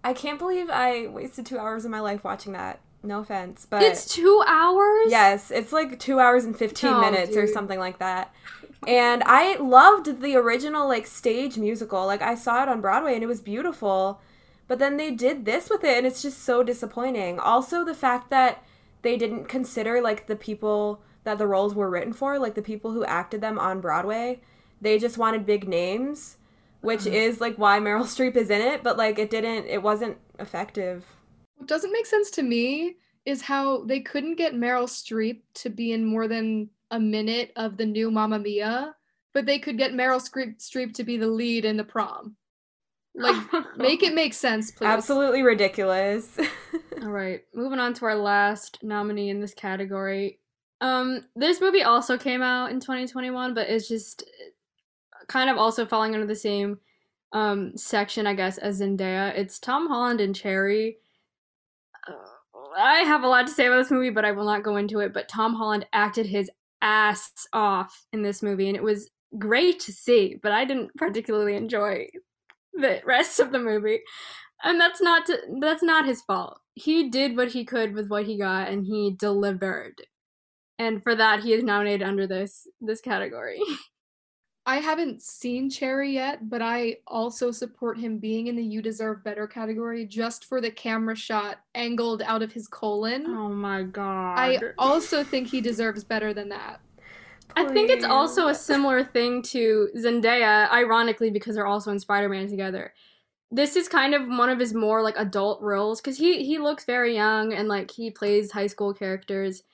I 0.04 0.12
can't 0.12 0.38
believe 0.38 0.70
I 0.70 1.06
wasted 1.08 1.44
two 1.46 1.58
hours 1.58 1.84
of 1.84 1.90
my 1.90 2.00
life 2.00 2.22
watching 2.22 2.52
that. 2.52 2.80
No 3.02 3.20
offense, 3.20 3.66
but. 3.68 3.82
It's 3.82 4.06
two 4.06 4.42
hours. 4.46 5.06
Yes, 5.08 5.50
it's 5.50 5.72
like 5.72 5.98
two 5.98 6.20
hours 6.20 6.44
and 6.44 6.56
15 6.56 6.90
Oh, 6.90 7.00
minutes 7.00 7.36
or 7.36 7.46
something 7.46 7.78
like 7.78 7.98
that. 7.98 8.32
And 8.86 9.22
I 9.26 9.56
loved 9.56 10.20
the 10.22 10.36
original 10.36 10.86
like 10.88 11.06
stage 11.06 11.56
musical. 11.58 12.06
Like 12.06 12.22
I 12.22 12.34
saw 12.34 12.62
it 12.62 12.68
on 12.68 12.80
Broadway 12.80 13.14
and 13.14 13.22
it 13.22 13.26
was 13.26 13.40
beautiful. 13.40 14.20
But 14.70 14.78
then 14.78 14.96
they 14.98 15.10
did 15.10 15.46
this 15.46 15.68
with 15.68 15.82
it 15.82 15.98
and 15.98 16.06
it's 16.06 16.22
just 16.22 16.44
so 16.44 16.62
disappointing. 16.62 17.40
Also 17.40 17.84
the 17.84 17.92
fact 17.92 18.30
that 18.30 18.62
they 19.02 19.16
didn't 19.16 19.46
consider 19.48 20.00
like 20.00 20.28
the 20.28 20.36
people 20.36 21.02
that 21.24 21.38
the 21.38 21.46
roles 21.48 21.74
were 21.74 21.90
written 21.90 22.12
for, 22.12 22.38
like 22.38 22.54
the 22.54 22.62
people 22.62 22.92
who 22.92 23.04
acted 23.04 23.40
them 23.40 23.58
on 23.58 23.80
Broadway. 23.80 24.40
They 24.80 24.96
just 24.96 25.18
wanted 25.18 25.44
big 25.44 25.66
names, 25.66 26.36
which 26.82 27.04
Uh-huh. 27.04 27.16
is 27.16 27.40
like 27.40 27.56
why 27.56 27.80
Meryl 27.80 28.04
Streep 28.14 28.36
is 28.36 28.48
in 28.48 28.60
it, 28.62 28.84
but 28.84 28.96
like 28.96 29.18
it 29.18 29.28
didn't 29.28 29.66
it 29.66 29.82
wasn't 29.82 30.18
effective. 30.38 31.04
what 31.56 31.66
doesn't 31.66 31.90
make 31.92 32.06
sense 32.06 32.30
to 32.30 32.42
me 32.44 32.94
is 33.26 33.42
how 33.42 33.82
they 33.84 33.98
couldn't 34.00 34.36
get 34.36 34.54
meryl 34.54 34.88
streep 34.88 35.42
to 35.54 35.68
be 35.68 35.90
in 35.92 36.04
more 36.04 36.26
than 36.28 36.70
a 36.92 37.00
minute 37.00 37.52
of 37.56 37.76
the 37.76 37.84
new 37.86 38.08
mamma 38.10 38.38
mia 38.38 38.94
but 39.34 39.44
they 39.46 39.58
could 39.58 39.76
get 39.76 39.92
meryl 39.92 40.22
streep, 40.28 40.56
streep 40.58 40.94
to 40.94 41.04
be 41.04 41.16
the 41.18 41.26
lead 41.40 41.64
in 41.66 41.76
the 41.76 41.84
prom 41.84 42.36
like 43.14 43.36
make 43.76 44.02
it 44.02 44.14
make 44.14 44.34
sense 44.34 44.70
please 44.76 44.86
Absolutely 44.86 45.42
ridiculous. 45.42 46.38
All 47.02 47.10
right, 47.10 47.42
moving 47.54 47.78
on 47.78 47.94
to 47.94 48.04
our 48.04 48.14
last 48.14 48.78
nominee 48.82 49.30
in 49.30 49.40
this 49.40 49.54
category. 49.54 50.38
Um, 50.80 51.26
this 51.36 51.60
movie 51.60 51.82
also 51.82 52.16
came 52.16 52.42
out 52.42 52.70
in 52.70 52.80
2021, 52.80 53.54
but 53.54 53.68
it's 53.68 53.88
just 53.88 54.24
kind 55.28 55.50
of 55.50 55.56
also 55.58 55.86
falling 55.86 56.14
under 56.14 56.26
the 56.26 56.34
same 56.34 56.78
um 57.32 57.76
section, 57.76 58.26
I 58.26 58.34
guess, 58.34 58.58
as 58.58 58.80
Zendaya. 58.80 59.36
It's 59.36 59.58
Tom 59.58 59.88
Holland 59.88 60.20
and 60.20 60.34
Cherry. 60.34 60.98
Uh, 62.08 62.14
I 62.76 63.00
have 63.00 63.22
a 63.22 63.28
lot 63.28 63.46
to 63.46 63.52
say 63.52 63.66
about 63.66 63.78
this 63.78 63.90
movie, 63.90 64.10
but 64.10 64.24
I 64.24 64.32
will 64.32 64.44
not 64.44 64.62
go 64.62 64.76
into 64.76 65.00
it. 65.00 65.12
But 65.12 65.28
Tom 65.28 65.54
Holland 65.54 65.86
acted 65.92 66.26
his 66.26 66.50
ass 66.82 67.46
off 67.52 68.06
in 68.12 68.22
this 68.22 68.42
movie, 68.42 68.68
and 68.68 68.76
it 68.76 68.82
was 68.82 69.10
great 69.38 69.80
to 69.80 69.92
see. 69.92 70.36
But 70.42 70.52
I 70.52 70.64
didn't 70.64 70.94
particularly 70.96 71.56
enjoy 71.56 72.08
the 72.74 73.00
rest 73.04 73.40
of 73.40 73.52
the 73.52 73.58
movie 73.58 74.00
and 74.62 74.80
that's 74.80 75.00
not 75.00 75.26
to, 75.26 75.38
that's 75.60 75.82
not 75.82 76.06
his 76.06 76.22
fault. 76.22 76.60
He 76.74 77.08
did 77.08 77.36
what 77.36 77.52
he 77.52 77.64
could 77.64 77.94
with 77.94 78.08
what 78.08 78.26
he 78.26 78.38
got, 78.38 78.68
and 78.68 78.84
he 78.84 79.16
delivered. 79.18 80.02
And 80.78 81.02
for 81.02 81.14
that, 81.14 81.40
he 81.40 81.52
is 81.52 81.64
nominated 81.64 82.06
under 82.06 82.26
this 82.26 82.66
this 82.80 83.00
category. 83.00 83.60
i 84.66 84.76
haven't 84.76 85.22
seen 85.22 85.70
cherry 85.70 86.12
yet 86.12 86.50
but 86.50 86.60
i 86.60 86.94
also 87.06 87.50
support 87.50 87.98
him 87.98 88.18
being 88.18 88.46
in 88.46 88.56
the 88.56 88.62
you 88.62 88.82
deserve 88.82 89.24
better 89.24 89.46
category 89.46 90.04
just 90.04 90.44
for 90.44 90.60
the 90.60 90.70
camera 90.70 91.16
shot 91.16 91.60
angled 91.74 92.20
out 92.22 92.42
of 92.42 92.52
his 92.52 92.68
colon 92.68 93.24
oh 93.26 93.48
my 93.48 93.82
god! 93.82 94.34
i 94.38 94.60
also 94.76 95.24
think 95.24 95.48
he 95.48 95.62
deserves 95.62 96.04
better 96.04 96.34
than 96.34 96.50
that 96.50 96.78
I 97.56 97.66
think 97.66 97.90
it's 97.90 98.04
also 98.04 98.48
a 98.48 98.54
similar 98.54 99.04
thing 99.04 99.42
to 99.42 99.88
Zendaya, 99.96 100.70
ironically, 100.70 101.30
because 101.30 101.54
they're 101.54 101.66
also 101.66 101.90
in 101.90 101.98
Spider 101.98 102.28
Man 102.28 102.48
together. 102.48 102.92
This 103.50 103.76
is 103.76 103.88
kind 103.88 104.14
of 104.14 104.28
one 104.28 104.48
of 104.48 104.58
his 104.58 104.74
more 104.74 105.02
like 105.02 105.16
adult 105.18 105.60
roles 105.60 106.00
because 106.00 106.18
he 106.18 106.44
he 106.44 106.58
looks 106.58 106.84
very 106.84 107.14
young 107.14 107.52
and 107.52 107.68
like 107.68 107.90
he 107.90 108.10
plays 108.10 108.52
high 108.52 108.68
school 108.68 108.94
characters, 108.94 109.64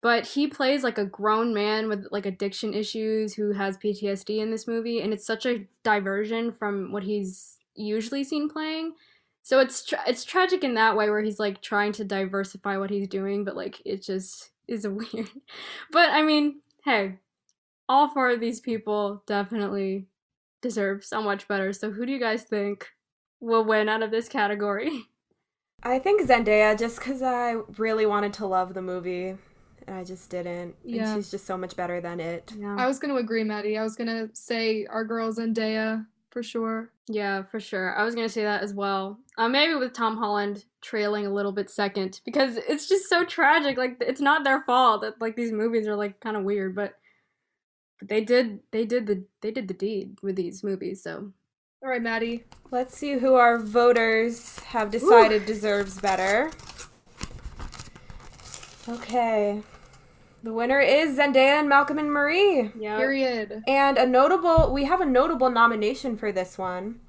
but 0.00 0.26
he 0.28 0.46
plays 0.46 0.84
like 0.84 0.98
a 0.98 1.04
grown 1.04 1.52
man 1.52 1.88
with 1.88 2.06
like 2.10 2.26
addiction 2.26 2.72
issues 2.72 3.34
who 3.34 3.52
has 3.52 3.76
PTSD 3.78 4.38
in 4.38 4.50
this 4.50 4.68
movie, 4.68 5.00
and 5.00 5.12
it's 5.12 5.26
such 5.26 5.44
a 5.44 5.66
diversion 5.82 6.52
from 6.52 6.92
what 6.92 7.02
he's 7.02 7.58
usually 7.74 8.24
seen 8.24 8.48
playing. 8.48 8.94
So 9.42 9.58
it's 9.58 9.84
tra- 9.84 10.04
it's 10.06 10.24
tragic 10.24 10.62
in 10.62 10.74
that 10.74 10.96
way 10.96 11.10
where 11.10 11.22
he's 11.22 11.40
like 11.40 11.60
trying 11.62 11.92
to 11.92 12.04
diversify 12.04 12.76
what 12.76 12.90
he's 12.90 13.08
doing, 13.08 13.44
but 13.44 13.56
like 13.56 13.82
it 13.84 14.02
just 14.02 14.50
is 14.68 14.86
weird. 14.88 15.30
But 15.90 16.10
I 16.10 16.22
mean, 16.22 16.60
hey, 16.84 17.18
all 17.88 18.08
four 18.08 18.30
of 18.30 18.40
these 18.40 18.60
people 18.60 19.22
definitely 19.26 20.06
deserve 20.62 21.04
so 21.04 21.22
much 21.22 21.48
better. 21.48 21.72
So 21.72 21.90
who 21.90 22.06
do 22.06 22.12
you 22.12 22.20
guys 22.20 22.42
think 22.42 22.88
will 23.40 23.64
win 23.64 23.88
out 23.88 24.02
of 24.02 24.10
this 24.10 24.28
category? 24.28 25.06
I 25.82 25.98
think 25.98 26.20
Zendaya 26.22 26.78
just 26.78 26.98
because 26.98 27.22
I 27.22 27.56
really 27.78 28.04
wanted 28.04 28.34
to 28.34 28.46
love 28.46 28.74
the 28.74 28.82
movie 28.82 29.36
and 29.86 29.96
I 29.96 30.04
just 30.04 30.28
didn't. 30.30 30.76
Yeah. 30.84 31.08
And 31.08 31.16
she's 31.16 31.30
just 31.30 31.46
so 31.46 31.56
much 31.56 31.74
better 31.74 32.00
than 32.00 32.20
it. 32.20 32.52
Yeah, 32.56 32.76
I 32.78 32.86
was 32.86 32.98
going 32.98 33.12
to 33.14 33.20
agree, 33.20 33.44
Maddie. 33.44 33.78
I 33.78 33.82
was 33.82 33.96
going 33.96 34.08
to 34.08 34.28
say 34.34 34.86
our 34.86 35.04
girl 35.04 35.32
Zendaya 35.32 36.06
for 36.30 36.42
sure. 36.42 36.90
yeah, 37.08 37.42
for 37.42 37.60
sure. 37.60 37.94
I 37.96 38.04
was 38.04 38.14
gonna 38.14 38.28
say 38.28 38.44
that 38.44 38.62
as 38.62 38.72
well. 38.72 39.18
Uh, 39.36 39.48
maybe 39.48 39.74
with 39.74 39.92
Tom 39.92 40.16
Holland 40.16 40.64
trailing 40.80 41.26
a 41.26 41.32
little 41.32 41.52
bit 41.52 41.68
second 41.70 42.20
because 42.24 42.56
it's 42.56 42.88
just 42.88 43.08
so 43.08 43.24
tragic. 43.24 43.76
Like 43.76 43.96
it's 44.00 44.20
not 44.20 44.44
their 44.44 44.62
fault 44.62 45.02
that 45.02 45.20
like 45.20 45.36
these 45.36 45.52
movies 45.52 45.86
are 45.86 45.96
like 45.96 46.20
kind 46.20 46.36
of 46.36 46.44
weird, 46.44 46.74
but 46.74 46.94
but 47.98 48.08
they 48.08 48.22
did 48.24 48.60
they 48.70 48.84
did 48.86 49.06
the 49.06 49.24
they 49.40 49.50
did 49.50 49.68
the 49.68 49.74
deed 49.74 50.18
with 50.22 50.36
these 50.36 50.62
movies. 50.64 51.02
So 51.02 51.32
All 51.82 51.90
right, 51.90 52.02
Maddie. 52.02 52.44
Let's 52.70 52.96
see 52.96 53.14
who 53.14 53.34
our 53.34 53.58
voters 53.58 54.58
have 54.60 54.90
decided 54.90 55.46
deserves 55.46 56.00
better. 56.00 56.50
Okay. 58.88 59.62
The 60.42 60.52
winner 60.52 60.80
is 60.80 61.18
Zendaya 61.18 61.60
and 61.60 61.68
Malcolm 61.68 61.98
and 61.98 62.12
Marie. 62.12 62.70
yeah, 62.78 62.96
Period. 62.96 63.62
And 63.66 63.98
a 63.98 64.06
notable, 64.06 64.72
we 64.72 64.84
have 64.84 65.00
a 65.00 65.06
notable 65.06 65.50
nomination 65.50 66.16
for 66.16 66.32
this 66.32 66.56
one. 66.56 67.00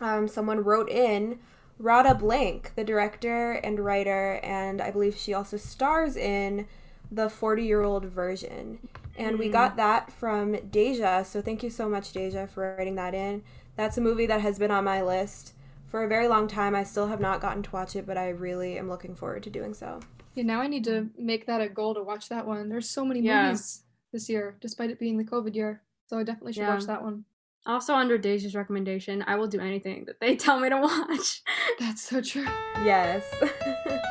Um, 0.00 0.28
someone 0.28 0.64
wrote 0.64 0.88
in 0.88 1.38
Radha 1.78 2.14
Blank, 2.14 2.72
the 2.74 2.84
director 2.84 3.52
and 3.52 3.80
writer, 3.80 4.40
and 4.42 4.80
I 4.80 4.90
believe 4.90 5.16
she 5.16 5.34
also 5.34 5.56
stars 5.56 6.16
in 6.16 6.66
the 7.10 7.28
40 7.28 7.62
year 7.64 7.82
old 7.82 8.06
version. 8.06 8.88
And 9.16 9.38
we 9.38 9.48
got 9.48 9.76
that 9.76 10.10
from 10.10 10.56
Deja, 10.70 11.22
so 11.22 11.40
thank 11.40 11.62
you 11.62 11.70
so 11.70 11.88
much, 11.88 12.12
Deja, 12.12 12.46
for 12.46 12.74
writing 12.76 12.96
that 12.96 13.14
in. 13.14 13.42
That's 13.76 13.98
a 13.98 14.00
movie 14.00 14.26
that 14.26 14.40
has 14.40 14.58
been 14.58 14.70
on 14.70 14.84
my 14.84 15.02
list 15.02 15.52
for 15.86 16.02
a 16.02 16.08
very 16.08 16.26
long 16.26 16.48
time. 16.48 16.74
I 16.74 16.82
still 16.82 17.08
have 17.08 17.20
not 17.20 17.40
gotten 17.40 17.62
to 17.62 17.70
watch 17.70 17.94
it, 17.94 18.06
but 18.06 18.16
I 18.16 18.30
really 18.30 18.76
am 18.76 18.88
looking 18.88 19.14
forward 19.14 19.44
to 19.44 19.50
doing 19.50 19.74
so. 19.74 20.00
Yeah, 20.34 20.42
now 20.44 20.60
I 20.60 20.66
need 20.66 20.84
to 20.84 21.08
make 21.16 21.46
that 21.46 21.60
a 21.60 21.68
goal 21.68 21.94
to 21.94 22.02
watch 22.02 22.28
that 22.28 22.46
one. 22.46 22.68
There's 22.68 22.88
so 22.90 23.04
many 23.04 23.20
Yeah. 23.20 23.44
movies 23.46 23.84
this 24.12 24.28
year, 24.28 24.56
despite 24.60 24.90
it 24.90 24.98
being 24.98 25.16
the 25.16 25.24
COVID 25.24 25.54
year. 25.54 25.82
So 26.06 26.18
I 26.18 26.24
definitely 26.24 26.52
should 26.54 26.62
Yeah. 26.62 26.74
watch 26.74 26.86
that 26.86 27.02
one. 27.02 27.24
Also 27.66 27.94
under 27.94 28.18
Deja's 28.18 28.54
recommendation, 28.54 29.22
I 29.26 29.36
will 29.36 29.46
do 29.46 29.60
anything 29.60 30.04
that 30.06 30.20
they 30.20 30.36
tell 30.44 30.58
me 30.60 30.68
to 30.68 30.76
watch. 30.80 31.42
That's 31.78 32.02
so 32.02 32.20
true. 32.20 32.46
Yes. 32.84 33.24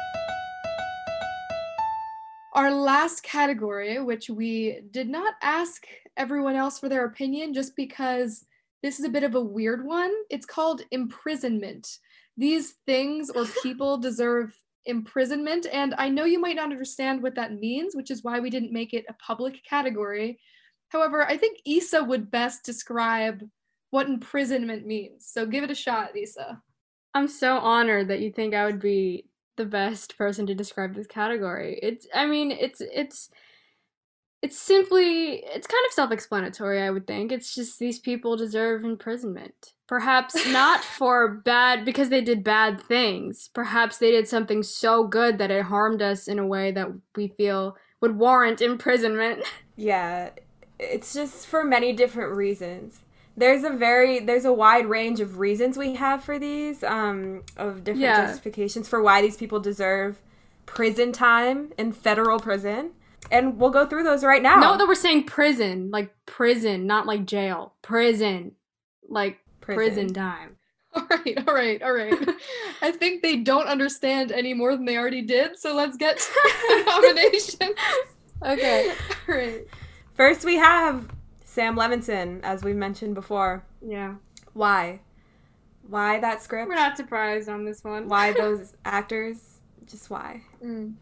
Our 2.54 2.72
last 2.72 3.24
category, 3.24 4.00
which 4.02 4.30
we 4.30 4.82
did 4.92 5.10
not 5.10 5.34
ask 5.42 5.86
everyone 6.18 6.56
else 6.56 6.80
for 6.80 6.88
their 6.88 7.04
opinion 7.06 7.54
just 7.54 7.76
because 7.76 8.46
this 8.84 9.00
is 9.00 9.06
a 9.06 9.10
bit 9.10 9.24
of 9.24 9.34
a 9.34 9.42
weird 9.44 9.84
one. 9.86 10.14
It's 10.30 10.46
called 10.46 10.84
imprisonment. 10.92 11.98
These 12.38 12.76
things 12.86 13.30
or 13.32 13.46
people 13.64 13.98
deserve 13.98 14.56
imprisonment. 14.86 15.68
And 15.72 15.94
I 15.98 16.10
know 16.10 16.26
you 16.26 16.40
might 16.40 16.56
not 16.56 16.72
understand 16.72 17.22
what 17.22 17.36
that 17.36 17.60
means, 17.60 17.96
which 17.96 18.12
is 18.12 18.24
why 18.24 18.40
we 18.40 18.50
didn't 18.50 18.74
make 18.74 18.94
it 18.94 19.06
a 19.10 19.14
public 19.14 19.64
category. 19.64 20.40
However, 20.90 21.26
I 21.26 21.38
think 21.38 21.60
Isa 21.66 22.04
would 22.04 22.30
best 22.30 22.64
describe 22.64 23.42
what 23.90 24.08
imprisonment 24.08 24.86
means. 24.86 25.28
So 25.28 25.46
give 25.46 25.64
it 25.64 25.72
a 25.72 25.76
shot, 25.76 26.16
Isa. 26.16 26.62
I'm 27.14 27.28
so 27.28 27.58
honored 27.58 28.08
that 28.08 28.22
you 28.22 28.32
think 28.32 28.54
I 28.54 28.66
would 28.66 28.80
be 28.80 29.26
the 29.56 29.66
best 29.66 30.18
person 30.18 30.48
to 30.48 30.56
describe 30.56 30.96
this 30.96 31.08
category. 31.08 31.80
It's 31.82 32.08
I 32.14 32.26
mean, 32.26 32.52
it's 32.52 32.82
it's 32.82 33.30
it's 34.44 34.60
simply 34.60 35.44
it's 35.46 35.66
kind 35.66 35.84
of 35.88 35.94
self-explanatory, 35.94 36.82
I 36.82 36.90
would 36.90 37.08
think. 37.08 37.32
It's 37.32 37.56
just 37.56 37.80
these 37.80 37.98
people 37.98 38.36
deserve 38.36 38.84
imprisonment. 38.84 39.74
Perhaps 39.88 40.46
not 40.50 40.84
for 40.98 41.30
bad 41.30 41.86
because 41.86 42.10
they 42.10 42.22
did 42.22 42.44
bad 42.44 42.82
things. 42.82 43.50
Perhaps 43.54 43.98
they 43.98 44.12
did 44.12 44.28
something 44.28 44.62
so 44.62 45.08
good 45.08 45.38
that 45.38 45.50
it 45.50 45.64
harmed 45.64 46.02
us 46.02 46.28
in 46.28 46.40
a 46.40 46.46
way 46.46 46.72
that 46.72 46.90
we 47.16 47.30
feel 47.30 47.78
would 48.02 48.18
warrant 48.18 48.62
imprisonment. 48.62 49.44
Yeah, 49.78 50.32
it's 50.78 51.14
just 51.14 51.48
for 51.48 51.64
many 51.64 51.94
different 51.94 52.36
reasons 52.36 53.02
there's 53.36 53.64
a 53.64 53.70
very 53.70 54.20
there's 54.20 54.46
a 54.46 54.54
wide 54.54 54.86
range 54.86 55.20
of 55.20 55.40
reasons 55.40 55.78
we 55.78 55.96
have 55.96 56.24
for 56.24 56.38
these 56.38 56.84
um 56.84 57.42
of 57.58 57.84
different 57.84 58.02
yeah. 58.02 58.28
justifications 58.28 58.88
for 58.88 59.02
why 59.02 59.22
these 59.22 59.38
people 59.38 59.60
deserve 59.60 60.22
prison 60.66 61.12
time 61.12 61.74
in 61.78 61.92
federal 61.92 62.40
prison 62.40 62.92
and 63.32 63.58
we'll 63.60 63.70
go 63.70 63.86
through 63.86 64.04
those 64.04 64.24
right 64.24 64.42
now 64.42 64.60
no 64.60 64.78
that 64.78 64.88
we're 64.88 64.96
saying 64.96 65.24
prison 65.24 65.90
like 65.92 66.14
prison 66.26 66.86
not 66.88 67.06
like 67.06 67.26
jail 67.26 67.74
prison 67.82 68.52
like 69.10 69.40
prison, 69.62 69.94
prison 69.94 70.14
time 70.14 70.58
all 70.94 71.06
right 71.10 71.38
all 71.48 71.54
right 71.54 71.82
all 71.82 71.94
right 71.94 72.14
i 72.82 72.92
think 72.92 73.22
they 73.22 73.38
don't 73.38 73.68
understand 73.68 74.32
any 74.32 74.54
more 74.54 74.76
than 74.76 74.86
they 74.86 74.98
already 74.98 75.22
did 75.22 75.58
so 75.58 75.76
let's 75.76 75.98
get 75.98 76.18
to 76.18 76.34
the 76.68 76.84
nomination 76.86 77.76
okay 78.44 78.94
all 79.28 79.36
right 79.36 79.66
first 80.16 80.46
we 80.46 80.58
have 80.58 81.08
Sam 81.54 81.76
Levinson, 81.76 82.40
as 82.42 82.64
we 82.64 82.74
mentioned 82.74 83.14
before. 83.14 83.64
Yeah. 83.80 84.16
Why? 84.54 85.02
Why 85.88 86.20
that 86.20 86.42
script? 86.42 86.68
We're 86.68 86.74
not 86.74 86.98
surprised 86.98 87.48
on 87.48 87.64
this 87.64 87.84
one. 87.84 88.08
why 88.10 88.34
those 88.34 88.74
actors? 88.86 89.60
Just 89.86 90.10
why? 90.10 90.42
Mm. 90.66 90.96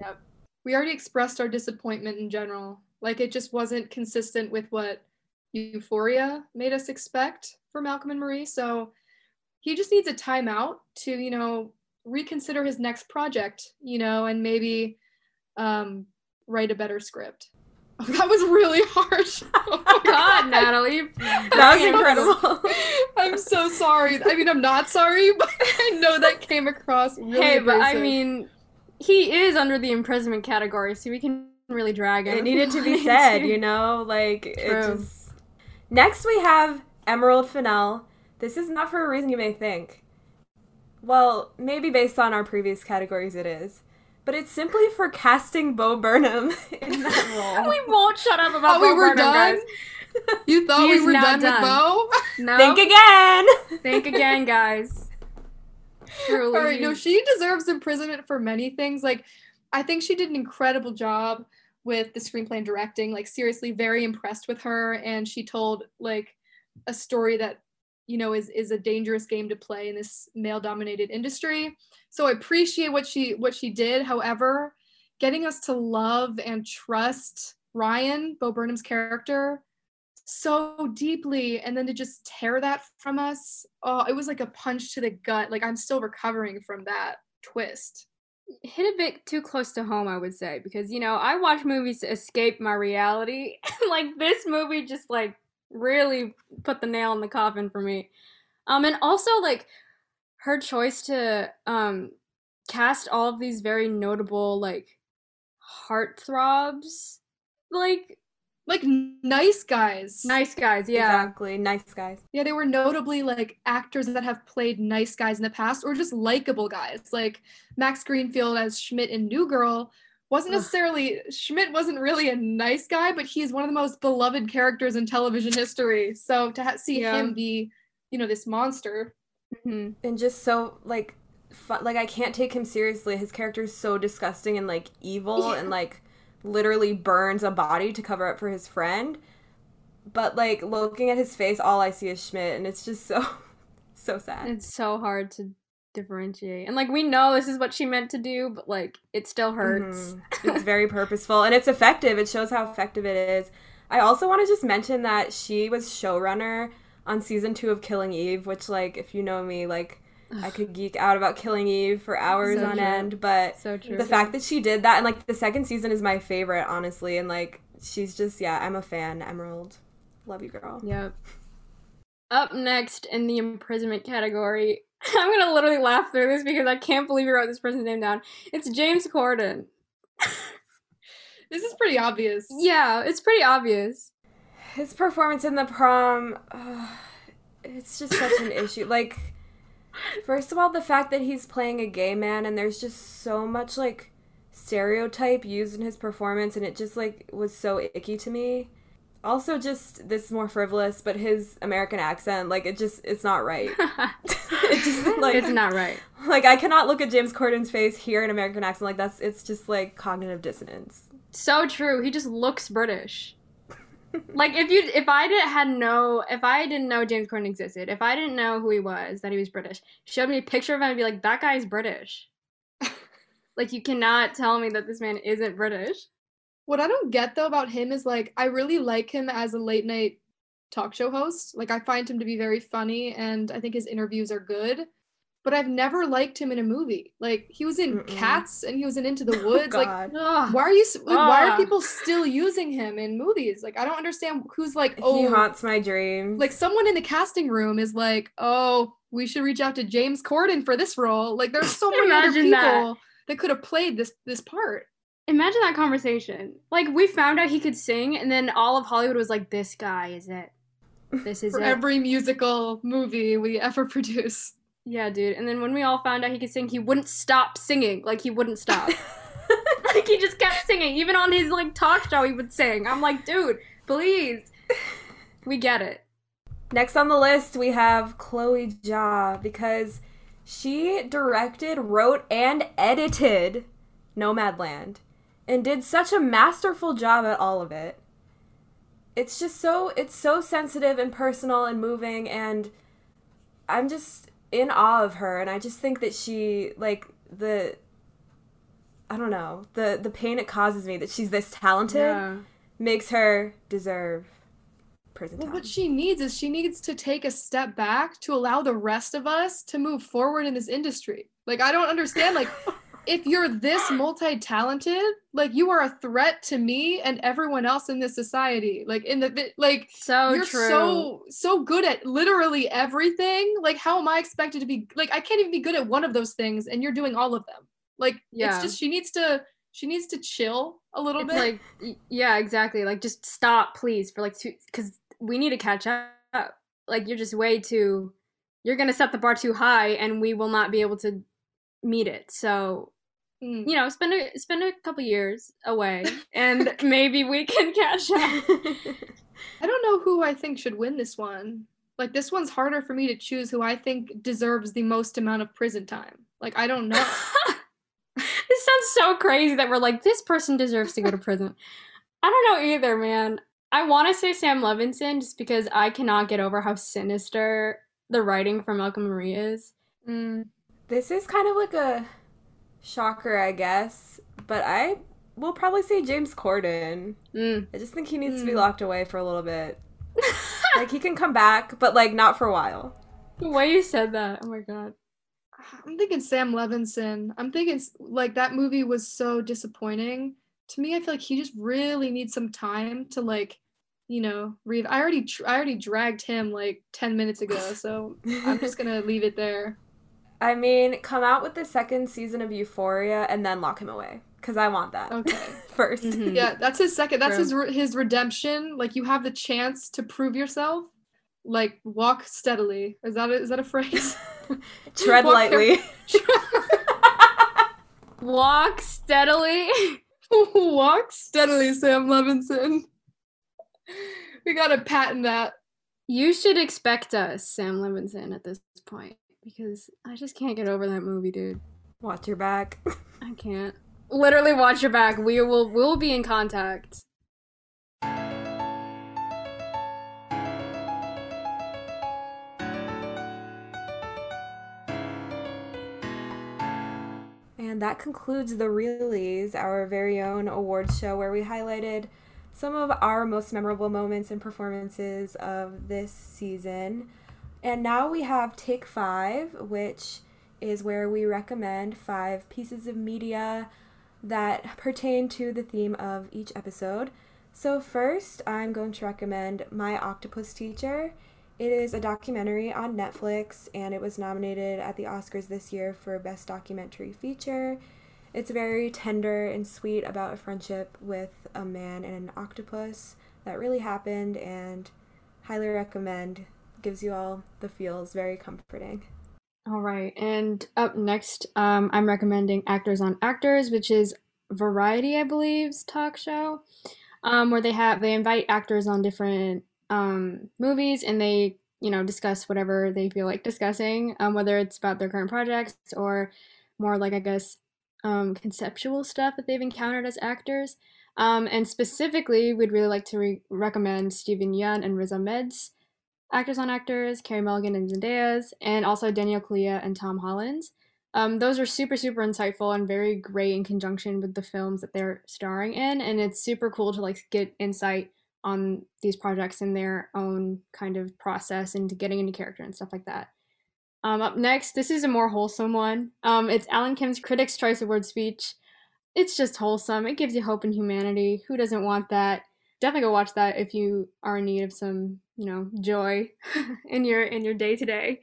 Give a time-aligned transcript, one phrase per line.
[0.00, 0.18] Yep.
[0.64, 2.80] We already expressed our disappointment in general.
[3.00, 5.02] Like it just wasn't consistent with what
[5.52, 8.46] Euphoria made us expect for Malcolm and Marie.
[8.46, 8.92] So
[9.60, 11.72] he just needs a timeout to, you know,
[12.04, 14.98] reconsider his next project, you know, and maybe
[15.56, 16.06] um,
[16.46, 17.50] write a better script.
[18.00, 19.42] Oh, That was really harsh.
[19.72, 21.08] Oh God, Natalie.
[21.18, 22.70] That was incredible.
[23.16, 24.20] I'm so sorry.
[24.24, 27.94] I mean, I'm not sorry, but I know that came across really Hey, but I
[27.94, 28.48] mean,
[29.00, 32.38] he is under the imprisonment category, so we can really drag him.
[32.38, 34.04] It needed to be said, you know?
[34.06, 34.52] Like, True.
[34.54, 35.32] it just.
[35.90, 38.06] Next, we have Emerald Fennell.
[38.38, 40.04] This is not for a reason you may think.
[41.02, 43.82] Well, maybe based on our previous categories, it is
[44.24, 47.68] but it's simply for casting Bo Burnham in that role.
[47.68, 49.54] we won't shut up about oh, Bo we were Burnham, done?
[49.56, 49.62] guys.
[50.46, 52.10] You thought we were done, done, with Bo?
[52.38, 52.56] No.
[52.56, 53.46] Think again.
[53.82, 55.09] Think again, guys.
[56.26, 56.58] Truly.
[56.58, 59.02] All right, no, she deserves imprisonment for many things.
[59.02, 59.24] Like,
[59.72, 61.44] I think she did an incredible job
[61.84, 63.12] with the screenplay and directing.
[63.12, 66.36] Like, seriously, very impressed with her, and she told like
[66.86, 67.60] a story that
[68.06, 71.76] you know is is a dangerous game to play in this male-dominated industry
[72.10, 74.04] so I appreciate what she what she did.
[74.04, 74.74] However,
[75.20, 79.62] getting us to love and trust Ryan, Bo Burnham's character,
[80.30, 84.46] so deeply, and then to just tear that from us, oh, it was like a
[84.46, 85.50] punch to the gut.
[85.50, 88.06] Like I'm still recovering from that twist.
[88.62, 91.64] Hit a bit too close to home, I would say, because you know I watch
[91.64, 93.56] movies to escape my reality.
[93.90, 95.36] like this movie just like
[95.70, 98.10] really put the nail in the coffin for me.
[98.66, 99.66] Um, and also like
[100.38, 102.10] her choice to um
[102.68, 104.96] cast all of these very notable like
[105.88, 107.18] heartthrobs
[107.70, 108.18] like
[108.70, 108.82] like
[109.22, 114.24] nice guys nice guys yeah exactly nice guys yeah they were notably like actors that
[114.24, 117.42] have played nice guys in the past or just likable guys like
[117.76, 119.92] max greenfield as schmidt in new girl
[120.30, 121.32] wasn't necessarily Ugh.
[121.32, 125.04] schmidt wasn't really a nice guy but he's one of the most beloved characters in
[125.04, 127.16] television history so to ha- see yeah.
[127.16, 127.70] him be
[128.10, 129.14] you know this monster
[129.66, 130.06] Mm-hmm.
[130.06, 131.14] And just so like
[131.50, 133.16] fun, like I can't take him seriously.
[133.16, 135.60] His character is so disgusting and like evil yeah.
[135.60, 136.02] and like
[136.42, 139.18] literally burns a body to cover up for his friend.
[140.12, 143.24] But like looking at his face, all I see is Schmidt, and it's just so
[143.94, 144.48] so sad.
[144.48, 145.50] It's so hard to
[145.92, 146.66] differentiate.
[146.66, 149.52] And like we know this is what she meant to do, but like it still
[149.52, 150.12] hurts.
[150.12, 150.50] Mm-hmm.
[150.50, 152.18] It's very purposeful and it's effective.
[152.18, 153.50] It shows how effective it is.
[153.90, 156.70] I also want to just mention that she was showrunner
[157.06, 160.00] on season two of Killing Eve, which like if you know me, like
[160.42, 162.84] I could geek out about Killing Eve for hours so on true.
[162.84, 163.20] end.
[163.20, 163.96] But so true.
[163.96, 167.18] the fact that she did that and like the second season is my favorite, honestly,
[167.18, 169.22] and like she's just yeah, I'm a fan.
[169.22, 169.78] Emerald,
[170.26, 170.80] love you, girl.
[170.84, 171.14] Yep.
[172.30, 174.82] Up next in the imprisonment category,
[175.16, 178.00] I'm gonna literally laugh through this because I can't believe you wrote this person's name
[178.00, 178.22] down.
[178.52, 179.64] It's James Corden.
[181.50, 182.46] this is pretty obvious.
[182.50, 184.12] Yeah, it's pretty obvious
[184.74, 186.86] his performance in the prom, uh,
[187.64, 188.86] it's just such an issue.
[188.86, 189.18] Like,
[190.24, 193.46] first of all, the fact that he's playing a gay man and there's just so
[193.46, 194.10] much like
[194.52, 198.68] stereotype used in his performance, and it just like was so icky to me.
[199.22, 203.70] Also, just this more frivolous, but his American accent, like it just it's not right.
[203.78, 205.98] it just like it's not right.
[206.26, 209.42] Like I cannot look at James Corden's face, hear an American accent like that's it's
[209.42, 211.02] just like cognitive dissonance.
[211.32, 212.02] So true.
[212.02, 213.36] He just looks British.
[214.34, 217.88] Like if you if I didn't had no if I didn't know James Corden existed,
[217.88, 220.74] if I didn't know who he was, that he was British, showed me a picture
[220.74, 222.28] of him, I'd be like, that guy's British.
[223.56, 225.96] like you cannot tell me that this man isn't British.
[226.66, 229.58] What I don't get though about him is like I really like him as a
[229.58, 230.18] late night
[230.70, 231.56] talk show host.
[231.56, 234.86] Like I find him to be very funny and I think his interviews are good.
[235.42, 237.14] But I've never liked him in a movie.
[237.18, 238.06] Like he was in Mm-mm.
[238.06, 239.74] Cats and he was in Into the Oh, Woods.
[239.74, 240.52] like Ugh.
[240.52, 243.62] why are you s- like, why are people still using him in movies?
[243.62, 246.38] Like I don't understand who's like oh he haunts my dreams.
[246.38, 250.22] like someone in the casting room is like, "Oh, we should reach out to James
[250.22, 252.94] Corden for this role." Like there's so many other people that.
[253.28, 254.86] that, could have played this this part.
[255.26, 256.56] Imagine that conversation.
[256.70, 259.74] Like we found out he could sing, and then all of Hollywood was like, "This
[259.74, 260.50] guy is it.
[261.12, 264.52] This is For it." every musical movie we ever produce.
[264.84, 265.36] Yeah, dude.
[265.36, 268.02] And then when we all found out he could sing, he wouldn't stop singing.
[268.04, 268.88] Like he wouldn't stop.
[269.94, 270.96] like he just kept singing.
[270.96, 272.86] Even on his like talk show, he would sing.
[272.86, 274.50] I'm like, dude, please.
[275.44, 276.04] We get it.
[276.72, 280.00] Next on the list, we have Chloe Zhao because
[280.44, 283.64] she directed, wrote, and edited
[284.16, 284.96] Nomadland
[285.48, 287.98] and did such a masterful job at all of it.
[289.16, 292.70] It's just so it's so sensitive and personal and moving and
[293.68, 297.76] I'm just in awe of her and I just think that she like the
[299.08, 302.36] I don't know, the the pain it causes me that she's this talented Yeah.
[302.78, 304.26] makes her deserve
[305.14, 305.54] prison Well, time.
[305.54, 309.14] what she needs is she needs to take a step back to allow the rest
[309.14, 311.28] of us to move forward in this industry.
[311.46, 312.48] Like I don't understand like
[313.06, 315.00] if you're this multi-talented,
[315.32, 318.84] like you are a threat to me and everyone else in this society.
[318.86, 320.68] Like in the like So you're true.
[320.68, 323.54] so so good at literally everything.
[323.62, 326.04] Like how am I expected to be like I can't even be good at one
[326.04, 327.66] of those things and you're doing all of them.
[327.98, 328.54] Like Yeah.
[328.54, 329.42] it's just she needs to
[329.72, 331.60] she needs to chill a little it's bit.
[331.82, 335.86] like yeah exactly like just stop please for like two because we need to catch
[335.86, 336.10] up
[336.88, 338.12] like you're just way too
[338.64, 341.22] you're gonna set the bar too high and we will not be able to
[341.82, 342.92] meet it so
[343.42, 343.66] Mm.
[343.66, 346.04] you know spend a spend a couple years away
[346.34, 348.44] and maybe we can catch up
[349.62, 351.64] I don't know who I think should win this one.
[351.98, 355.40] Like this one's harder for me to choose who I think deserves the most amount
[355.40, 356.26] of prison time.
[356.42, 357.02] Like I don't know.
[358.16, 361.54] this sounds so crazy that we're like this person deserves to go to prison
[362.22, 363.40] i don't know either man
[363.72, 367.78] i want to say sam levinson just because i cannot get over how sinister
[368.10, 369.72] the writing from malcolm marie is
[370.08, 370.46] Mm.
[370.90, 372.04] This is kind of like a
[372.82, 374.96] shocker, I guess, but I
[375.36, 377.14] will probably say James Corden.
[377.34, 377.68] Mm.
[377.72, 378.58] I just think he needs to be Hmm.
[378.58, 379.80] locked away for a little bit.
[380.76, 382.96] like he can come back, but like not for a while.
[383.38, 384.94] The way you said that, oh my god.
[385.86, 387.30] I'm thinking Sam Levinson.
[387.38, 390.34] I'm thinking like that movie was so disappointing.
[390.70, 393.58] To me, I feel like he just really needs some time to like,
[394.08, 394.86] you know, read.
[394.86, 399.00] I already tr- I already dragged him like 10 minutes ago, so I'm just gonna
[399.06, 399.78] leave it there.
[400.40, 404.22] I mean, come out with the second season of Euphoria and then lock him away
[404.36, 405.36] because I want that Okay.
[405.76, 406.34] 1st Mhm.
[406.34, 407.20] Yeah, that's his second.
[407.20, 407.44] That's True.
[407.44, 408.76] his re- his redemption.
[408.78, 410.84] Like you have the chance to prove yourself.
[411.44, 412.98] Like walk steadily.
[413.02, 414.16] Is that a, is that a phrase?
[414.96, 415.78] Tread Walk lightly.
[418.22, 419.68] Walk steadily.
[420.54, 422.82] walk steadily, Sam Levinson.
[424.44, 425.54] We gotta patent that.
[426.06, 429.16] You should expect us, Sam Levinson, at this point.
[429.56, 431.60] Because I just can't get over that movie, dude.
[432.00, 432.78] Watch your back.
[433.22, 433.74] I can't.
[434.10, 435.18] Literally watch your back.
[435.18, 437.02] We will we'll be in contact.
[447.58, 452.06] And that concludes the Reelies, our very own awards show where we highlighted
[452.52, 457.08] some of our most memorable moments and performances of this season.
[457.62, 460.20] And now we have Take Five, which
[460.60, 463.68] is where we recommend five pieces of media
[464.22, 467.10] that pertain to the theme of each episode.
[467.52, 471.12] So, first, I'm going to recommend My Octopus Teacher.
[471.58, 475.92] It is a documentary on Netflix and it was nominated at the Oscars this year
[475.92, 477.78] for Best Documentary Feature.
[478.32, 483.58] It's very tender and sweet about a friendship with a man and an octopus that
[483.58, 484.90] really happened and
[485.42, 486.46] highly recommend.
[486.82, 489.02] Gives you all the feels, very comforting.
[489.66, 494.14] All right, and up next, um, I'm recommending Actors on Actors, which is
[494.50, 496.62] Variety, I believe's talk show,
[497.22, 502.04] um, where they have they invite actors on different um, movies and they you know,
[502.04, 506.30] discuss whatever they feel like discussing, um, whether it's about their current projects or
[506.78, 507.56] more like, I guess,
[508.04, 510.76] um, conceptual stuff that they've encountered as actors.
[511.16, 515.72] Um, and specifically, we'd really like to re- recommend Stephen Yeun and Riz Ahmed's
[516.32, 520.72] Actors on Actors, Carey Mulligan and Zendaya's, and also Daniel Kaluuya and Tom Holland's.
[521.12, 524.92] Um, those are super, super insightful and very great in conjunction with the films that
[524.92, 528.10] they're starring in, and it's super cool to like get insight
[528.44, 532.92] on these projects in their own kind of process and getting into character and stuff
[532.92, 533.28] like that.
[534.02, 536.12] Um, up next, this is a more wholesome one.
[536.22, 538.54] Um, it's Alan Kim's Critics' Choice Award speech.
[539.14, 540.06] It's just wholesome.
[540.06, 541.42] It gives you hope in humanity.
[541.48, 542.42] Who doesn't want that?
[542.80, 546.30] Definitely go watch that if you are in need of some, you know, joy
[546.88, 548.20] in your in your day to day.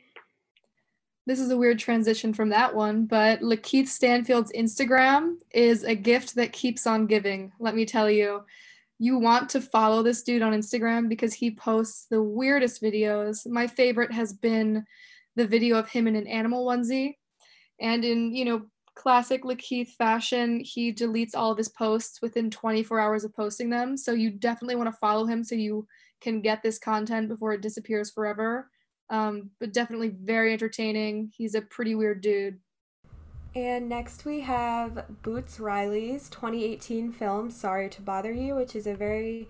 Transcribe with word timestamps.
This 1.25 1.39
is 1.39 1.51
a 1.51 1.57
weird 1.57 1.77
transition 1.77 2.33
from 2.33 2.49
that 2.49 2.73
one, 2.73 3.05
but 3.05 3.41
Lakeith 3.41 3.87
Stanfield's 3.87 4.53
Instagram 4.53 5.35
is 5.51 5.83
a 5.83 5.93
gift 5.93 6.35
that 6.35 6.53
keeps 6.53 6.87
on 6.87 7.05
giving. 7.05 7.51
Let 7.59 7.75
me 7.75 7.85
tell 7.85 8.09
you 8.09 8.43
you 8.99 9.19
want 9.19 9.49
to 9.49 9.61
follow 9.61 10.01
this 10.01 10.23
dude 10.23 10.41
on 10.41 10.53
Instagram 10.53 11.07
because 11.09 11.33
he 11.33 11.51
posts 11.51 12.07
the 12.09 12.21
weirdest 12.21 12.81
videos. 12.81 13.45
My 13.47 13.67
favorite 13.67 14.11
has 14.11 14.33
been 14.33 14.85
the 15.35 15.45
video 15.45 15.77
of 15.77 15.87
him 15.87 16.07
in 16.07 16.15
an 16.15 16.27
animal 16.27 16.65
onesie. 16.65 17.15
And 17.79 18.03
in, 18.03 18.35
you 18.35 18.45
know, 18.45 18.65
classic 18.97 19.43
Lakeith 19.43 19.89
fashion, 19.89 20.59
he 20.63 20.91
deletes 20.91 21.35
all 21.35 21.51
of 21.51 21.57
his 21.57 21.69
posts 21.69 22.21
within 22.21 22.49
24 22.49 22.99
hours 22.99 23.23
of 23.23 23.35
posting 23.35 23.69
them. 23.69 23.95
So 23.95 24.11
you 24.11 24.31
definitely 24.31 24.75
want 24.75 24.91
to 24.91 24.97
follow 24.97 25.25
him 25.25 25.43
so 25.43 25.53
you 25.53 25.87
can 26.19 26.41
get 26.41 26.63
this 26.63 26.79
content 26.79 27.29
before 27.29 27.53
it 27.53 27.61
disappears 27.61 28.09
forever. 28.09 28.69
Um, 29.09 29.51
but 29.59 29.71
definitely 29.71 30.09
very 30.09 30.51
entertaining. 30.51 31.31
He's 31.37 31.53
a 31.53 31.61
pretty 31.61 31.93
weird 31.93 32.21
dude. 32.21 32.59
And 33.55 33.87
next 33.87 34.25
we 34.25 34.41
have 34.41 35.05
Boots 35.21 35.59
Riley's 35.59 36.27
2018 36.29 37.11
film 37.11 37.51
Sorry 37.51 37.89
to 37.89 38.01
Bother 38.01 38.33
You, 38.33 38.55
which 38.55 38.75
is 38.75 38.87
a 38.87 38.95
very 38.95 39.47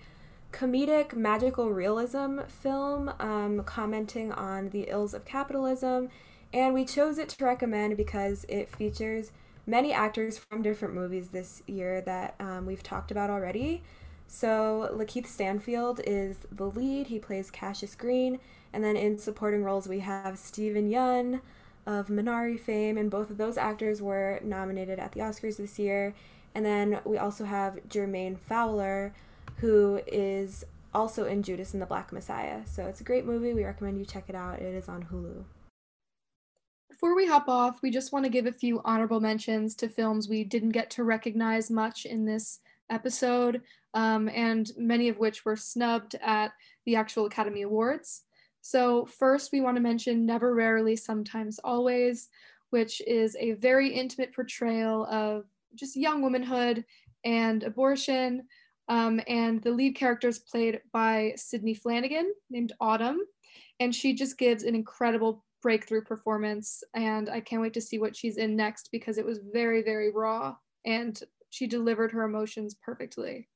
comedic 0.51 1.13
magical 1.13 1.71
realism 1.71 2.39
film 2.47 3.11
um, 3.19 3.63
commenting 3.63 4.31
on 4.33 4.69
the 4.69 4.87
ills 4.89 5.13
of 5.13 5.25
capitalism. 5.25 6.09
And 6.57 6.73
we 6.73 6.85
chose 6.85 7.19
it 7.19 7.29
to 7.29 7.45
recommend 7.45 7.97
because 7.97 8.43
it 8.49 8.67
features 8.67 9.31
many 9.67 9.93
actors 9.93 10.39
from 10.39 10.63
different 10.63 10.95
movies 10.95 11.27
this 11.27 11.61
year 11.67 12.01
that 12.01 12.33
um, 12.39 12.65
we've 12.65 12.81
talked 12.81 13.11
about 13.11 13.29
already. 13.29 13.83
So 14.25 14.89
Lakeith 14.91 15.27
Stanfield 15.27 16.01
is 16.03 16.37
the 16.51 16.65
lead. 16.65 17.07
He 17.07 17.19
plays 17.19 17.51
Cassius 17.51 17.93
Green. 17.93 18.39
And 18.73 18.83
then 18.83 18.97
in 18.97 19.19
supporting 19.19 19.63
roles, 19.63 19.87
we 19.87 19.99
have 19.99 20.39
Stephen 20.39 20.89
Yeun 20.89 21.41
of 21.85 22.07
Minari 22.07 22.59
fame, 22.59 22.97
and 22.97 23.11
both 23.11 23.29
of 23.29 23.37
those 23.37 23.55
actors 23.55 24.01
were 24.01 24.39
nominated 24.43 24.97
at 24.97 25.11
the 25.11 25.19
Oscars 25.19 25.57
this 25.57 25.77
year. 25.77 26.15
And 26.55 26.65
then 26.65 27.01
we 27.05 27.19
also 27.19 27.45
have 27.45 27.81
Jermaine 27.87 28.35
Fowler, 28.35 29.13
who 29.57 30.01
is 30.07 30.65
also 30.91 31.25
in 31.25 31.43
Judas 31.43 31.73
and 31.73 31.81
the 31.83 31.85
Black 31.85 32.11
Messiah. 32.11 32.61
So 32.65 32.87
it's 32.87 32.99
a 32.99 33.03
great 33.03 33.25
movie. 33.25 33.53
We 33.53 33.63
recommend 33.63 33.99
you 33.99 34.05
check 34.05 34.23
it 34.27 34.33
out. 34.33 34.57
It 34.57 34.73
is 34.73 34.89
on 34.89 35.03
Hulu. 35.11 35.43
Before 36.97 37.15
we 37.15 37.27
hop 37.27 37.47
off, 37.47 37.83
we 37.83 37.91
just 37.91 38.11
want 38.11 38.25
to 38.25 38.31
give 38.31 38.47
a 38.47 38.51
few 38.51 38.81
honorable 38.83 39.19
mentions 39.19 39.75
to 39.75 39.87
films 39.87 40.27
we 40.27 40.43
didn't 40.43 40.71
get 40.71 40.89
to 40.89 41.03
recognize 41.03 41.69
much 41.69 42.07
in 42.07 42.25
this 42.25 42.57
episode, 42.89 43.61
um, 43.93 44.27
and 44.29 44.71
many 44.75 45.07
of 45.07 45.19
which 45.19 45.45
were 45.45 45.55
snubbed 45.55 46.15
at 46.23 46.53
the 46.87 46.95
actual 46.95 47.27
Academy 47.27 47.61
Awards. 47.61 48.23
So, 48.61 49.05
first, 49.05 49.51
we 49.51 49.61
want 49.61 49.77
to 49.77 49.81
mention 49.81 50.25
Never 50.25 50.55
Rarely, 50.55 50.95
Sometimes 50.95 51.59
Always, 51.63 52.29
which 52.71 52.99
is 53.05 53.37
a 53.39 53.51
very 53.51 53.89
intimate 53.89 54.33
portrayal 54.33 55.05
of 55.05 55.45
just 55.75 55.95
young 55.95 56.23
womanhood 56.23 56.83
and 57.23 57.61
abortion. 57.61 58.47
Um, 58.89 59.21
and 59.27 59.61
the 59.61 59.69
lead 59.69 59.95
character 59.95 60.29
is 60.29 60.39
played 60.39 60.81
by 60.91 61.33
Sidney 61.35 61.75
Flanagan, 61.75 62.33
named 62.49 62.73
Autumn. 62.81 63.19
And 63.79 63.93
she 63.93 64.13
just 64.13 64.39
gives 64.39 64.63
an 64.63 64.73
incredible 64.73 65.45
breakthrough 65.67 66.01
performance. 66.01 66.81
And 66.93 67.29
I 67.29 67.41
can't 67.41 67.61
wait 67.61 67.73
to 67.73 67.81
see 67.81 67.99
what 67.99 68.15
she's 68.15 68.37
in 68.37 68.55
next 68.55 68.87
because 68.89 69.17
it 69.17 69.25
was 69.25 69.41
very, 69.51 69.83
very 69.83 70.09
raw. 70.09 70.55
And 70.85 71.19
she 71.49 71.67
delivered 71.67 72.13
her 72.13 72.23
emotions 72.23 72.73
perfectly. 72.81 73.49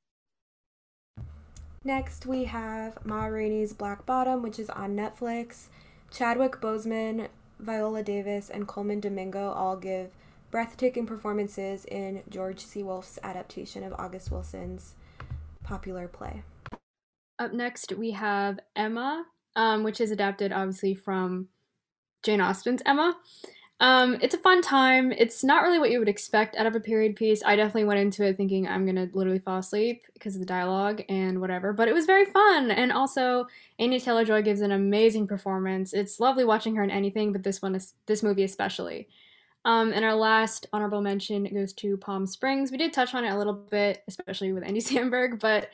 Next, 1.85 2.25
we 2.25 2.43
have 2.43 2.97
Ma 3.05 3.27
Rainey's 3.27 3.71
Black 3.71 4.05
Bottom, 4.05 4.41
which 4.41 4.59
is 4.59 4.69
on 4.69 4.93
Netflix. 4.93 5.67
Chadwick 6.11 6.59
Boseman, 6.59 7.29
Viola 7.59 8.03
Davis, 8.03 8.49
and 8.49 8.67
Colman 8.67 8.99
Domingo 8.99 9.49
all 9.51 9.77
give 9.77 10.11
breathtaking 10.51 11.05
performances 11.05 11.85
in 11.85 12.23
George 12.27 12.59
C. 12.59 12.83
Wolfe's 12.83 13.19
adaptation 13.23 13.85
of 13.85 13.93
August 13.97 14.31
Wilson's 14.31 14.95
popular 15.63 16.09
play. 16.09 16.43
Up 17.39 17.53
next, 17.53 17.93
we 17.93 18.11
have 18.11 18.59
Emma, 18.75 19.23
um, 19.55 19.83
which 19.83 20.01
is 20.01 20.11
adapted 20.11 20.51
obviously 20.51 20.93
from 20.93 21.47
Jane 22.23 22.41
Austen's 22.41 22.81
Emma. 22.85 23.17
Um, 23.81 24.19
it's 24.21 24.35
a 24.35 24.37
fun 24.37 24.61
time. 24.61 25.11
It's 25.11 25.43
not 25.43 25.63
really 25.63 25.79
what 25.79 25.89
you 25.89 25.97
would 25.97 26.07
expect 26.07 26.55
out 26.55 26.67
of 26.67 26.75
a 26.75 26.79
period 26.79 27.15
piece. 27.15 27.41
I 27.43 27.55
definitely 27.55 27.85
went 27.85 27.99
into 27.99 28.23
it 28.23 28.37
thinking 28.37 28.67
I'm 28.67 28.85
gonna 28.85 29.09
literally 29.11 29.39
fall 29.39 29.57
asleep 29.57 30.03
because 30.13 30.35
of 30.35 30.39
the 30.39 30.45
dialogue 30.45 31.01
and 31.09 31.41
whatever, 31.41 31.73
but 31.73 31.87
it 31.87 31.93
was 31.93 32.05
very 32.05 32.25
fun. 32.25 32.69
And 32.69 32.91
also, 32.91 33.47
Anya 33.79 33.99
Taylor 33.99 34.23
Joy 34.23 34.43
gives 34.43 34.61
an 34.61 34.71
amazing 34.71 35.25
performance. 35.25 35.93
It's 35.93 36.19
lovely 36.19 36.45
watching 36.45 36.75
her 36.75 36.83
in 36.83 36.91
anything, 36.91 37.33
but 37.33 37.41
this 37.41 37.59
one 37.59 37.73
is 37.73 37.95
this 38.05 38.21
movie 38.21 38.43
especially. 38.43 39.07
Um, 39.65 39.91
and 39.93 40.05
our 40.05 40.15
last 40.15 40.67
honorable 40.71 41.01
mention 41.01 41.45
goes 41.45 41.73
to 41.73 41.97
Palm 41.97 42.27
Springs. 42.27 42.71
We 42.71 42.77
did 42.77 42.93
touch 42.93 43.15
on 43.15 43.25
it 43.25 43.31
a 43.31 43.37
little 43.37 43.53
bit, 43.53 44.03
especially 44.07 44.53
with 44.53 44.63
Andy 44.63 44.81
Samberg, 44.81 45.39
but 45.39 45.71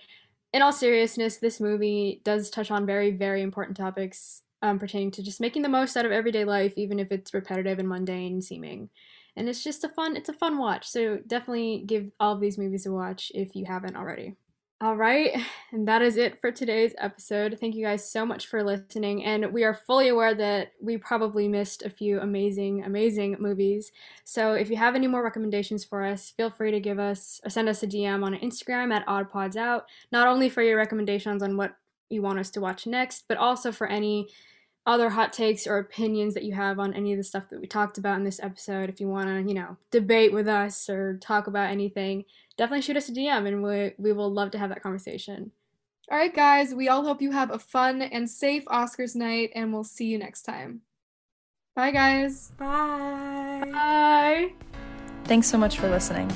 in 0.54 0.62
all 0.62 0.72
seriousness, 0.72 1.38
this 1.38 1.60
movie 1.60 2.22
does 2.24 2.50
touch 2.50 2.72
on 2.72 2.86
very, 2.86 3.12
very 3.12 3.42
important 3.42 3.76
topics 3.76 4.44
um, 4.62 4.80
pertaining 4.80 5.12
to 5.12 5.24
just 5.24 5.42
making 5.42 5.62
the 5.62 5.70
most 5.70 5.96
out 5.96 6.06
of 6.06 6.12
everyday 6.12 6.46
life, 6.46 6.74
even 6.76 7.00
if 7.00 7.12
it's 7.12 7.34
repetitive 7.34 7.80
and 7.80 7.88
mundane 7.88 8.42
seeming. 8.42 8.90
And 9.36 9.48
it's 9.48 9.64
just 9.64 9.84
a 9.84 9.90
fun, 9.90 10.16
it's 10.16 10.30
a 10.30 10.34
fun 10.34 10.58
watch. 10.58 10.88
So 10.88 11.20
definitely 11.28 11.84
give 11.86 12.12
all 12.20 12.34
of 12.34 12.42
these 12.42 12.58
movies 12.58 12.86
a 12.86 12.92
watch 12.92 13.32
if 13.36 13.56
you 13.56 13.66
haven't 13.66 13.96
already. 13.96 14.36
All 14.80 14.96
right, 14.96 15.32
and 15.72 15.88
that 15.88 16.04
is 16.04 16.18
it 16.18 16.40
for 16.40 16.52
today's 16.52 16.94
episode. 17.00 17.58
Thank 17.60 17.76
you 17.76 17.84
guys 17.84 18.10
so 18.10 18.26
much 18.26 18.46
for 18.46 18.64
listening. 18.64 19.24
And 19.24 19.52
we 19.52 19.64
are 19.64 19.74
fully 19.74 20.10
aware 20.10 20.36
that 20.36 20.74
we 20.80 20.98
probably 20.98 21.48
missed 21.48 21.84
a 21.84 21.90
few 21.90 22.20
amazing, 22.20 22.84
amazing 22.84 23.38
movies. 23.40 23.92
So 24.24 24.54
if 24.54 24.70
you 24.70 24.76
have 24.78 24.96
any 24.96 25.08
more 25.08 25.24
recommendations 25.24 25.84
for 25.84 26.04
us, 26.04 26.32
feel 26.32 26.52
free 26.52 26.72
to 26.72 26.80
give 26.80 27.00
us 27.00 27.42
or 27.44 27.50
send 27.50 27.70
us 27.70 27.82
a 27.82 27.88
DM 27.88 28.24
on 28.24 28.36
Instagram 28.36 28.94
at 28.94 29.06
OddPodsOut, 29.08 29.84
not 30.12 30.28
only 30.28 30.48
for 30.48 30.62
your 30.62 30.78
recommendations 30.78 31.42
on 31.42 31.58
what 31.58 31.76
you 32.10 32.22
want 32.22 32.40
us 32.40 32.50
to 32.52 32.62
watch 32.62 32.88
next, 32.88 33.26
but 33.28 33.38
also 33.38 33.72
for 33.72 33.88
any 33.88 34.28
other 34.86 35.10
hot 35.10 35.34
takes 35.34 35.68
or 35.68 35.78
opinions 35.78 36.34
that 36.34 36.44
you 36.44 36.54
have 36.54 36.80
on 36.80 36.94
any 36.94 37.12
of 37.12 37.18
the 37.18 37.24
stuff 37.24 37.50
that 37.50 37.60
we 37.60 37.68
talked 37.68 37.98
about 37.98 38.18
in 38.18 38.24
this 38.24 38.40
episode. 38.42 38.90
If 38.90 39.02
you 39.02 39.10
want 39.10 39.28
to, 39.28 39.48
you 39.48 39.54
know, 39.54 39.78
debate 39.92 40.32
with 40.32 40.48
us 40.48 40.90
or 40.90 41.18
talk 41.18 41.48
about 41.48 41.70
anything, 41.70 42.24
definitely 42.58 42.82
shoot 42.82 42.96
us 42.96 43.10
a 43.10 43.12
DM 43.12 43.48
and 43.48 43.62
we, 43.62 43.92
we 43.98 44.14
will 44.14 44.32
love 44.32 44.52
to 44.52 44.58
have 44.58 44.70
that 44.70 44.82
conversation. 44.82 45.52
All 46.10 46.18
right, 46.18 46.34
guys, 46.34 46.74
we 46.74 46.88
all 46.88 47.04
hope 47.04 47.22
you 47.22 47.32
have 47.32 47.52
a 47.52 47.60
fun 47.60 48.02
and 48.02 48.30
safe 48.30 48.64
Oscars 48.66 49.14
night, 49.14 49.52
and 49.54 49.74
we'll 49.74 49.84
see 49.84 50.06
you 50.06 50.18
next 50.18 50.44
time. 50.44 50.80
Bye, 51.76 51.92
guys. 51.92 52.54
Bye. 52.58 53.70
Bye. 53.74 54.54
Thanks 55.26 55.48
so 55.48 55.58
much 55.58 55.78
for 55.78 55.90
listening. 55.90 56.32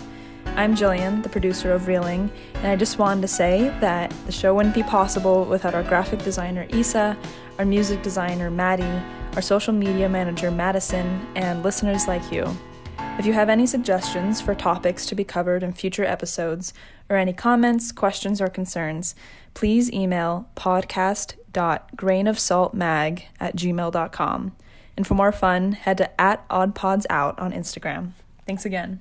I'm 0.55 0.75
Jillian, 0.75 1.23
the 1.23 1.29
producer 1.29 1.71
of 1.71 1.87
Reeling, 1.87 2.29
and 2.55 2.67
I 2.67 2.75
just 2.75 2.99
wanted 2.99 3.21
to 3.21 3.27
say 3.27 3.69
that 3.79 4.13
the 4.25 4.31
show 4.31 4.53
wouldn't 4.53 4.75
be 4.75 4.83
possible 4.83 5.45
without 5.45 5.73
our 5.73 5.81
graphic 5.81 6.21
designer 6.23 6.67
Isa, 6.73 7.17
our 7.57 7.65
music 7.65 8.03
designer 8.03 8.51
Maddie, 8.51 9.01
our 9.35 9.41
social 9.41 9.73
media 9.73 10.07
manager 10.09 10.51
Madison, 10.51 11.25
and 11.35 11.63
listeners 11.63 12.07
like 12.07 12.31
you. 12.31 12.45
If 13.17 13.25
you 13.25 13.33
have 13.33 13.49
any 13.49 13.65
suggestions 13.65 14.39
for 14.41 14.53
topics 14.53 15.07
to 15.07 15.15
be 15.15 15.23
covered 15.23 15.63
in 15.63 15.73
future 15.73 16.05
episodes, 16.05 16.71
or 17.09 17.15
any 17.15 17.33
comments, 17.33 17.91
questions, 17.91 18.39
or 18.41 18.47
concerns, 18.47 19.15
please 19.53 19.91
email 19.91 20.47
podcast.grainofsaltmag 20.55 23.23
at 23.39 23.55
gmail.com. 23.55 24.51
And 24.97 25.07
for 25.07 25.13
more 25.15 25.31
fun, 25.31 25.71
head 25.71 25.97
to 25.97 26.21
at 26.21 26.47
oddpodsout 26.49 27.41
on 27.41 27.53
Instagram. 27.53 28.11
Thanks 28.45 28.65
again. 28.65 28.99